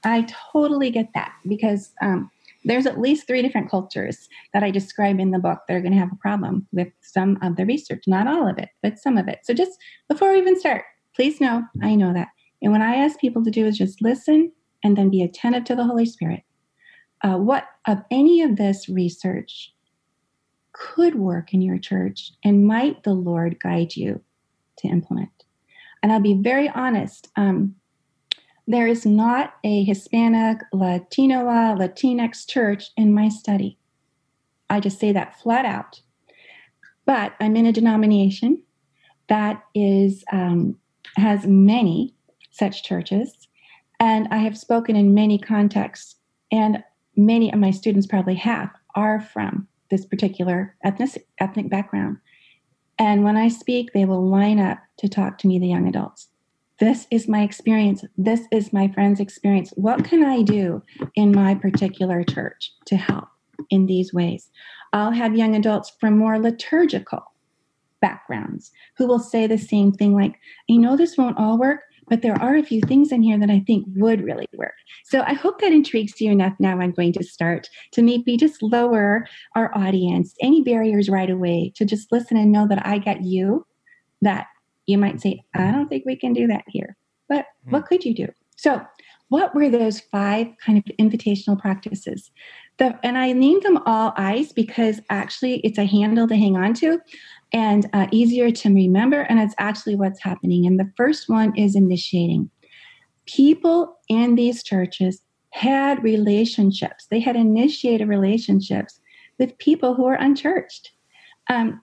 I 0.05 0.26
totally 0.53 0.90
get 0.90 1.09
that 1.14 1.32
because 1.47 1.92
um, 2.03 2.30
there's 2.64 2.86
at 2.86 3.00
least 3.00 3.26
three 3.26 3.42
different 3.42 3.70
cultures 3.70 4.28
that 4.52 4.62
I 4.62 4.70
describe 4.70 5.18
in 5.18 5.30
the 5.30 5.38
book 5.38 5.61
that 5.66 5.74
are 5.74 5.80
going 5.80 5.92
to 5.92 5.98
have 5.98 6.12
a 6.12 6.16
problem 6.16 6.66
with 6.72 6.88
some 7.00 7.38
of 7.42 7.56
the 7.56 7.64
research, 7.64 8.04
not 8.06 8.26
all 8.26 8.48
of 8.48 8.58
it, 8.58 8.68
but 8.82 8.98
some 8.98 9.16
of 9.16 9.28
it. 9.28 9.40
So 9.44 9.54
just 9.54 9.72
before 10.08 10.32
we 10.32 10.38
even 10.38 10.58
start, 10.58 10.84
please 11.14 11.40
know 11.40 11.64
I 11.82 11.94
know 11.94 12.12
that. 12.12 12.28
And 12.62 12.72
what 12.72 12.82
I 12.82 12.96
ask 12.96 13.18
people 13.18 13.42
to 13.44 13.50
do 13.50 13.66
is 13.66 13.78
just 13.78 14.02
listen 14.02 14.52
and 14.84 14.96
then 14.96 15.11
be 15.11 15.22
attentive 15.22 15.64
to 15.64 15.76
the 15.76 15.84
Holy 15.84 16.06
Spirit. 16.06 16.42
Uh, 17.22 17.36
what 17.36 17.64
of 17.86 18.02
any 18.11 18.42
of 18.42 18.56
this 18.56 18.88
research 18.88 19.74
could 20.72 21.14
work 21.14 21.52
in 21.52 21.61
your 21.61 21.78
church 21.78 22.32
and 22.44 22.66
might 22.66 23.02
the 23.02 23.12
Lord 23.12 23.58
guide 23.61 23.96
you 23.96 24.22
to 24.78 24.88
implement? 24.88 25.30
And 26.02 26.12
I'll 26.12 26.20
be 26.20 26.40
very 26.40 26.68
honest. 26.68 27.28
Um, 27.36 27.74
there 28.70 28.86
is 28.86 29.04
not 29.04 29.54
a 29.64 29.82
Hispanic, 29.82 30.58
Latinoa, 30.72 31.76
Latinx 31.76 32.48
church 32.48 32.90
in 32.96 33.12
my 33.12 33.28
study. 33.28 33.76
I 34.68 34.78
just 34.78 35.00
say 35.00 35.10
that 35.10 35.40
flat 35.40 35.64
out. 35.64 36.00
But 37.04 37.34
I'm 37.40 37.56
in 37.56 37.66
a 37.66 37.72
denomination 37.72 38.62
that 39.28 39.64
is 39.74 40.22
um, 40.30 40.76
has 41.16 41.46
many 41.46 42.14
such 42.52 42.84
churches, 42.84 43.48
and 43.98 44.28
I 44.30 44.36
have 44.36 44.56
spoken 44.56 44.94
in 44.94 45.14
many 45.14 45.36
contexts, 45.36 46.14
and 46.52 46.84
many 47.16 47.52
of 47.52 47.58
my 47.58 47.72
students 47.72 48.06
probably 48.06 48.36
have 48.36 48.70
are 48.94 49.20
from 49.20 49.66
this 49.90 50.06
particular 50.06 50.76
ethnic 50.84 51.26
ethnic 51.40 51.68
background. 51.70 52.18
And 53.00 53.24
when 53.24 53.36
I 53.36 53.48
speak, 53.48 53.92
they 53.92 54.04
will 54.04 54.24
line 54.24 54.60
up 54.60 54.78
to 54.98 55.08
talk 55.08 55.38
to 55.38 55.48
me, 55.48 55.58
the 55.58 55.66
young 55.66 55.88
adults. 55.88 56.30
This 56.81 57.07
is 57.11 57.28
my 57.28 57.43
experience. 57.43 58.05
This 58.16 58.41
is 58.51 58.72
my 58.72 58.89
friend's 58.89 59.20
experience. 59.20 59.70
What 59.76 60.03
can 60.03 60.24
I 60.24 60.41
do 60.41 60.83
in 61.14 61.31
my 61.31 61.55
particular 61.55 62.24
church 62.24 62.72
to 62.87 62.97
help 62.97 63.28
in 63.68 63.85
these 63.85 64.14
ways? 64.14 64.51
I'll 64.95 65.11
have 65.11 65.37
young 65.37 65.55
adults 65.55 65.93
from 66.01 66.16
more 66.16 66.39
liturgical 66.39 67.22
backgrounds 68.01 68.72
who 68.97 69.07
will 69.07 69.18
say 69.18 69.47
the 69.47 69.59
same 69.59 69.93
thing 69.93 70.14
like, 70.14 70.37
I 70.70 70.76
know 70.76 70.97
this 70.97 71.18
won't 71.18 71.37
all 71.37 71.59
work, 71.59 71.83
but 72.09 72.22
there 72.22 72.41
are 72.41 72.57
a 72.57 72.62
few 72.62 72.81
things 72.81 73.12
in 73.12 73.22
here 73.22 73.39
that 73.39 73.51
I 73.51 73.62
think 73.66 73.85
would 73.97 74.24
really 74.24 74.47
work. 74.55 74.72
So 75.05 75.20
I 75.20 75.35
hope 75.35 75.61
that 75.61 75.72
intrigues 75.72 76.18
you 76.18 76.33
enough. 76.33 76.55
Now 76.59 76.81
I'm 76.81 76.93
going 76.93 77.12
to 77.12 77.22
start 77.22 77.68
to 77.93 78.03
maybe 78.03 78.39
just 78.39 78.62
lower 78.62 79.26
our 79.55 79.70
audience, 79.76 80.35
any 80.41 80.62
barriers 80.62 81.11
right 81.11 81.28
away, 81.28 81.72
to 81.76 81.85
just 81.85 82.11
listen 82.11 82.39
and 82.39 82.51
know 82.51 82.66
that 82.68 82.87
I 82.87 82.99
got 82.99 83.22
you. 83.22 83.66
That 84.22 84.47
you 84.91 84.99
might 84.99 85.20
say, 85.20 85.43
I 85.55 85.70
don't 85.70 85.88
think 85.88 86.05
we 86.05 86.16
can 86.16 86.32
do 86.32 86.47
that 86.49 86.64
here. 86.66 86.97
But 87.28 87.47
mm-hmm. 87.47 87.72
what 87.72 87.86
could 87.86 88.05
you 88.05 88.14
do? 88.14 88.28
So, 88.57 88.82
what 89.28 89.55
were 89.55 89.68
those 89.68 90.01
five 90.01 90.49
kind 90.64 90.76
of 90.76 90.84
invitational 90.99 91.59
practices? 91.59 92.32
The, 92.78 92.99
and 93.05 93.16
I 93.16 93.32
named 93.32 93.62
them 93.62 93.78
all 93.86 94.12
eyes 94.16 94.53
because 94.53 95.01
actually 95.09 95.61
it's 95.61 95.78
a 95.78 95.84
handle 95.84 96.26
to 96.26 96.34
hang 96.34 96.57
on 96.57 96.74
to 96.74 97.01
and 97.53 97.88
uh, 97.93 98.09
easier 98.11 98.51
to 98.51 98.74
remember. 98.74 99.20
And 99.20 99.38
it's 99.38 99.55
actually 99.59 99.95
what's 99.95 100.22
happening. 100.22 100.66
And 100.66 100.80
the 100.80 100.91
first 100.97 101.28
one 101.28 101.57
is 101.57 101.76
initiating. 101.76 102.51
People 103.26 103.97
in 104.09 104.34
these 104.34 104.64
churches 104.64 105.22
had 105.51 106.03
relationships, 106.03 107.07
they 107.11 107.20
had 107.20 107.36
initiated 107.36 108.09
relationships 108.09 109.01
with 109.38 109.57
people 109.59 109.95
who 109.95 110.05
were 110.05 110.14
unchurched. 110.14 110.91
Um, 111.49 111.80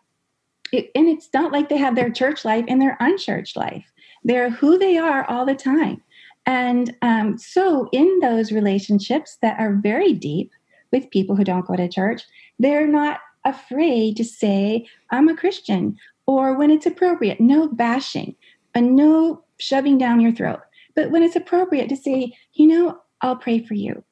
it, 0.72 0.92
and 0.96 1.08
it's 1.08 1.30
not 1.34 1.52
like 1.52 1.70
they 1.70 1.78
have 1.78 1.96
their 1.96 2.10
church 2.10 2.46
life 2.46 2.66
and 2.68 2.82
their 2.82 2.98
unchurched 3.00 3.56
life. 3.56 3.86
They're 4.24 4.50
who 4.50 4.78
they 4.78 4.98
are 4.98 5.30
all 5.30 5.46
the 5.46 5.56
time. 5.56 6.02
And 6.46 6.96
um, 7.02 7.38
so, 7.38 7.90
in 7.92 8.20
those 8.22 8.52
relationships 8.52 9.38
that 9.42 9.60
are 9.60 9.74
very 9.74 10.14
deep 10.14 10.52
with 10.92 11.12
people 11.12 11.36
who 11.36 11.44
don't 11.44 11.66
go 11.66 11.76
to 11.76 11.90
church, 11.90 12.24
they're 12.58 12.88
not 12.88 13.20
afraid 13.44 14.16
to 14.18 14.24
say, 14.24 14.88
I'm 15.12 15.28
a 15.28 15.36
Christian, 15.36 15.98
or 16.26 16.58
when 16.58 16.72
it's 16.72 16.86
appropriate, 16.86 17.40
no 17.40 17.68
bashing, 17.68 18.36
and 18.74 18.96
no 18.96 19.44
shoving 19.60 19.98
down 19.98 20.20
your 20.20 20.32
throat. 20.32 20.60
But 20.96 21.12
when 21.12 21.24
it's 21.24 21.36
appropriate 21.36 21.90
to 21.90 21.98
say, 21.98 22.34
you 22.54 22.68
know, 22.68 23.00
I'll 23.22 23.36
pray 23.36 23.64
for 23.64 23.74
you, 23.74 24.04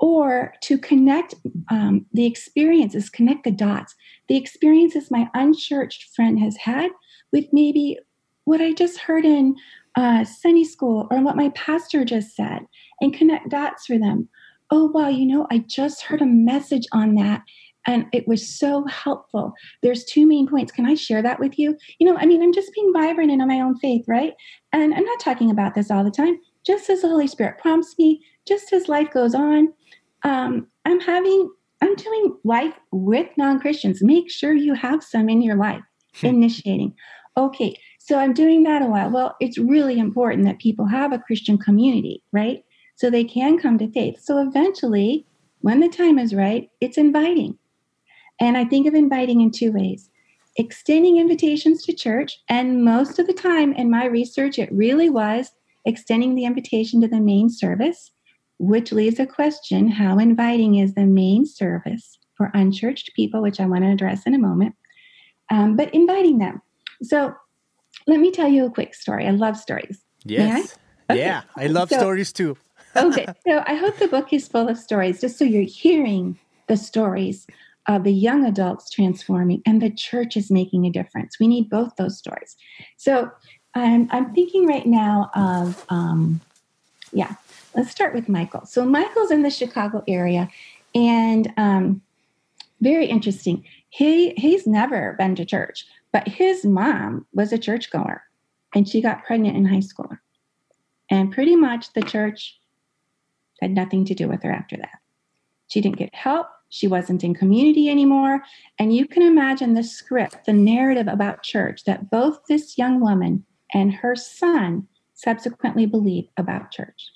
or 0.00 0.54
to 0.62 0.78
connect 0.78 1.34
um, 1.70 2.06
the 2.12 2.26
experiences, 2.26 3.10
connect 3.10 3.44
the 3.44 3.50
dots, 3.50 3.94
the 4.28 4.36
experiences 4.36 5.10
my 5.10 5.28
unchurched 5.34 6.14
friend 6.16 6.40
has 6.40 6.56
had 6.56 6.90
with 7.32 7.44
maybe 7.52 7.98
what 8.44 8.60
I 8.60 8.72
just 8.72 8.98
heard 8.98 9.24
in 9.24 9.54
uh, 9.96 10.24
Sunday 10.24 10.64
school 10.64 11.06
or 11.10 11.22
what 11.22 11.36
my 11.36 11.50
pastor 11.50 12.04
just 12.04 12.34
said, 12.34 12.60
and 13.00 13.12
connect 13.12 13.50
dots 13.50 13.86
for 13.86 13.98
them. 13.98 14.28
Oh, 14.70 14.86
wow, 14.86 15.08
you 15.08 15.26
know, 15.26 15.46
I 15.50 15.58
just 15.58 16.02
heard 16.02 16.22
a 16.22 16.26
message 16.26 16.86
on 16.92 17.16
that 17.16 17.42
and 17.86 18.06
it 18.12 18.28
was 18.28 18.46
so 18.46 18.84
helpful. 18.86 19.54
There's 19.82 20.04
two 20.04 20.26
main 20.26 20.46
points. 20.46 20.72
Can 20.72 20.86
I 20.86 20.94
share 20.94 21.22
that 21.22 21.40
with 21.40 21.58
you? 21.58 21.76
You 21.98 22.06
know, 22.06 22.16
I 22.18 22.26
mean, 22.26 22.42
I'm 22.42 22.52
just 22.52 22.72
being 22.74 22.92
vibrant 22.92 23.30
in 23.30 23.46
my 23.46 23.60
own 23.60 23.76
faith, 23.78 24.04
right? 24.06 24.34
And 24.72 24.94
I'm 24.94 25.04
not 25.04 25.20
talking 25.20 25.50
about 25.50 25.74
this 25.74 25.90
all 25.90 26.04
the 26.04 26.10
time. 26.10 26.38
Just 26.64 26.90
as 26.90 27.02
the 27.02 27.08
Holy 27.08 27.26
Spirit 27.26 27.58
prompts 27.58 27.94
me, 27.98 28.22
just 28.46 28.72
as 28.72 28.88
life 28.88 29.10
goes 29.10 29.34
on, 29.34 29.72
um, 30.22 30.66
I'm 30.84 31.00
having, 31.00 31.50
I'm 31.80 31.94
doing 31.94 32.36
life 32.44 32.74
with 32.92 33.28
non 33.36 33.60
Christians. 33.60 34.02
Make 34.02 34.30
sure 34.30 34.52
you 34.52 34.74
have 34.74 35.02
some 35.02 35.28
in 35.28 35.42
your 35.42 35.56
life, 35.56 35.82
hmm. 36.16 36.26
initiating. 36.26 36.94
Okay, 37.36 37.76
so 37.98 38.18
I'm 38.18 38.34
doing 38.34 38.64
that 38.64 38.82
a 38.82 38.86
while. 38.86 39.10
Well, 39.10 39.36
it's 39.40 39.58
really 39.58 39.98
important 39.98 40.44
that 40.44 40.58
people 40.58 40.86
have 40.86 41.12
a 41.12 41.18
Christian 41.18 41.58
community, 41.58 42.22
right? 42.32 42.64
So 42.96 43.08
they 43.08 43.24
can 43.24 43.58
come 43.58 43.78
to 43.78 43.90
faith. 43.92 44.20
So 44.20 44.38
eventually, 44.38 45.26
when 45.60 45.80
the 45.80 45.88
time 45.88 46.18
is 46.18 46.34
right, 46.34 46.68
it's 46.80 46.98
inviting. 46.98 47.56
And 48.40 48.56
I 48.56 48.64
think 48.64 48.86
of 48.86 48.94
inviting 48.94 49.40
in 49.40 49.50
two 49.50 49.72
ways 49.72 50.10
extending 50.56 51.16
invitations 51.16 51.82
to 51.84 51.92
church. 51.92 52.40
And 52.48 52.84
most 52.84 53.18
of 53.18 53.26
the 53.26 53.32
time 53.32 53.72
in 53.72 53.90
my 53.90 54.06
research, 54.06 54.58
it 54.58 54.70
really 54.72 55.08
was 55.08 55.52
extending 55.84 56.34
the 56.34 56.44
invitation 56.44 57.00
to 57.00 57.08
the 57.08 57.20
main 57.20 57.48
service, 57.48 58.10
which 58.60 58.92
leaves 58.92 59.18
a 59.18 59.24
question 59.24 59.88
how 59.88 60.18
inviting 60.18 60.74
is 60.74 60.92
the 60.92 61.06
main 61.06 61.46
service 61.46 62.18
for 62.36 62.50
unchurched 62.52 63.10
people, 63.16 63.40
which 63.40 63.58
I 63.58 63.64
want 63.64 63.84
to 63.84 63.90
address 63.90 64.26
in 64.26 64.34
a 64.34 64.38
moment, 64.38 64.74
um, 65.50 65.76
but 65.76 65.92
inviting 65.94 66.38
them. 66.38 66.60
So 67.02 67.34
let 68.06 68.20
me 68.20 68.30
tell 68.30 68.48
you 68.48 68.66
a 68.66 68.70
quick 68.70 68.94
story. 68.94 69.26
I 69.26 69.30
love 69.30 69.56
stories. 69.56 70.04
Yes. 70.24 70.76
I? 71.08 71.14
Okay. 71.14 71.24
Yeah, 71.24 71.42
I 71.56 71.68
love 71.68 71.88
so, 71.88 71.96
stories 71.96 72.34
too. 72.34 72.58
okay. 72.96 73.26
So 73.46 73.64
I 73.66 73.74
hope 73.74 73.96
the 73.96 74.08
book 74.08 74.30
is 74.30 74.46
full 74.46 74.68
of 74.68 74.76
stories, 74.76 75.22
just 75.22 75.38
so 75.38 75.44
you're 75.44 75.62
hearing 75.62 76.38
the 76.66 76.76
stories 76.76 77.46
of 77.88 78.04
the 78.04 78.12
young 78.12 78.44
adults 78.44 78.90
transforming 78.90 79.62
and 79.64 79.80
the 79.80 79.90
church 79.90 80.36
is 80.36 80.50
making 80.50 80.84
a 80.84 80.90
difference. 80.90 81.40
We 81.40 81.48
need 81.48 81.70
both 81.70 81.96
those 81.96 82.18
stories. 82.18 82.56
So 82.98 83.30
I'm, 83.74 84.06
I'm 84.10 84.34
thinking 84.34 84.66
right 84.66 84.86
now 84.86 85.30
of, 85.34 85.82
um, 85.88 86.42
yeah, 87.12 87.36
let's 87.74 87.90
start 87.90 88.14
with 88.14 88.28
Michael. 88.28 88.64
So 88.66 88.84
Michael's 88.84 89.30
in 89.30 89.42
the 89.42 89.50
Chicago 89.50 90.02
area 90.08 90.48
and 90.94 91.52
um, 91.56 92.02
very 92.80 93.06
interesting. 93.06 93.64
He, 93.90 94.30
he's 94.34 94.66
never 94.66 95.14
been 95.18 95.34
to 95.36 95.44
church, 95.44 95.86
but 96.12 96.26
his 96.26 96.64
mom 96.64 97.26
was 97.32 97.52
a 97.52 97.58
churchgoer 97.58 98.22
and 98.74 98.88
she 98.88 99.00
got 99.00 99.24
pregnant 99.24 99.56
in 99.56 99.64
high 99.64 99.80
school. 99.80 100.10
And 101.10 101.32
pretty 101.32 101.56
much 101.56 101.92
the 101.92 102.02
church 102.02 102.58
had 103.60 103.72
nothing 103.72 104.04
to 104.06 104.14
do 104.14 104.28
with 104.28 104.42
her 104.42 104.52
after 104.52 104.76
that. 104.76 104.98
She 105.68 105.80
didn't 105.80 105.98
get 105.98 106.14
help. 106.14 106.46
She 106.68 106.86
wasn't 106.86 107.24
in 107.24 107.34
community 107.34 107.88
anymore. 107.88 108.42
And 108.78 108.94
you 108.94 109.06
can 109.06 109.22
imagine 109.22 109.74
the 109.74 109.82
script, 109.82 110.46
the 110.46 110.52
narrative 110.52 111.08
about 111.08 111.42
church 111.42 111.84
that 111.84 112.10
both 112.10 112.40
this 112.48 112.78
young 112.78 113.00
woman 113.00 113.44
and 113.74 113.92
her 113.92 114.14
son 114.14 114.86
subsequently 115.14 115.84
believe 115.84 116.28
about 116.36 116.70
church. 116.70 117.10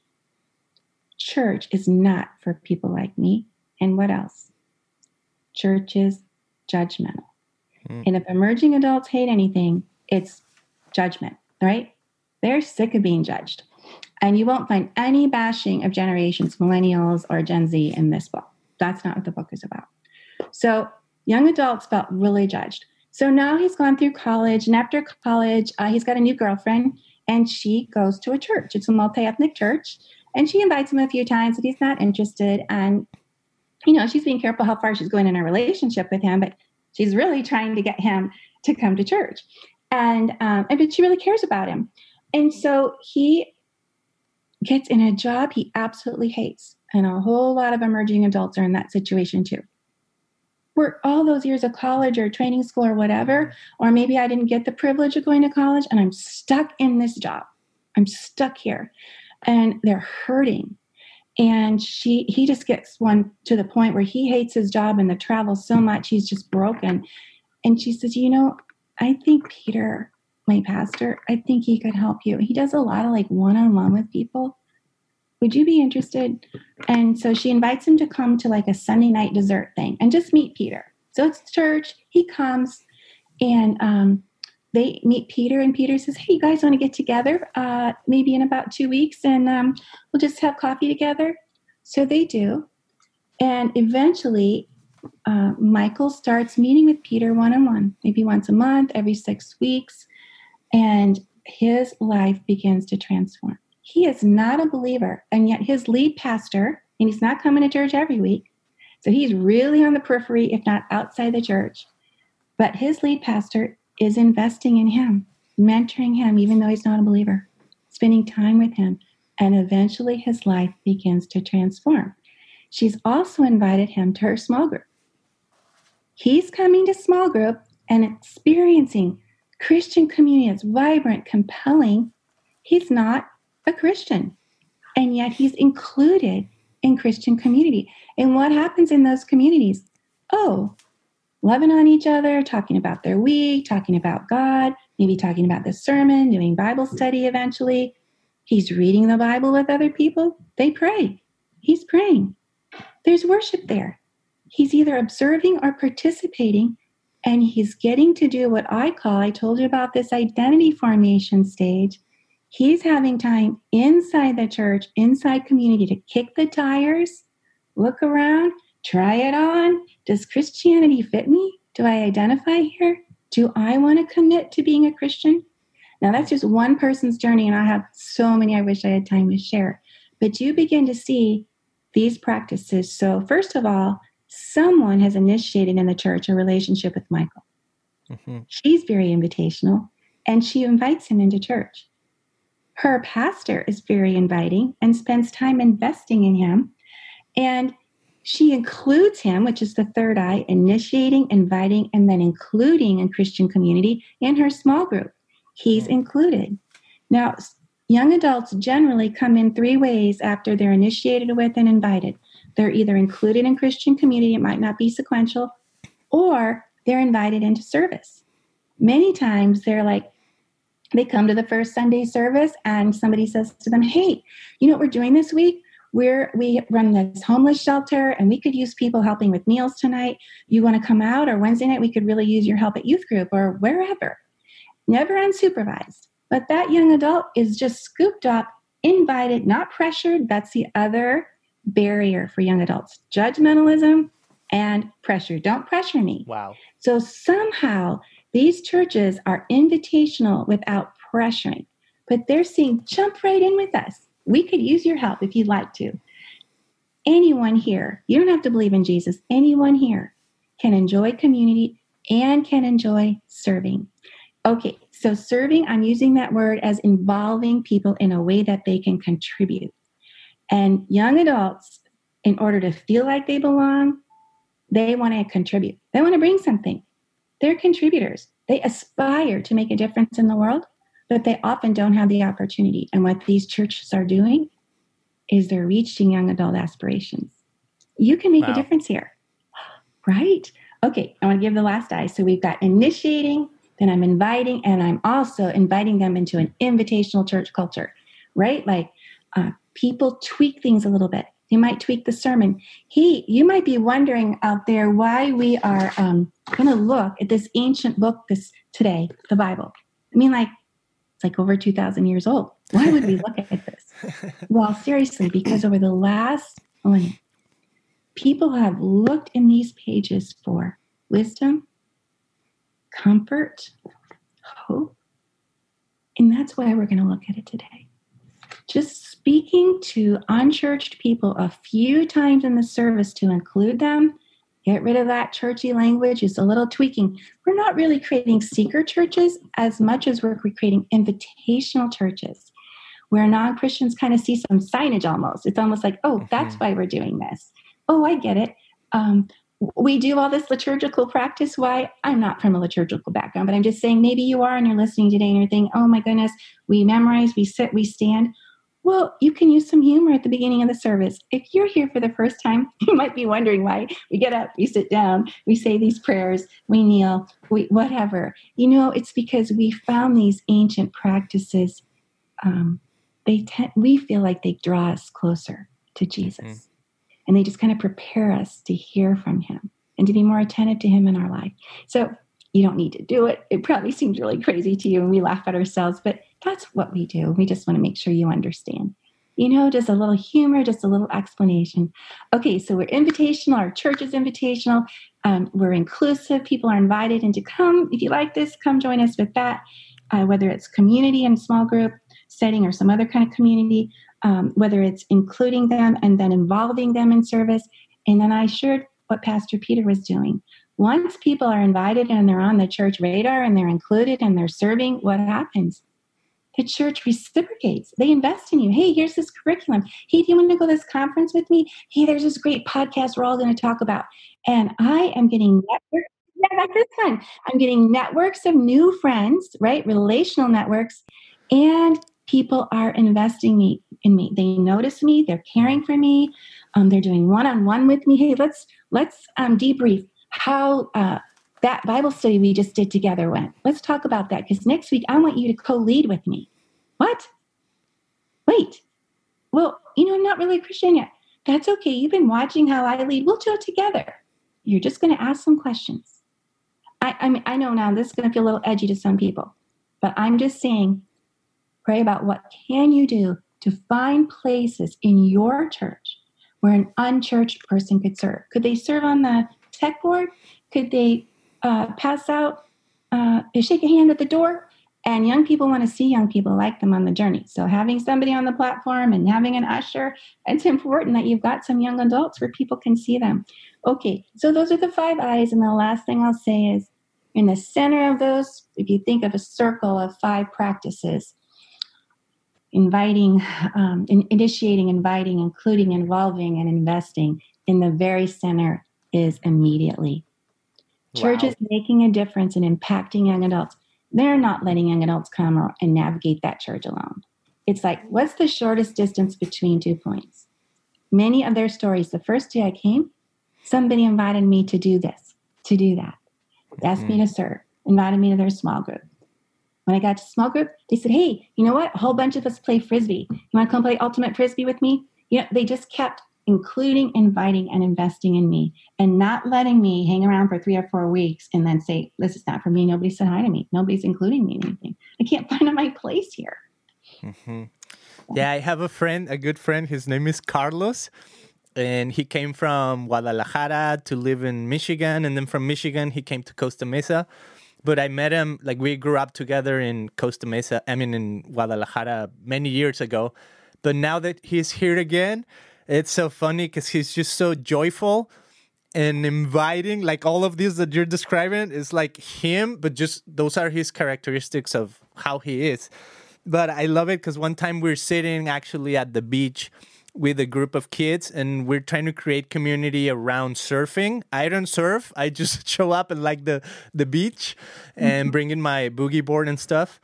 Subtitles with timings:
[1.25, 3.47] Church is not for people like me.
[3.81, 4.53] And what else?
[5.55, 6.20] Church is
[6.70, 7.25] judgmental.
[7.89, 8.03] Mm.
[8.07, 10.43] And if emerging adults hate anything, it's
[10.95, 11.95] judgment, right?
[12.43, 13.62] They're sick of being judged.
[14.20, 18.47] And you won't find any bashing of generations, millennials, or Gen Z in this book.
[18.79, 19.87] That's not what the book is about.
[20.51, 20.89] So
[21.25, 22.85] young adults felt really judged.
[23.12, 26.99] So now he's gone through college, and after college, uh, he's got a new girlfriend,
[27.27, 28.75] and she goes to a church.
[28.75, 29.99] It's a multi ethnic church,
[30.35, 32.62] and she invites him a few times, but he's not interested.
[32.68, 33.07] And
[33.87, 36.55] you know, she's being careful how far she's going in her relationship with him, but
[36.93, 38.32] she's really trying to get him
[38.64, 39.43] to come to church,
[39.91, 41.91] and um, and but she really cares about him,
[42.32, 43.55] and so he
[44.64, 48.62] gets in a job he absolutely hates and a whole lot of emerging adults are
[48.62, 49.62] in that situation too.
[50.76, 54.47] Work all those years of college or training school or whatever, or maybe I didn't
[54.47, 57.45] get the privilege of going to college and I'm stuck in this job.
[57.97, 58.93] I'm stuck here.
[59.47, 60.76] And they're hurting.
[61.38, 65.11] And she he just gets one to the point where he hates his job and
[65.11, 67.05] the travel so much he's just broken.
[67.64, 68.57] And she says, "You know,
[69.01, 70.12] I think Peter,
[70.47, 71.18] my pastor.
[71.28, 72.38] I think he could help you.
[72.38, 74.59] He does a lot of like one on one with people.
[75.40, 76.47] Would you be interested?
[76.88, 80.12] And so she invites him to come to like a Sunday night dessert thing and
[80.12, 80.84] just meet Peter.
[81.12, 81.95] So it's church.
[82.11, 82.82] He comes
[83.40, 84.22] and um,
[84.75, 88.35] they meet Peter, and Peter says, Hey, you guys want to get together uh, maybe
[88.35, 89.75] in about two weeks and um,
[90.12, 91.37] we'll just have coffee together?
[91.85, 92.68] So they do.
[93.41, 94.68] And eventually,
[95.27, 99.55] uh, Michael starts meeting with Peter one on one, maybe once a month, every six
[99.61, 100.07] weeks,
[100.72, 103.59] and his life begins to transform.
[103.83, 107.68] He is not a believer, and yet his lead pastor, and he's not coming to
[107.68, 108.51] church every week,
[109.01, 111.87] so he's really on the periphery, if not outside the church.
[112.57, 115.26] But his lead pastor is investing in him,
[115.59, 117.49] mentoring him, even though he's not a believer,
[117.90, 118.99] spending time with him,
[119.38, 122.14] and eventually his life begins to transform.
[122.70, 124.84] She's also invited him to her small group.
[126.14, 129.20] He's coming to small group and experiencing
[129.61, 132.12] Christian community that's vibrant, compelling.
[132.62, 133.28] He's not
[133.66, 134.36] a Christian,
[134.97, 136.49] and yet he's included
[136.82, 137.90] in Christian community.
[138.18, 139.84] And what happens in those communities?
[140.32, 140.74] Oh,
[141.45, 145.72] loving on each other, talking about their week, talking about God, maybe talking about the
[145.72, 147.95] sermon, doing Bible study eventually.
[148.45, 150.36] He's reading the Bible with other people.
[150.59, 151.22] They pray.
[151.61, 152.34] He's praying.
[153.05, 154.01] There's worship there.
[154.49, 156.76] He's either observing or participating,
[157.24, 161.45] and he's getting to do what I call I told you about this identity formation
[161.45, 162.01] stage
[162.55, 167.24] He's having time inside the church, inside community to kick the tires,
[167.74, 168.53] look around,
[168.85, 169.80] try it on.
[170.07, 171.59] Does Christianity fit me?
[171.74, 172.99] Do I identify here?
[173.30, 175.45] Do I want to commit to being a Christian?
[176.01, 179.07] Now, that's just one person's journey, and I have so many I wish I had
[179.07, 179.80] time to share.
[180.20, 181.47] But you begin to see
[181.95, 182.93] these practices.
[182.93, 187.45] So, first of all, someone has initiated in the church a relationship with Michael.
[188.11, 188.41] Mm-hmm.
[188.49, 189.89] She's very invitational,
[190.26, 191.89] and she invites him into church.
[192.74, 196.72] Her pastor is very inviting and spends time investing in him.
[197.37, 197.72] And
[198.25, 203.51] she includes him, which is the third eye, initiating, inviting, and then including in Christian
[203.51, 205.12] community in her small group.
[205.53, 205.91] He's mm.
[205.91, 206.59] included.
[207.11, 207.37] Now,
[207.87, 212.18] young adults generally come in three ways after they're initiated with and invited.
[212.57, 215.55] They're either included in Christian community, it might not be sequential,
[216.11, 218.25] or they're invited into service.
[218.79, 220.11] Many times they're like,
[220.95, 224.22] they come to the first Sunday service and somebody says to them, Hey,
[224.61, 225.63] you know what we're doing this week?
[225.95, 230.18] We're, we run this homeless shelter and we could use people helping with meals tonight.
[230.49, 231.80] You want to come out or Wednesday night?
[231.80, 234.18] We could really use your help at youth group or wherever.
[234.88, 236.09] Never unsupervised.
[236.30, 238.49] But that young adult is just scooped up,
[238.82, 240.28] invited, not pressured.
[240.28, 241.28] That's the other
[241.64, 244.11] barrier for young adults judgmentalism
[244.51, 245.38] and pressure.
[245.38, 246.24] Don't pressure me.
[246.26, 246.57] Wow.
[246.80, 248.01] So somehow
[248.32, 251.66] these churches are invitational without pressuring,
[252.09, 254.09] but they're saying, jump right in with us.
[254.25, 255.93] We could use your help if you'd like to.
[257.07, 260.14] Anyone here, you don't have to believe in Jesus, anyone here
[260.61, 263.87] can enjoy community and can enjoy serving.
[264.47, 268.79] Okay, so serving, I'm using that word as involving people in a way that they
[268.79, 269.72] can contribute.
[270.51, 271.81] And young adults,
[272.25, 273.99] in order to feel like they belong,
[274.70, 275.79] they want to contribute.
[275.93, 276.83] They want to bring something.
[277.41, 278.29] They're contributors.
[278.49, 280.64] They aspire to make a difference in the world,
[281.09, 282.88] but they often don't have the opportunity.
[282.92, 284.48] And what these churches are doing
[285.30, 287.32] is they're reaching young adult aspirations.
[287.98, 288.52] You can make wow.
[288.52, 289.12] a difference here,
[290.07, 290.50] right?
[290.82, 292.07] Okay, I want to give the last eye.
[292.07, 293.48] So we've got initiating,
[293.78, 297.94] then I'm inviting, and I'm also inviting them into an invitational church culture,
[298.34, 298.66] right?
[298.66, 298.90] Like
[299.36, 301.26] uh, people tweak things a little bit.
[301.50, 302.61] You might tweak the sermon.
[302.88, 307.28] He, you might be wondering out there why we are um, going to look at
[307.28, 309.72] this ancient book this today, the Bible.
[310.12, 310.48] I mean, like
[311.25, 312.51] like over two thousand years old.
[312.70, 314.22] Why would we look at this?
[314.49, 317.18] well, seriously, because over the last oh, millennium,
[318.14, 321.66] people have looked in these pages for wisdom,
[322.93, 323.70] comfort,
[324.43, 324.97] hope,
[326.18, 327.89] and that's why we're going to look at it today
[328.66, 334.18] just speaking to unchurched people a few times in the service to include them,
[334.64, 337.18] get rid of that churchy language, is a little tweaking.
[337.46, 342.50] We're not really creating seeker churches as much as we're creating invitational churches
[343.10, 345.46] where non Christians kind of see some signage almost.
[345.46, 346.64] It's almost like, oh, that's mm-hmm.
[346.64, 347.52] why we're doing this.
[347.88, 348.54] Oh, I get it.
[348.92, 349.28] Um,
[349.76, 351.56] we do all this liturgical practice.
[351.56, 351.90] Why?
[352.02, 354.76] I'm not from a liturgical background, but I'm just saying maybe you are and you're
[354.76, 356.32] listening today and you're thinking, oh my goodness,
[356.66, 358.34] we memorize, we sit, we stand
[358.85, 361.18] Well, you can use some humor at the beginning of the service.
[361.30, 364.51] If you're here for the first time, you might be wondering why we get up,
[364.57, 368.35] we sit down, we say these prayers, we kneel, we whatever.
[368.57, 371.82] You know, it's because we found these ancient practices.
[372.45, 372.78] Um,
[373.24, 376.66] they te- we feel like they draw us closer to Jesus, mm.
[377.26, 380.41] and they just kind of prepare us to hear from Him and to be more
[380.41, 381.53] attentive to Him in our life.
[381.87, 382.11] So
[382.53, 383.45] you don't need to do it.
[383.51, 386.92] It probably seems really crazy to you, and we laugh at ourselves, but that's what
[386.92, 387.32] we do.
[387.32, 388.95] We just want to make sure you understand.
[389.36, 391.92] You know, just a little humor, just a little explanation.
[392.32, 393.57] Okay, so we're invitational.
[393.57, 394.86] Our church is invitational.
[395.24, 396.45] Um, we're inclusive.
[396.45, 397.88] People are invited and to come.
[397.90, 399.62] If you like this, come join us with that.
[400.12, 401.92] Uh, whether it's community and small group
[402.28, 403.90] setting or some other kind of community,
[404.22, 407.66] um, whether it's including them and then involving them in service.
[408.07, 410.42] And then I shared what Pastor Peter was doing.
[410.76, 414.49] Once people are invited and they're on the church radar and they're included and they're
[414.49, 415.82] serving, what happens?
[416.57, 417.92] The church reciprocates.
[417.98, 418.70] They invest in you.
[418.70, 419.82] Hey, here's this curriculum.
[420.09, 421.66] Hey, do you want to go to this conference with me?
[421.90, 424.05] Hey, there's this great podcast we're all going to talk about.
[424.46, 426.11] And I am getting networks.
[426.36, 427.22] Yeah, this one.
[427.48, 429.86] I'm getting networks of new friends, right?
[429.86, 431.02] Relational networks.
[431.50, 434.30] And people are investing me in me.
[434.34, 435.24] They notice me.
[435.26, 436.30] They're caring for me.
[436.74, 438.16] Um, they're doing one-on-one with me.
[438.16, 441.18] Hey, let's let's um, debrief how uh,
[441.64, 443.54] that Bible study we just did together went.
[443.64, 446.50] Let's talk about that because next week I want you to co lead with me.
[446.98, 447.26] What?
[448.46, 448.82] Wait.
[449.50, 451.08] Well, you know, I'm not really a Christian yet.
[451.46, 451.90] That's okay.
[451.90, 453.24] You've been watching how I lead.
[453.24, 454.14] We'll do it together.
[454.64, 456.20] You're just going to ask some questions.
[457.00, 458.94] I, I mean, I know now this is going to feel a little edgy to
[458.94, 459.54] some people,
[460.02, 461.00] but I'm just saying,
[461.82, 466.18] pray about what can you do to find places in your church
[466.60, 468.42] where an unchurched person could serve.
[468.52, 470.28] Could they serve on the tech board?
[470.70, 471.26] Could they
[471.64, 472.66] uh, pass out,
[473.10, 474.68] uh, shake a hand at the door.
[475.06, 477.44] And young people want to see young people like them on the journey.
[477.46, 481.64] So having somebody on the platform and having an usher, it's important that you've got
[481.64, 483.44] some young adults where people can see them.
[483.86, 485.52] Okay, so those are the five eyes.
[485.52, 486.88] And the last thing I'll say is
[487.34, 491.34] in the center of those, if you think of a circle of five practices,
[492.72, 493.42] inviting,
[493.74, 500.24] um, in, initiating, inviting, including, involving, and investing, in the very center is immediately.
[501.14, 501.48] Church wow.
[501.48, 503.76] is making a difference and impacting young adults.
[504.12, 507.22] They're not letting young adults come and navigate that church alone.
[507.66, 510.46] It's like, what's the shortest distance between two points?
[511.10, 513.10] Many of their stories, the first day I came,
[513.64, 515.34] somebody invited me to do this,
[515.64, 516.14] to do that,
[516.82, 517.10] asked mm.
[517.10, 519.02] me to serve, invited me to their small group.
[519.84, 521.94] When I got to small group, they said, Hey, you know what?
[521.94, 523.28] A whole bunch of us play frisbee.
[523.30, 525.04] You want to come play ultimate frisbee with me?
[525.30, 530.07] You know, they just kept including inviting and investing in me and not letting me
[530.07, 532.86] hang around for three or four weeks and then say, This is not for me.
[532.86, 533.68] Nobody said hi to me.
[533.72, 534.97] Nobody's including me in anything.
[535.20, 536.57] I can't find my place here.
[537.22, 537.64] Mm-hmm.
[538.34, 539.88] Yeah, I have a friend, a good friend.
[539.88, 541.11] His name is Carlos.
[541.76, 545.24] And he came from Guadalajara to live in Michigan.
[545.24, 547.26] And then from Michigan, he came to Costa Mesa.
[547.82, 551.42] But I met him, like, we grew up together in Costa Mesa, I mean, in
[551.42, 553.34] Guadalajara many years ago.
[553.82, 555.45] But now that he's here again,
[555.87, 558.30] it's so funny because he's just so joyful
[558.95, 560.03] and inviting.
[560.03, 563.91] Like all of these that you're describing is like him, but just those are his
[563.91, 565.91] characteristics of how he is.
[566.47, 569.70] But I love it because one time we we're sitting actually at the beach
[570.14, 574.22] with a group of kids and we're trying to create community around surfing.
[574.32, 575.12] I don't surf.
[575.16, 576.62] I just show up and like the
[576.95, 577.57] the beach
[577.97, 580.01] and bring in my boogie board and stuff.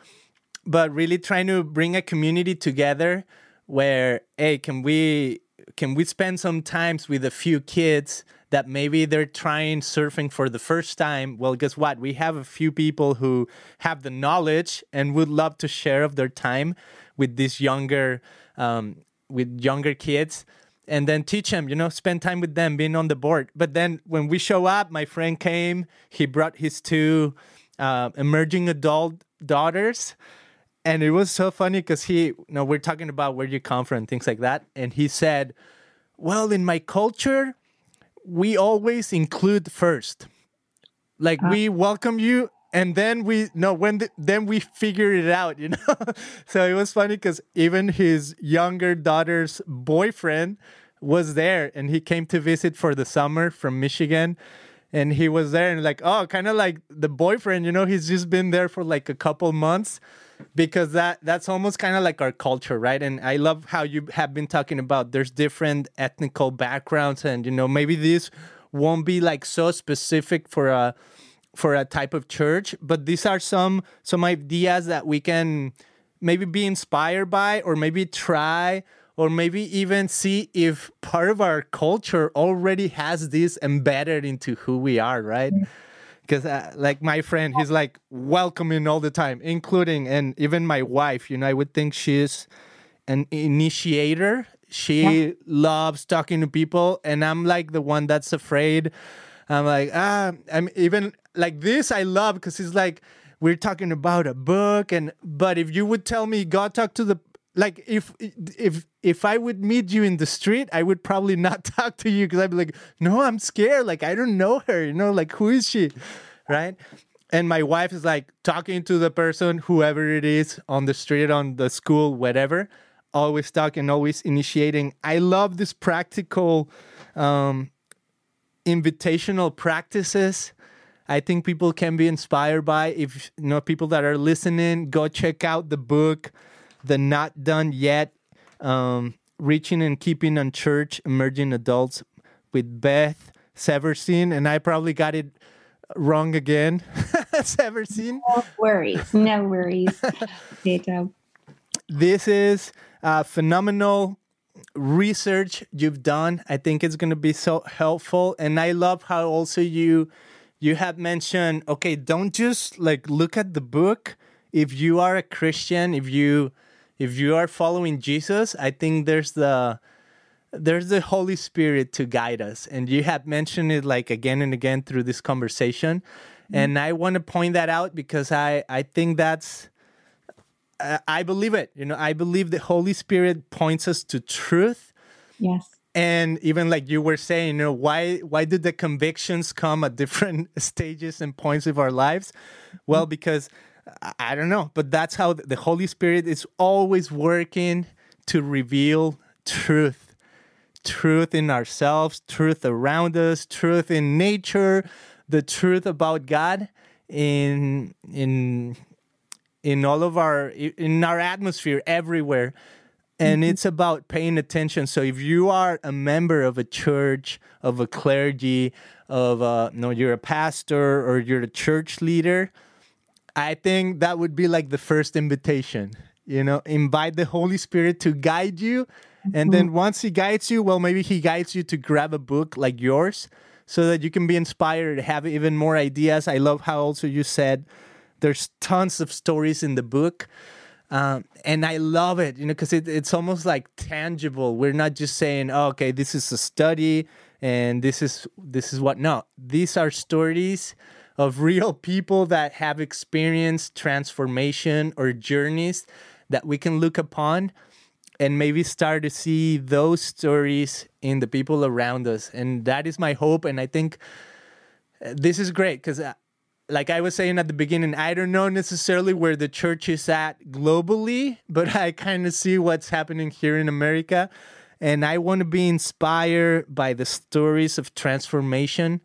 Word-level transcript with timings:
But 0.66 0.93
really 0.93 1.18
trying 1.18 1.47
to 1.47 1.62
bring 1.62 1.97
a 1.97 2.03
community 2.03 2.55
together 2.55 3.24
where 3.66 4.22
hey, 4.37 4.59
can 4.59 4.83
we 4.83 5.41
can 5.77 5.95
we 5.95 6.05
spend 6.05 6.41
some 6.41 6.62
times 6.62 7.09
with 7.09 7.25
a 7.25 7.31
few 7.31 7.61
kids 7.61 8.25
that 8.51 8.68
maybe 8.68 9.05
they're 9.05 9.27
trying 9.27 9.81
surfing 9.81 10.31
for 10.31 10.49
the 10.49 10.59
first 10.59 10.99
time? 10.99 11.37
Well 11.39 11.55
guess 11.55 11.77
what? 11.77 11.99
We 11.99 12.14
have 12.14 12.37
a 12.37 12.45
few 12.45 12.73
people 12.73 13.14
who 13.14 13.49
have 13.79 14.03
the 14.03 14.11
knowledge 14.11 14.83
and 14.93 15.14
would 15.14 15.29
love 15.29 15.59
to 15.59 15.68
share 15.68 16.03
of 16.03 16.16
their 16.16 16.29
time 16.29 16.75
with 17.16 17.37
these 17.37 17.61
younger 17.61 18.21
um, 18.57 18.97
with 19.29 19.61
younger 19.61 19.95
kids 19.95 20.45
and 20.89 21.07
then 21.07 21.23
teach 21.23 21.51
them 21.51 21.68
you 21.68 21.77
know 21.77 21.89
spend 21.89 22.21
time 22.23 22.41
with 22.41 22.55
them 22.55 22.77
being 22.77 22.97
on 22.97 23.09
the 23.09 23.16
board. 23.16 23.51
But 23.55 23.75
then 23.75 24.01
when 24.07 24.29
we 24.29 24.39
show 24.39 24.66
up 24.66 24.91
my 24.91 25.05
friend 25.05 25.39
came 25.39 25.87
he 26.09 26.27
brought 26.27 26.57
his 26.57 26.81
two 26.81 27.35
uh, 27.79 28.11
emerging 28.16 28.68
adult 28.68 29.25
daughters 29.45 30.14
and 30.85 31.03
it 31.03 31.11
was 31.11 31.31
so 31.31 31.51
funny 31.51 31.81
because 31.81 32.05
he, 32.05 32.26
you 32.26 32.45
know, 32.49 32.64
we're 32.64 32.78
talking 32.78 33.09
about 33.09 33.35
where 33.35 33.47
you 33.47 33.61
come 33.61 33.85
from 33.85 33.99
and 33.99 34.09
things 34.09 34.26
like 34.26 34.41
that, 34.41 34.64
and 34.74 34.93
he 34.95 35.09
said, 35.09 35.55
"Well, 36.16 36.53
in 36.53 36.64
my 36.64 36.78
culture, 36.78 37.55
we 38.24 38.57
always 38.57 39.12
include 39.12 39.70
first, 39.70 40.26
like 41.18 41.43
uh, 41.43 41.49
we 41.51 41.68
welcome 41.68 42.18
you." 42.18 42.51
And 42.72 42.95
then 42.95 43.24
we 43.24 43.49
no 43.53 43.74
when 43.74 43.99
the, 43.99 44.11
then 44.16 44.47
we 44.47 44.61
figure 44.61 45.12
it 45.12 45.28
out, 45.28 45.59
you 45.62 45.70
know. 45.70 45.97
so 46.47 46.66
it 46.66 46.74
was 46.74 46.93
funny 46.93 47.16
because 47.16 47.41
even 47.55 47.89
his 47.89 48.35
younger 48.41 48.95
daughter's 48.95 49.61
boyfriend 49.66 50.57
was 51.01 51.35
there, 51.35 51.72
and 51.74 51.91
he 51.91 52.01
came 52.01 52.26
to 52.26 52.41
visit 52.41 52.76
for 52.76 52.95
the 52.95 53.05
summer 53.05 53.51
from 53.51 53.81
Michigan, 53.81 54.37
and 54.93 55.14
he 55.14 55.28
was 55.28 55.53
there 55.53 55.70
and 55.70 55.83
like 55.83 56.01
oh 56.05 56.26
kind 56.26 56.49
of 56.49 56.57
like 56.57 56.78
the 56.89 57.09
boyfriend 57.09 57.66
you 57.66 57.72
know? 57.72 57.85
He's 57.85 58.09
just 58.09 58.31
been 58.31 58.51
there 58.51 58.68
for 58.68 58.83
like 58.83 59.09
a 59.11 59.14
couple 59.14 59.53
months 59.53 60.01
because 60.55 60.93
that 60.93 61.18
that's 61.22 61.49
almost 61.49 61.78
kind 61.78 61.97
of 61.97 62.03
like 62.03 62.20
our 62.20 62.32
culture 62.32 62.78
right 62.78 63.03
and 63.03 63.20
i 63.20 63.36
love 63.36 63.64
how 63.66 63.82
you 63.82 64.07
have 64.12 64.34
been 64.34 64.47
talking 64.47 64.78
about 64.78 65.12
there's 65.12 65.30
different 65.30 65.88
ethnical 65.99 66.51
backgrounds 66.51 67.24
and 67.24 67.45
you 67.45 67.53
know 67.53 67.68
maybe 67.68 67.97
this 67.97 68.30
won't 68.72 69.05
be 69.05 69.20
like 69.20 69.45
so 69.45 69.70
specific 69.70 70.49
for 70.49 70.68
a 70.68 70.95
for 71.55 71.74
a 71.74 71.84
type 71.84 72.14
of 72.14 72.28
church 72.28 72.74
but 72.80 73.07
these 73.07 73.26
are 73.26 73.41
some 73.41 73.82
some 74.03 74.24
ideas 74.24 74.86
that 74.86 75.07
we 75.07 75.20
can 75.20 75.72
maybe 76.20 76.45
be 76.45 76.66
inspired 76.66 77.26
by 77.26 77.61
or 77.62 77.74
maybe 77.74 78.07
try 78.07 78.82
or 79.16 79.28
maybe 79.28 79.62
even 79.76 80.09
see 80.09 80.49
if 80.55 80.91
part 81.03 81.28
of 81.28 81.43
our 81.43 81.61
culture 81.61 82.30
already 82.34 82.88
has 82.88 83.28
this 83.28 83.59
embedded 83.61 84.24
into 84.24 84.55
who 84.55 84.78
we 84.78 84.99
are, 84.99 85.22
right? 85.22 85.53
Mm-hmm. 85.53 85.64
Because, 86.31 86.47
uh, 86.47 86.72
like 86.76 87.03
my 87.03 87.22
friend, 87.22 87.53
he's 87.57 87.72
like 87.72 87.99
welcoming 88.09 88.87
all 88.87 89.01
the 89.01 89.11
time, 89.11 89.41
including 89.43 90.07
and 90.07 90.39
even 90.39 90.64
my 90.64 90.81
wife. 90.81 91.28
You 91.28 91.39
know, 91.39 91.49
I 91.49 91.53
would 91.53 91.74
think 91.74 91.93
she's 91.93 92.47
an 93.09 93.26
initiator. 93.33 94.47
She 94.68 95.24
yeah. 95.24 95.33
loves 95.45 96.05
talking 96.05 96.41
to 96.41 96.47
people, 96.47 97.01
and 97.03 97.24
I'm 97.24 97.45
like 97.45 97.72
the 97.72 97.81
one 97.83 98.07
that's 98.07 98.33
afraid. 98.33 98.93
I'm 99.49 99.66
like, 99.66 99.91
ah, 99.93 100.31
I'm 100.53 100.68
even 100.76 101.14
like 101.35 101.62
this. 101.62 101.91
I 101.91 102.05
love 102.05 102.37
because 102.37 102.61
it's 102.61 102.76
like 102.76 103.03
we're 103.41 103.57
talking 103.57 103.91
about 103.91 104.28
a 104.28 104.35
book, 104.35 104.93
and 104.93 105.12
but 105.24 105.59
if 105.59 105.74
you 105.74 105.85
would 105.85 106.05
tell 106.05 106.26
me 106.28 106.45
God 106.45 106.74
talked 106.74 106.95
to 106.95 107.05
the 107.05 107.18
like 107.57 107.83
if 107.89 108.14
if 108.20 108.87
if 109.03 109.24
I 109.24 109.38
would 109.38 109.64
meet 109.64 109.92
you 109.92 110.03
in 110.03 110.18
the 110.18 110.26
street, 110.26 110.68
I 110.72 110.82
would 110.82 111.03
probably 111.03 111.36
not 111.36 111.64
talk 111.76 111.96
to 111.98 112.11
you 112.11 112.26
because 112.26 112.40
I'd 112.40 112.51
be 112.51 112.57
like, 112.57 112.76
no, 112.98 113.22
I'm 113.22 113.38
scared. 113.38 113.86
Like 113.86 114.03
I 114.03 114.14
don't 114.14 114.36
know 114.36 114.61
her. 114.66 114.84
You 114.84 114.92
know, 114.92 115.11
like 115.11 115.32
who 115.32 115.48
is 115.48 115.68
she, 115.68 115.90
right? 116.48 116.76
And 117.30 117.48
my 117.48 117.62
wife 117.62 117.92
is 117.92 118.05
like 118.05 118.32
talking 118.42 118.82
to 118.84 118.98
the 118.98 119.11
person, 119.11 119.59
whoever 119.59 120.09
it 120.09 120.24
is, 120.24 120.61
on 120.68 120.86
the 120.86 120.94
street, 120.94 121.30
on 121.30 121.57
the 121.57 121.70
school, 121.70 122.14
whatever. 122.14 122.68
Always 123.14 123.51
talking, 123.51 123.88
always 123.90 124.20
initiating. 124.22 124.94
I 125.03 125.18
love 125.18 125.57
this 125.57 125.72
practical, 125.72 126.70
um, 127.16 127.70
invitational 128.66 129.55
practices. 129.55 130.53
I 131.09 131.18
think 131.18 131.44
people 131.44 131.72
can 131.72 131.96
be 131.96 132.07
inspired 132.07 132.62
by. 132.62 132.88
If 132.88 133.32
you 133.36 133.48
know 133.48 133.61
people 133.61 133.88
that 133.88 134.05
are 134.05 134.16
listening, 134.16 134.90
go 134.90 135.09
check 135.09 135.42
out 135.42 135.70
the 135.70 135.76
book 135.76 136.30
the 136.84 136.98
not 136.98 137.44
done 137.44 137.72
yet, 137.72 138.12
um, 138.61 139.14
reaching 139.38 139.82
and 139.82 139.98
keeping 139.98 140.38
unchurched 140.38 141.00
emerging 141.04 141.52
adults 141.52 142.02
with 142.52 142.80
Beth 142.80 143.32
Seversen, 143.56 144.32
and 144.32 144.48
I 144.48 144.58
probably 144.58 144.92
got 144.92 145.14
it 145.14 145.30
wrong 145.96 146.34
again. 146.34 146.82
Seversen. 147.34 148.20
No 148.28 148.44
worries, 148.58 149.14
no 149.14 149.44
worries. 149.44 150.00
This 151.88 152.28
is 152.28 152.72
uh, 153.02 153.22
phenomenal 153.24 154.16
research 154.74 155.64
you've 155.72 156.02
done. 156.02 156.42
I 156.48 156.56
think 156.56 156.84
it's 156.84 156.96
going 156.96 157.11
to 157.11 157.16
be 157.16 157.32
so 157.32 157.62
helpful, 157.66 158.36
and 158.38 158.61
I 158.61 158.72
love 158.72 159.04
how 159.04 159.28
also 159.28 159.61
you 159.61 160.08
you 160.58 160.76
have 160.76 160.98
mentioned. 160.98 161.64
Okay, 161.66 161.96
don't 161.96 162.32
just 162.32 162.78
like 162.78 163.08
look 163.08 163.36
at 163.36 163.54
the 163.54 163.61
book. 163.61 164.16
If 164.52 164.72
you 164.72 165.00
are 165.00 165.16
a 165.16 165.22
Christian, 165.22 165.94
if 165.94 166.08
you 166.08 166.52
if 167.01 167.18
you 167.18 167.34
are 167.34 167.48
following 167.48 167.98
Jesus, 167.98 168.55
I 168.57 168.70
think 168.70 169.07
there's 169.07 169.32
the 169.32 169.80
there's 170.53 170.88
the 170.90 171.01
Holy 171.01 171.34
Spirit 171.36 171.92
to 171.94 172.05
guide 172.05 172.42
us. 172.42 172.66
And 172.66 172.88
you 172.88 173.03
have 173.05 173.26
mentioned 173.26 173.72
it 173.72 173.84
like 173.84 174.11
again 174.11 174.42
and 174.42 174.53
again 174.53 174.82
through 174.82 175.05
this 175.05 175.20
conversation. 175.20 176.01
Mm-hmm. 176.01 176.57
And 176.57 176.78
I 176.78 176.92
want 176.92 177.14
to 177.14 177.20
point 177.20 177.55
that 177.55 177.70
out 177.70 177.94
because 177.94 178.30
I 178.30 178.64
I 178.68 178.82
think 178.82 179.16
that's 179.16 179.70
uh, 180.78 180.98
I 181.09 181.22
believe 181.22 181.55
it. 181.55 181.72
You 181.74 181.86
know, 181.86 181.96
I 181.98 182.12
believe 182.12 182.51
the 182.51 182.59
Holy 182.59 182.92
Spirit 182.92 183.48
points 183.48 183.88
us 183.88 184.05
to 184.05 184.20
truth. 184.20 184.92
Yes. 185.38 185.68
And 185.94 186.38
even 186.40 186.68
like 186.68 186.88
you 186.88 187.01
were 187.01 187.16
saying, 187.16 187.57
you 187.57 187.64
know, 187.64 187.72
why 187.72 188.18
why 188.18 188.44
did 188.44 188.62
the 188.62 188.74
convictions 188.74 189.55
come 189.55 189.84
at 189.84 189.96
different 189.96 190.48
stages 190.59 191.22
and 191.22 191.34
points 191.34 191.66
of 191.66 191.78
our 191.78 191.90
lives? 191.90 192.30
Well, 192.86 193.05
mm-hmm. 193.05 193.11
because 193.11 193.48
I 194.18 194.34
don't 194.34 194.49
know, 194.49 194.70
but 194.74 194.91
that's 194.91 195.14
how 195.14 195.32
the 195.32 195.57
Holy 195.57 195.86
Spirit 195.86 196.26
is 196.26 196.47
always 196.59 197.11
working 197.11 197.86
to 198.26 198.43
reveal 198.43 199.18
truth. 199.45 200.14
Truth 200.82 201.34
in 201.34 201.51
ourselves, 201.51 202.22
truth 202.26 202.64
around 202.64 203.14
us, 203.14 203.45
truth 203.45 203.91
in 203.91 204.16
nature, 204.16 204.88
the 205.28 205.43
truth 205.43 205.84
about 205.84 206.24
God 206.24 206.68
in 207.09 207.95
in 208.12 208.76
in 209.62 209.84
all 209.84 210.03
of 210.03 210.16
our 210.16 210.49
in 210.49 211.05
our 211.05 211.18
atmosphere 211.18 211.82
everywhere 211.86 212.55
and 213.18 213.43
mm-hmm. 213.43 213.51
it's 213.51 213.64
about 213.64 214.09
paying 214.09 214.38
attention 214.38 214.86
so 214.86 215.03
if 215.03 215.18
you 215.18 215.51
are 215.51 215.78
a 215.82 215.93
member 215.93 216.43
of 216.43 216.57
a 216.57 216.64
church 216.64 217.41
of 217.62 217.80
a 217.80 217.86
clergy 217.86 218.72
of 219.09 219.43
a 219.43 219.70
no 219.74 219.91
you're 219.91 220.12
a 220.12 220.18
pastor 220.18 221.07
or 221.07 221.18
you're 221.18 221.43
a 221.43 221.49
church 221.49 222.01
leader 222.01 222.53
I 223.37 223.55
think 223.55 224.01
that 224.01 224.18
would 224.18 224.35
be 224.35 224.49
like 224.49 224.70
the 224.70 224.78
first 224.78 225.16
invitation. 225.16 225.93
You 226.26 226.45
know, 226.45 226.62
invite 226.64 227.16
the 227.16 227.24
Holy 227.24 227.57
Spirit 227.57 228.01
to 228.01 228.12
guide 228.12 228.61
you. 228.61 228.87
And 229.35 229.53
then 229.53 229.66
mm-hmm. 229.66 229.76
once 229.76 230.03
He 230.03 230.11
guides 230.11 230.51
you, 230.51 230.62
well, 230.62 230.78
maybe 230.78 231.03
He 231.03 231.20
guides 231.20 231.55
you 231.55 231.62
to 231.64 231.76
grab 231.76 232.14
a 232.14 232.18
book 232.18 232.57
like 232.57 232.81
yours 232.81 233.28
so 233.66 233.87
that 233.87 234.03
you 234.03 234.11
can 234.11 234.26
be 234.26 234.37
inspired, 234.37 235.01
have 235.01 235.26
even 235.26 235.57
more 235.57 235.76
ideas. 235.76 236.26
I 236.26 236.39
love 236.39 236.62
how 236.62 236.81
also 236.81 237.07
you 237.07 237.22
said 237.22 237.66
there's 238.20 238.51
tons 238.61 239.01
of 239.01 239.12
stories 239.12 239.62
in 239.62 239.74
the 239.74 239.83
book. 239.83 240.28
Um, 240.91 241.24
and 241.45 241.64
I 241.64 241.76
love 241.76 242.18
it, 242.18 242.37
you 242.37 242.47
know, 242.47 242.51
because 242.51 242.72
it, 242.72 242.89
it's 242.89 243.14
almost 243.14 243.47
like 243.47 243.68
tangible. 243.76 244.57
We're 244.57 244.72
not 244.72 244.95
just 244.95 245.16
saying, 245.16 245.51
oh, 245.51 245.68
"Okay, 245.68 245.93
this 245.93 246.16
is 246.16 246.33
a 246.33 246.39
study, 246.39 247.07
and 247.41 247.81
this 247.81 248.03
is 248.03 248.26
this 248.37 248.72
is 248.72 248.81
what." 248.81 248.99
No, 248.99 249.24
these 249.39 249.76
are 249.76 249.93
stories 249.93 250.74
of 251.21 251.43
real 251.43 251.75
people 251.75 252.25
that 252.25 252.55
have 252.55 252.81
experienced 252.81 253.75
transformation 253.75 254.95
or 254.97 255.12
journeys 255.12 255.87
that 256.31 256.47
we 256.47 256.57
can 256.57 256.81
look 256.81 256.97
upon 256.97 257.53
and 258.18 258.39
maybe 258.39 258.62
start 258.62 259.03
to 259.03 259.11
see 259.11 259.59
those 259.59 260.01
stories 260.01 260.89
in 261.03 261.21
the 261.21 261.27
people 261.27 261.62
around 261.62 262.09
us. 262.09 262.31
And 262.33 262.64
that 262.64 262.87
is 262.87 262.99
my 262.99 263.12
hope. 263.12 263.45
And 263.45 263.61
I 263.61 263.66
think 263.66 263.99
uh, 265.05 265.12
this 265.14 265.39
is 265.39 265.51
great 265.51 265.83
because, 265.83 266.01
uh, 266.01 266.14
like 266.71 266.89
I 266.89 267.03
was 267.03 267.14
saying 267.16 267.39
at 267.39 267.49
the 267.49 267.55
beginning, 267.55 267.95
I 267.95 268.14
don't 268.14 268.33
know 268.33 268.49
necessarily 268.49 269.12
where 269.12 269.37
the 269.37 269.49
church 269.49 269.91
is 269.91 270.09
at 270.09 270.43
globally, 270.51 271.37
but 271.51 271.77
I 271.85 271.93
kind 271.93 272.27
of 272.27 272.33
see 272.33 272.57
what's 272.57 272.89
happening 272.89 273.31
here 273.31 273.59
in 273.59 273.68
America. 273.68 274.31
And 274.81 275.05
I 275.05 275.18
want 275.18 275.41
to 275.41 275.45
be 275.45 275.68
inspired 275.68 276.75
by 276.75 276.95
the 276.95 277.05
stories 277.05 277.77
of 277.77 277.95
transformation 277.95 279.03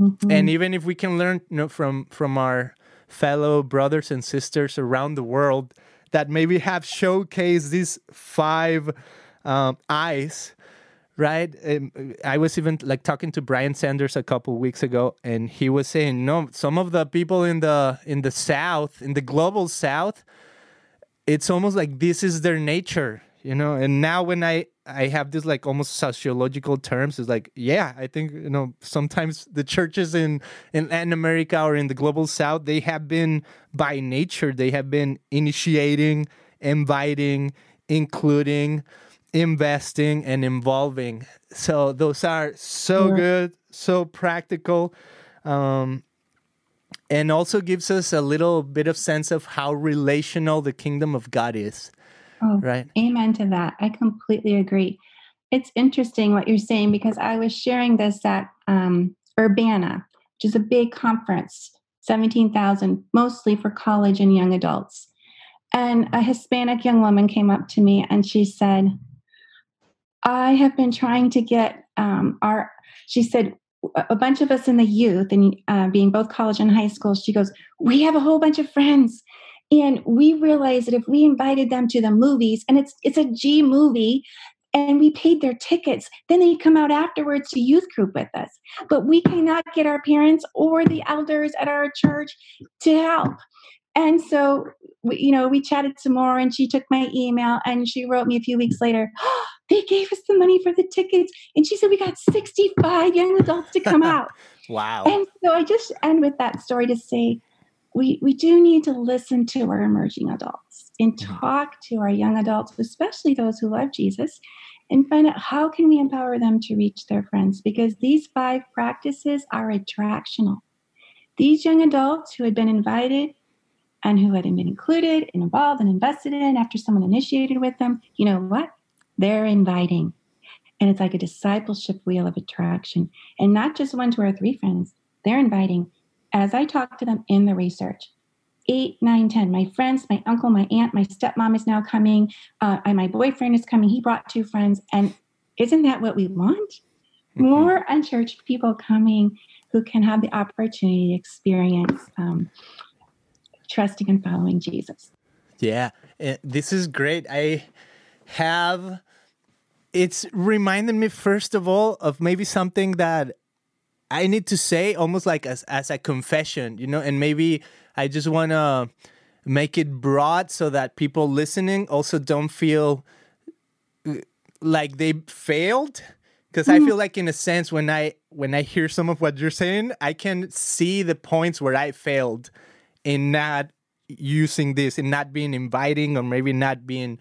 Mm-hmm. 0.00 0.30
And 0.30 0.50
even 0.50 0.74
if 0.74 0.84
we 0.84 0.94
can 0.94 1.18
learn 1.18 1.40
you 1.50 1.56
know, 1.56 1.68
from 1.68 2.06
from 2.06 2.36
our 2.36 2.74
fellow 3.08 3.62
brothers 3.62 4.10
and 4.10 4.24
sisters 4.24 4.78
around 4.78 5.14
the 5.14 5.22
world 5.22 5.72
that 6.10 6.28
maybe 6.30 6.58
have 6.58 6.84
showcased 6.84 7.70
these 7.70 7.98
five 8.10 8.90
um, 9.44 9.76
eyes, 9.88 10.54
right? 11.16 11.54
And 11.56 12.16
I 12.24 12.38
was 12.38 12.58
even 12.58 12.78
like 12.82 13.02
talking 13.02 13.30
to 13.32 13.42
Brian 13.42 13.74
Sanders 13.74 14.16
a 14.16 14.22
couple 14.22 14.56
weeks 14.58 14.82
ago, 14.82 15.16
and 15.22 15.48
he 15.48 15.68
was 15.68 15.88
saying, 15.88 16.24
no, 16.24 16.48
some 16.52 16.78
of 16.78 16.92
the 16.92 17.06
people 17.06 17.44
in 17.44 17.60
the 17.60 17.98
in 18.04 18.22
the 18.22 18.30
South, 18.30 19.02
in 19.02 19.14
the 19.14 19.20
global 19.20 19.68
South, 19.68 20.24
it's 21.26 21.50
almost 21.50 21.76
like 21.76 21.98
this 21.98 22.22
is 22.22 22.40
their 22.40 22.58
nature, 22.58 23.22
you 23.42 23.54
know. 23.54 23.74
And 23.74 24.00
now 24.00 24.22
when 24.22 24.42
I 24.42 24.66
I 24.86 25.06
have 25.06 25.30
this 25.30 25.44
like 25.44 25.66
almost 25.66 25.94
sociological 25.94 26.76
terms. 26.76 27.18
It's 27.18 27.28
like, 27.28 27.50
yeah, 27.54 27.94
I 27.96 28.06
think 28.06 28.32
you 28.32 28.50
know 28.50 28.74
sometimes 28.80 29.46
the 29.50 29.64
churches 29.64 30.14
in 30.14 30.42
in 30.72 30.88
Latin 30.88 31.12
America 31.12 31.62
or 31.62 31.74
in 31.74 31.86
the 31.86 31.94
global 31.94 32.26
South 32.26 32.64
they 32.66 32.80
have 32.80 33.08
been 33.08 33.42
by 33.72 34.00
nature 34.00 34.52
they 34.52 34.70
have 34.70 34.90
been 34.90 35.18
initiating, 35.30 36.26
inviting, 36.60 37.52
including, 37.88 38.82
investing, 39.32 40.24
and 40.24 40.44
involving. 40.44 41.26
So 41.50 41.92
those 41.92 42.22
are 42.22 42.52
so 42.54 43.08
yeah. 43.08 43.16
good, 43.16 43.52
so 43.70 44.04
practical, 44.04 44.92
um, 45.44 46.02
and 47.08 47.32
also 47.32 47.60
gives 47.60 47.90
us 47.90 48.12
a 48.12 48.20
little 48.20 48.62
bit 48.62 48.86
of 48.86 48.98
sense 48.98 49.30
of 49.30 49.46
how 49.46 49.72
relational 49.72 50.60
the 50.60 50.72
kingdom 50.72 51.14
of 51.14 51.30
God 51.30 51.56
is. 51.56 51.90
Oh, 52.44 52.60
right. 52.60 52.86
Amen 52.98 53.32
to 53.34 53.46
that. 53.46 53.74
I 53.80 53.88
completely 53.88 54.56
agree. 54.56 54.98
It's 55.50 55.72
interesting 55.74 56.32
what 56.32 56.46
you're 56.46 56.58
saying 56.58 56.92
because 56.92 57.16
I 57.16 57.36
was 57.36 57.56
sharing 57.56 57.96
this 57.96 58.24
at 58.24 58.50
um, 58.68 59.16
Urbana, 59.38 60.04
which 60.36 60.50
is 60.50 60.54
a 60.54 60.60
big 60.60 60.92
conference, 60.92 61.70
17,000, 62.00 63.04
mostly 63.14 63.56
for 63.56 63.70
college 63.70 64.20
and 64.20 64.34
young 64.34 64.52
adults. 64.52 65.08
And 65.72 66.08
a 66.12 66.20
Hispanic 66.20 66.84
young 66.84 67.00
woman 67.00 67.28
came 67.28 67.50
up 67.50 67.68
to 67.68 67.80
me 67.80 68.06
and 68.10 68.26
she 68.26 68.44
said, 68.44 68.98
I 70.24 70.52
have 70.52 70.76
been 70.76 70.92
trying 70.92 71.30
to 71.30 71.40
get 71.40 71.84
um, 71.96 72.38
our, 72.42 72.70
she 73.06 73.22
said, 73.22 73.56
a 74.08 74.16
bunch 74.16 74.40
of 74.40 74.50
us 74.50 74.66
in 74.66 74.76
the 74.76 74.84
youth 74.84 75.30
and 75.30 75.56
uh, 75.68 75.88
being 75.88 76.10
both 76.10 76.28
college 76.28 76.58
and 76.58 76.70
high 76.70 76.88
school, 76.88 77.14
she 77.14 77.32
goes, 77.32 77.52
We 77.78 78.02
have 78.02 78.14
a 78.14 78.20
whole 78.20 78.38
bunch 78.38 78.58
of 78.58 78.70
friends 78.70 79.22
and 79.70 80.02
we 80.04 80.34
realized 80.34 80.86
that 80.86 80.94
if 80.94 81.04
we 81.08 81.24
invited 81.24 81.70
them 81.70 81.88
to 81.88 82.00
the 82.00 82.10
movies, 82.10 82.64
and 82.68 82.78
it's 82.78 82.94
it's 83.02 83.18
a 83.18 83.24
G 83.24 83.62
movie, 83.62 84.24
and 84.74 84.98
we 84.98 85.12
paid 85.12 85.40
their 85.40 85.54
tickets, 85.54 86.10
then 86.28 86.40
they 86.40 86.56
come 86.56 86.76
out 86.76 86.90
afterwards 86.90 87.48
to 87.50 87.60
youth 87.60 87.86
group 87.94 88.12
with 88.14 88.28
us. 88.34 88.50
But 88.88 89.06
we 89.06 89.22
cannot 89.22 89.64
get 89.74 89.86
our 89.86 90.02
parents 90.02 90.44
or 90.54 90.84
the 90.84 91.02
elders 91.06 91.52
at 91.58 91.68
our 91.68 91.90
church 91.94 92.32
to 92.80 92.98
help. 92.98 93.34
And 93.96 94.20
so, 94.20 94.66
you 95.04 95.30
know, 95.30 95.46
we 95.46 95.60
chatted 95.60 96.00
some 96.00 96.14
more 96.14 96.36
and 96.36 96.52
she 96.52 96.66
took 96.66 96.82
my 96.90 97.08
email 97.14 97.60
and 97.64 97.88
she 97.88 98.04
wrote 98.04 98.26
me 98.26 98.36
a 98.36 98.40
few 98.40 98.58
weeks 98.58 98.78
later, 98.80 99.12
oh, 99.20 99.46
they 99.70 99.82
gave 99.82 100.12
us 100.12 100.18
the 100.28 100.36
money 100.36 100.60
for 100.62 100.72
the 100.72 100.86
tickets. 100.92 101.32
And 101.54 101.64
she 101.64 101.76
said, 101.76 101.90
we 101.90 101.96
got 101.96 102.18
65 102.18 103.14
young 103.14 103.38
adults 103.38 103.70
to 103.70 103.80
come 103.80 104.02
out. 104.04 104.28
wow. 104.68 105.04
And 105.04 105.26
so 105.44 105.52
I 105.52 105.62
just 105.62 105.92
end 106.02 106.20
with 106.20 106.36
that 106.38 106.60
story 106.60 106.86
to 106.88 106.96
say, 106.96 107.40
we, 107.94 108.18
we 108.20 108.34
do 108.34 108.60
need 108.60 108.84
to 108.84 108.92
listen 108.92 109.46
to 109.46 109.70
our 109.70 109.82
emerging 109.82 110.30
adults 110.30 110.90
and 110.98 111.16
mm-hmm. 111.16 111.38
talk 111.38 111.80
to 111.82 111.96
our 111.96 112.10
young 112.10 112.36
adults, 112.36 112.72
especially 112.78 113.34
those 113.34 113.58
who 113.58 113.68
love 113.68 113.92
Jesus, 113.92 114.40
and 114.90 115.08
find 115.08 115.26
out 115.26 115.38
how 115.38 115.68
can 115.68 115.88
we 115.88 115.98
empower 115.98 116.38
them 116.38 116.60
to 116.60 116.76
reach 116.76 117.06
their 117.06 117.22
friends 117.22 117.62
because 117.62 117.96
these 117.96 118.26
five 118.26 118.62
practices 118.72 119.46
are 119.52 119.70
attractional. 119.70 120.58
These 121.36 121.64
young 121.64 121.82
adults 121.82 122.34
who 122.34 122.44
had 122.44 122.54
been 122.54 122.68
invited 122.68 123.30
and 124.02 124.18
who 124.18 124.34
had 124.34 124.44
been 124.44 124.58
included 124.58 125.30
and 125.32 125.42
involved 125.42 125.80
and 125.80 125.88
invested 125.88 126.32
in 126.32 126.56
after 126.56 126.78
someone 126.78 127.02
initiated 127.02 127.60
with 127.60 127.78
them, 127.78 128.02
you 128.16 128.26
know 128.26 128.38
what? 128.38 128.70
They're 129.16 129.46
inviting. 129.46 130.12
And 130.80 130.90
it's 130.90 131.00
like 131.00 131.14
a 131.14 131.18
discipleship 131.18 132.00
wheel 132.04 132.26
of 132.26 132.36
attraction. 132.36 133.08
And 133.38 133.54
not 133.54 133.76
just 133.76 133.94
one, 133.94 134.10
two, 134.10 134.20
or 134.20 134.32
three 134.32 134.58
friends. 134.58 134.94
They're 135.24 135.38
inviting. 135.38 135.90
As 136.34 136.52
I 136.52 136.66
talk 136.66 136.98
to 136.98 137.04
them 137.06 137.24
in 137.28 137.46
the 137.46 137.54
research, 137.54 138.10
eight, 138.68 138.96
nine, 139.00 139.28
ten. 139.28 139.50
My 139.50 139.70
friends, 139.74 140.06
my 140.10 140.22
uncle, 140.26 140.50
my 140.50 140.66
aunt, 140.70 140.94
my 140.94 141.04
stepmom 141.04 141.54
is 141.54 141.66
now 141.66 141.80
coming. 141.80 142.30
Uh, 142.60 142.78
and 142.84 142.96
my 142.96 143.06
boyfriend 143.06 143.54
is 143.54 143.64
coming. 143.64 143.88
He 143.88 144.00
brought 144.00 144.28
two 144.28 144.44
friends. 144.44 144.80
And 144.92 145.14
isn't 145.58 145.82
that 145.82 146.00
what 146.00 146.16
we 146.16 146.26
want? 146.28 146.72
Mm-hmm. 147.36 147.44
More 147.44 147.84
unchurched 147.88 148.44
people 148.46 148.74
coming 148.74 149.38
who 149.72 149.82
can 149.82 150.02
have 150.02 150.22
the 150.22 150.34
opportunity 150.34 151.08
to 151.08 151.14
experience 151.14 152.02
um, 152.16 152.50
trusting 153.70 154.08
and 154.08 154.22
following 154.22 154.60
Jesus. 154.60 155.10
Yeah, 155.58 155.90
eh, 156.20 156.36
this 156.42 156.72
is 156.72 156.86
great. 156.86 157.26
I 157.30 157.64
have 158.26 159.00
it's 159.92 160.26
reminded 160.32 160.96
me 160.96 161.08
first 161.08 161.54
of 161.54 161.68
all 161.68 161.94
of 162.00 162.20
maybe 162.20 162.44
something 162.44 162.92
that 162.92 163.36
I 164.10 164.26
need 164.26 164.46
to 164.48 164.56
say 164.56 164.94
almost 164.94 165.26
like 165.26 165.46
as 165.46 165.62
as 165.64 165.90
a 165.90 165.98
confession, 165.98 166.78
you 166.78 166.86
know, 166.86 167.00
and 167.00 167.18
maybe 167.18 167.62
I 167.96 168.08
just 168.08 168.28
want 168.28 168.52
to 168.52 168.90
make 169.44 169.76
it 169.76 170.00
broad 170.00 170.50
so 170.50 170.70
that 170.70 170.96
people 170.96 171.30
listening 171.30 171.88
also 171.88 172.18
don't 172.18 172.48
feel 172.48 173.04
uh, 174.08 174.14
like 174.60 174.96
they 174.96 175.12
failed 175.26 176.02
because 176.50 176.68
mm-hmm. 176.68 176.84
I 176.84 176.86
feel 176.86 176.96
like 176.96 177.18
in 177.18 177.28
a 177.28 177.32
sense 177.32 177.72
when 177.72 177.90
I 177.90 178.14
when 178.30 178.54
I 178.54 178.62
hear 178.62 178.88
some 178.88 179.08
of 179.08 179.20
what 179.20 179.38
you're 179.38 179.50
saying, 179.50 179.92
I 180.00 180.12
can 180.12 180.50
see 180.50 181.02
the 181.02 181.14
points 181.14 181.60
where 181.60 181.74
I 181.74 181.92
failed 181.92 182.50
in 183.04 183.30
not 183.30 183.70
using 184.08 184.74
this, 184.74 184.98
in 184.98 185.10
not 185.10 185.32
being 185.32 185.54
inviting, 185.54 186.16
or 186.16 186.22
maybe 186.22 186.52
not 186.52 186.86
being 186.86 187.18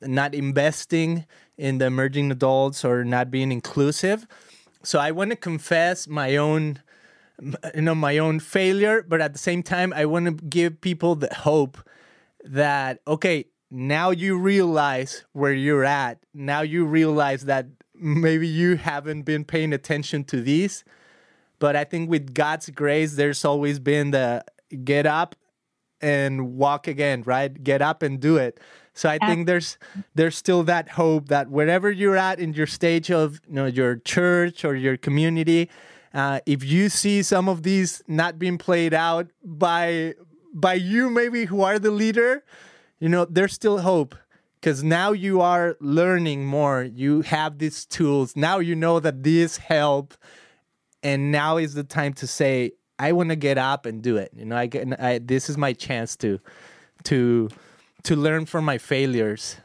not 0.00 0.34
investing 0.34 1.26
in 1.58 1.78
the 1.78 1.86
emerging 1.86 2.30
adults 2.30 2.84
or 2.84 3.04
not 3.04 3.30
being 3.30 3.52
inclusive. 3.52 4.26
So 4.82 4.98
I 4.98 5.10
want 5.10 5.30
to 5.30 5.36
confess 5.36 6.08
my 6.08 6.36
own 6.36 6.80
you 7.74 7.82
know 7.82 7.94
my 7.94 8.18
own 8.18 8.38
failure, 8.38 9.04
but 9.06 9.20
at 9.20 9.32
the 9.32 9.38
same 9.38 9.62
time 9.62 9.92
I 9.94 10.04
want 10.04 10.26
to 10.26 10.32
give 10.32 10.80
people 10.80 11.14
the 11.14 11.32
hope 11.32 11.78
that 12.44 13.00
okay, 13.06 13.46
now 13.70 14.10
you 14.10 14.38
realize 14.38 15.24
where 15.32 15.52
you're 15.52 15.84
at. 15.84 16.18
Now 16.34 16.62
you 16.62 16.84
realize 16.84 17.44
that 17.44 17.66
maybe 17.94 18.48
you 18.48 18.76
haven't 18.76 19.22
been 19.22 19.44
paying 19.44 19.72
attention 19.72 20.24
to 20.24 20.40
these. 20.40 20.84
But 21.58 21.76
I 21.76 21.84
think 21.84 22.08
with 22.08 22.34
God's 22.34 22.70
grace, 22.70 23.16
there's 23.16 23.44
always 23.44 23.78
been 23.78 24.12
the 24.12 24.44
get 24.84 25.06
up 25.06 25.36
and 26.00 26.56
walk 26.56 26.88
again, 26.88 27.22
right? 27.26 27.62
Get 27.62 27.82
up 27.82 28.02
and 28.02 28.18
do 28.18 28.38
it. 28.38 28.58
So 29.00 29.08
I 29.08 29.16
think 29.16 29.46
there's 29.46 29.78
there's 30.14 30.36
still 30.36 30.62
that 30.64 30.90
hope 30.90 31.28
that 31.28 31.48
wherever 31.48 31.90
you're 31.90 32.18
at 32.18 32.38
in 32.38 32.52
your 32.52 32.66
stage 32.66 33.10
of 33.10 33.40
you 33.48 33.54
know 33.54 33.64
your 33.64 33.96
church 33.96 34.62
or 34.62 34.76
your 34.76 34.98
community, 34.98 35.70
uh, 36.12 36.40
if 36.44 36.62
you 36.62 36.90
see 36.90 37.22
some 37.22 37.48
of 37.48 37.62
these 37.62 38.02
not 38.06 38.38
being 38.38 38.58
played 38.58 38.92
out 38.92 39.28
by 39.42 40.12
by 40.52 40.74
you 40.74 41.08
maybe 41.08 41.46
who 41.46 41.62
are 41.62 41.78
the 41.78 41.90
leader, 41.90 42.44
you 42.98 43.08
know 43.08 43.24
there's 43.24 43.54
still 43.54 43.78
hope 43.78 44.14
because 44.60 44.84
now 44.84 45.12
you 45.12 45.40
are 45.40 45.78
learning 45.80 46.44
more. 46.44 46.82
You 46.82 47.22
have 47.22 47.56
these 47.56 47.86
tools 47.86 48.36
now. 48.36 48.58
You 48.58 48.76
know 48.76 49.00
that 49.00 49.22
these 49.22 49.56
help, 49.56 50.12
and 51.02 51.32
now 51.32 51.56
is 51.56 51.72
the 51.72 51.84
time 51.84 52.12
to 52.20 52.26
say 52.26 52.72
I 52.98 53.12
want 53.12 53.30
to 53.30 53.36
get 53.36 53.56
up 53.56 53.86
and 53.86 54.02
do 54.02 54.18
it. 54.18 54.30
You 54.36 54.44
know, 54.44 54.58
I 54.58 54.66
get 54.66 55.00
I, 55.00 55.20
this 55.20 55.48
is 55.48 55.56
my 55.56 55.72
chance 55.72 56.16
to 56.16 56.38
to 57.04 57.48
to 58.04 58.16
learn 58.16 58.46
from 58.46 58.64
my 58.64 58.78
failures 58.78 59.56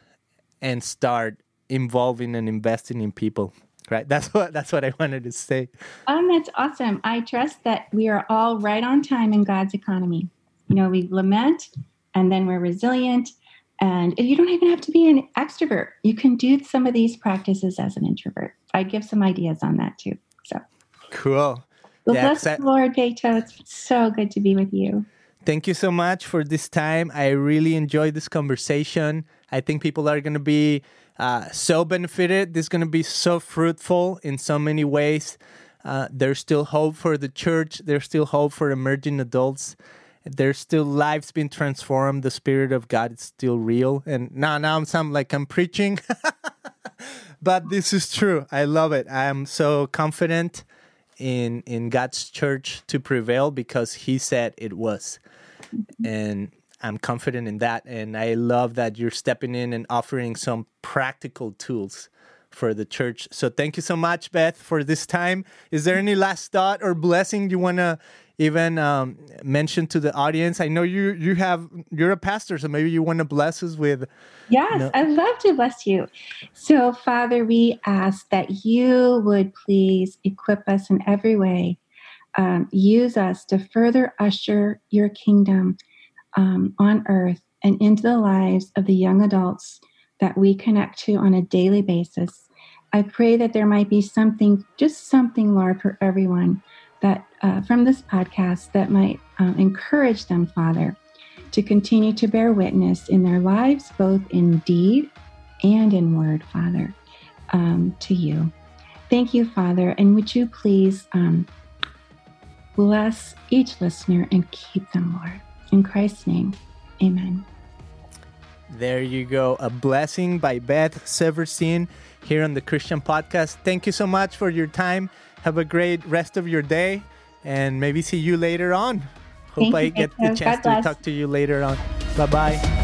and 0.61 0.83
start 0.83 1.41
involving 1.69 2.35
and 2.35 2.47
investing 2.47 3.01
in 3.01 3.11
people. 3.11 3.53
Right. 3.89 4.07
That's 4.09 4.33
what 4.33 4.51
that's 4.51 4.71
what 4.71 4.83
I 4.83 4.93
wanted 4.99 5.23
to 5.25 5.31
say. 5.31 5.69
Um, 6.07 6.27
that's 6.27 6.49
awesome. 6.55 7.01
I 7.03 7.21
trust 7.21 7.63
that 7.65 7.85
we 7.93 8.07
are 8.07 8.25
all 8.29 8.57
right 8.57 8.83
on 8.83 9.03
time 9.03 9.31
in 9.31 9.43
God's 9.43 9.75
economy. 9.75 10.27
You 10.69 10.75
know, 10.75 10.89
we 10.89 11.07
lament 11.11 11.69
and 12.15 12.31
then 12.31 12.47
we're 12.47 12.59
resilient. 12.59 13.29
And 13.79 14.17
you 14.17 14.35
don't 14.35 14.49
even 14.49 14.69
have 14.71 14.81
to 14.81 14.91
be 14.91 15.07
an 15.07 15.27
extrovert. 15.37 15.89
You 16.01 16.15
can 16.15 16.35
do 16.35 16.63
some 16.63 16.87
of 16.87 16.93
these 16.93 17.15
practices 17.15 17.77
as 17.77 17.95
an 17.95 18.07
introvert. 18.07 18.55
I 18.73 18.81
give 18.81 19.03
some 19.03 19.21
ideas 19.21 19.59
on 19.61 19.77
that 19.77 19.99
too. 19.99 20.17
So 20.45 20.59
cool. 21.11 21.63
Well, 22.05 22.15
yeah, 22.15 22.21
bless 22.21 22.43
the 22.43 22.57
Lord, 22.59 22.95
Beto. 22.95 23.37
It's 23.37 23.71
so 23.71 24.09
good 24.09 24.31
to 24.31 24.39
be 24.39 24.55
with 24.55 24.73
you. 24.73 25.05
Thank 25.45 25.67
you 25.67 25.75
so 25.75 25.91
much 25.91 26.25
for 26.25 26.43
this 26.43 26.67
time. 26.67 27.11
I 27.13 27.29
really 27.29 27.75
enjoyed 27.75 28.15
this 28.15 28.27
conversation. 28.27 29.25
I 29.51 29.61
think 29.61 29.83
people 29.83 30.09
are 30.09 30.19
going 30.19 30.33
to 30.33 30.39
be 30.39 30.81
uh, 31.19 31.51
so 31.51 31.85
benefited. 31.85 32.55
This 32.55 32.65
is 32.65 32.69
going 32.69 32.81
to 32.81 32.87
be 32.87 33.03
so 33.03 33.39
fruitful 33.39 34.19
in 34.23 34.39
so 34.39 34.57
many 34.57 34.83
ways. 34.83 35.37
Uh, 35.83 36.07
there's 36.11 36.39
still 36.39 36.65
hope 36.65 36.95
for 36.95 37.15
the 37.15 37.29
church. 37.29 37.83
There's 37.85 38.05
still 38.05 38.25
hope 38.25 38.53
for 38.53 38.71
emerging 38.71 39.19
adults. 39.19 39.75
There's 40.23 40.57
still 40.57 40.83
lives 40.83 41.31
being 41.31 41.49
transformed. 41.49 42.23
The 42.23 42.31
Spirit 42.31 42.71
of 42.71 42.87
God 42.87 43.13
is 43.13 43.21
still 43.21 43.59
real. 43.59 44.01
And 44.07 44.35
now, 44.35 44.57
now 44.57 44.77
I'm 44.77 44.85
some 44.85 45.13
like 45.13 45.31
I'm 45.31 45.45
preaching, 45.45 45.99
but 47.41 47.69
this 47.69 47.93
is 47.93 48.11
true. 48.11 48.47
I 48.51 48.63
love 48.63 48.93
it. 48.93 49.05
I'm 49.11 49.45
so 49.45 49.85
confident 49.85 50.63
in 51.17 51.63
in 51.65 51.89
God's 51.89 52.29
church 52.29 52.81
to 52.87 52.99
prevail 52.99 53.51
because 53.51 53.93
he 53.93 54.17
said 54.17 54.53
it 54.57 54.73
was. 54.73 55.19
And 56.03 56.51
I'm 56.81 56.97
confident 56.97 57.47
in 57.47 57.59
that 57.59 57.83
and 57.85 58.17
I 58.17 58.33
love 58.33 58.75
that 58.75 58.97
you're 58.97 59.11
stepping 59.11 59.55
in 59.55 59.73
and 59.73 59.85
offering 59.89 60.35
some 60.35 60.67
practical 60.81 61.53
tools 61.53 62.09
for 62.55 62.73
the 62.73 62.85
church. 62.85 63.27
So 63.31 63.49
thank 63.49 63.75
you 63.75 63.81
so 63.81 63.95
much 63.95 64.31
Beth 64.31 64.57
for 64.57 64.83
this 64.83 65.05
time. 65.05 65.45
Is 65.71 65.83
there 65.83 65.97
any 65.97 66.15
last 66.15 66.51
thought 66.51 66.81
or 66.81 66.95
blessing 66.95 67.49
you 67.49 67.59
want 67.59 67.77
to 67.77 67.99
even 68.37 68.77
um, 68.77 69.17
mention 69.43 69.87
to 69.87 69.99
the 69.99 70.13
audience? 70.13 70.61
I 70.61 70.69
know 70.69 70.83
you 70.83 71.11
you 71.11 71.35
have 71.35 71.69
you're 71.91 72.11
a 72.11 72.17
pastor, 72.17 72.57
so 72.57 72.67
maybe 72.67 72.89
you 72.89 73.03
want 73.03 73.19
to 73.19 73.25
bless 73.25 73.61
us 73.61 73.75
with. 73.75 74.05
Yes, 74.49 74.71
you 74.71 74.79
know... 74.79 74.91
I'd 74.93 75.09
love 75.09 75.37
to 75.39 75.53
bless 75.53 75.85
you. 75.85 76.07
So, 76.53 76.93
Father, 76.93 77.43
we 77.45 77.79
ask 77.85 78.29
that 78.29 78.65
you 78.65 79.21
would 79.25 79.53
please 79.53 80.17
equip 80.23 80.67
us 80.67 80.89
in 80.89 81.03
every 81.07 81.35
way, 81.35 81.77
um, 82.37 82.69
use 82.71 83.17
us 83.17 83.45
to 83.45 83.59
further 83.59 84.13
usher 84.19 84.79
your 84.89 85.09
kingdom 85.09 85.77
um, 86.37 86.73
on 86.79 87.03
earth 87.07 87.41
and 87.63 87.81
into 87.81 88.03
the 88.03 88.17
lives 88.17 88.71
of 88.75 88.85
the 88.85 88.93
young 88.93 89.21
adults 89.21 89.81
that 90.19 90.37
we 90.37 90.55
connect 90.55 90.99
to 90.99 91.15
on 91.15 91.33
a 91.33 91.41
daily 91.41 91.81
basis. 91.81 92.47
I 92.93 93.01
pray 93.01 93.35
that 93.37 93.53
there 93.53 93.65
might 93.65 93.89
be 93.89 94.01
something, 94.01 94.63
just 94.77 95.07
something, 95.07 95.53
Lord, 95.53 95.81
for 95.81 95.97
everyone 96.01 96.61
that 97.01 97.25
uh, 97.41 97.61
from 97.61 97.83
this 97.83 98.01
podcast 98.01 98.71
that 98.71 98.89
might 98.89 99.19
um, 99.39 99.59
encourage 99.59 100.27
them, 100.27 100.47
Father, 100.47 100.95
to 101.51 101.61
continue 101.61 102.13
to 102.13 102.27
bear 102.27 102.53
witness 102.53 103.09
in 103.09 103.23
their 103.23 103.39
lives, 103.39 103.91
both 103.97 104.21
in 104.29 104.59
deed 104.59 105.09
and 105.63 105.93
in 105.93 106.17
word, 106.17 106.43
Father, 106.51 106.93
um, 107.51 107.95
to 107.99 108.13
you. 108.13 108.51
Thank 109.09 109.33
you, 109.33 109.45
Father, 109.45 109.91
and 109.97 110.15
would 110.15 110.33
you 110.33 110.47
please 110.47 111.07
um, 111.13 111.47
bless 112.75 113.35
each 113.49 113.79
listener 113.81 114.27
and 114.31 114.49
keep 114.51 114.91
them, 114.91 115.19
Lord. 115.21 115.41
In 115.71 115.83
Christ's 115.83 116.27
name, 116.27 116.53
amen. 117.03 117.45
There 118.69 119.01
you 119.01 119.25
go. 119.25 119.57
A 119.59 119.69
blessing 119.69 120.39
by 120.39 120.59
Beth 120.59 121.05
Severstein 121.05 121.87
here 122.23 122.43
on 122.43 122.53
the 122.53 122.61
Christian 122.61 123.01
Podcast. 123.01 123.57
Thank 123.63 123.85
you 123.85 123.91
so 123.91 124.07
much 124.07 124.35
for 124.35 124.49
your 124.49 124.67
time. 124.67 125.09
Have 125.43 125.57
a 125.57 125.65
great 125.65 126.03
rest 126.05 126.37
of 126.37 126.47
your 126.47 126.61
day 126.61 127.03
and 127.43 127.79
maybe 127.79 128.01
see 128.01 128.17
you 128.17 128.37
later 128.37 128.73
on. 128.73 128.99
Hope 129.53 129.71
Thank 129.71 129.75
I 129.75 129.89
get 129.89 130.11
the 130.17 130.35
chance 130.35 130.63
to 130.63 130.81
talk 130.81 131.01
to 131.03 131.11
you 131.11 131.27
later 131.27 131.63
on. 131.63 131.77
Bye 132.17 132.25
bye. 132.25 132.74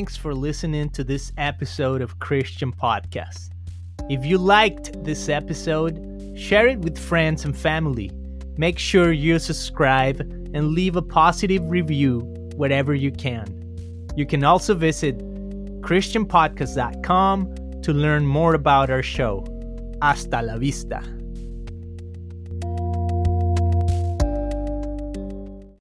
Thanks 0.00 0.16
for 0.16 0.34
listening 0.34 0.88
to 0.88 1.04
this 1.04 1.30
episode 1.36 2.00
of 2.00 2.18
Christian 2.20 2.72
Podcast. 2.72 3.50
If 4.08 4.24
you 4.24 4.38
liked 4.38 5.04
this 5.04 5.28
episode, 5.28 6.32
share 6.34 6.66
it 6.68 6.78
with 6.78 6.98
friends 6.98 7.44
and 7.44 7.54
family. 7.54 8.10
Make 8.56 8.78
sure 8.78 9.12
you 9.12 9.38
subscribe 9.38 10.20
and 10.54 10.68
leave 10.68 10.96
a 10.96 11.02
positive 11.02 11.62
review 11.70 12.20
wherever 12.56 12.94
you 12.94 13.12
can. 13.12 13.44
You 14.16 14.24
can 14.24 14.42
also 14.42 14.74
visit 14.74 15.18
ChristianPodcast.com 15.82 17.82
to 17.82 17.92
learn 17.92 18.26
more 18.26 18.54
about 18.54 18.88
our 18.88 19.02
show. 19.02 19.44
Hasta 20.00 20.40
la 20.40 20.56
vista. 20.56 21.19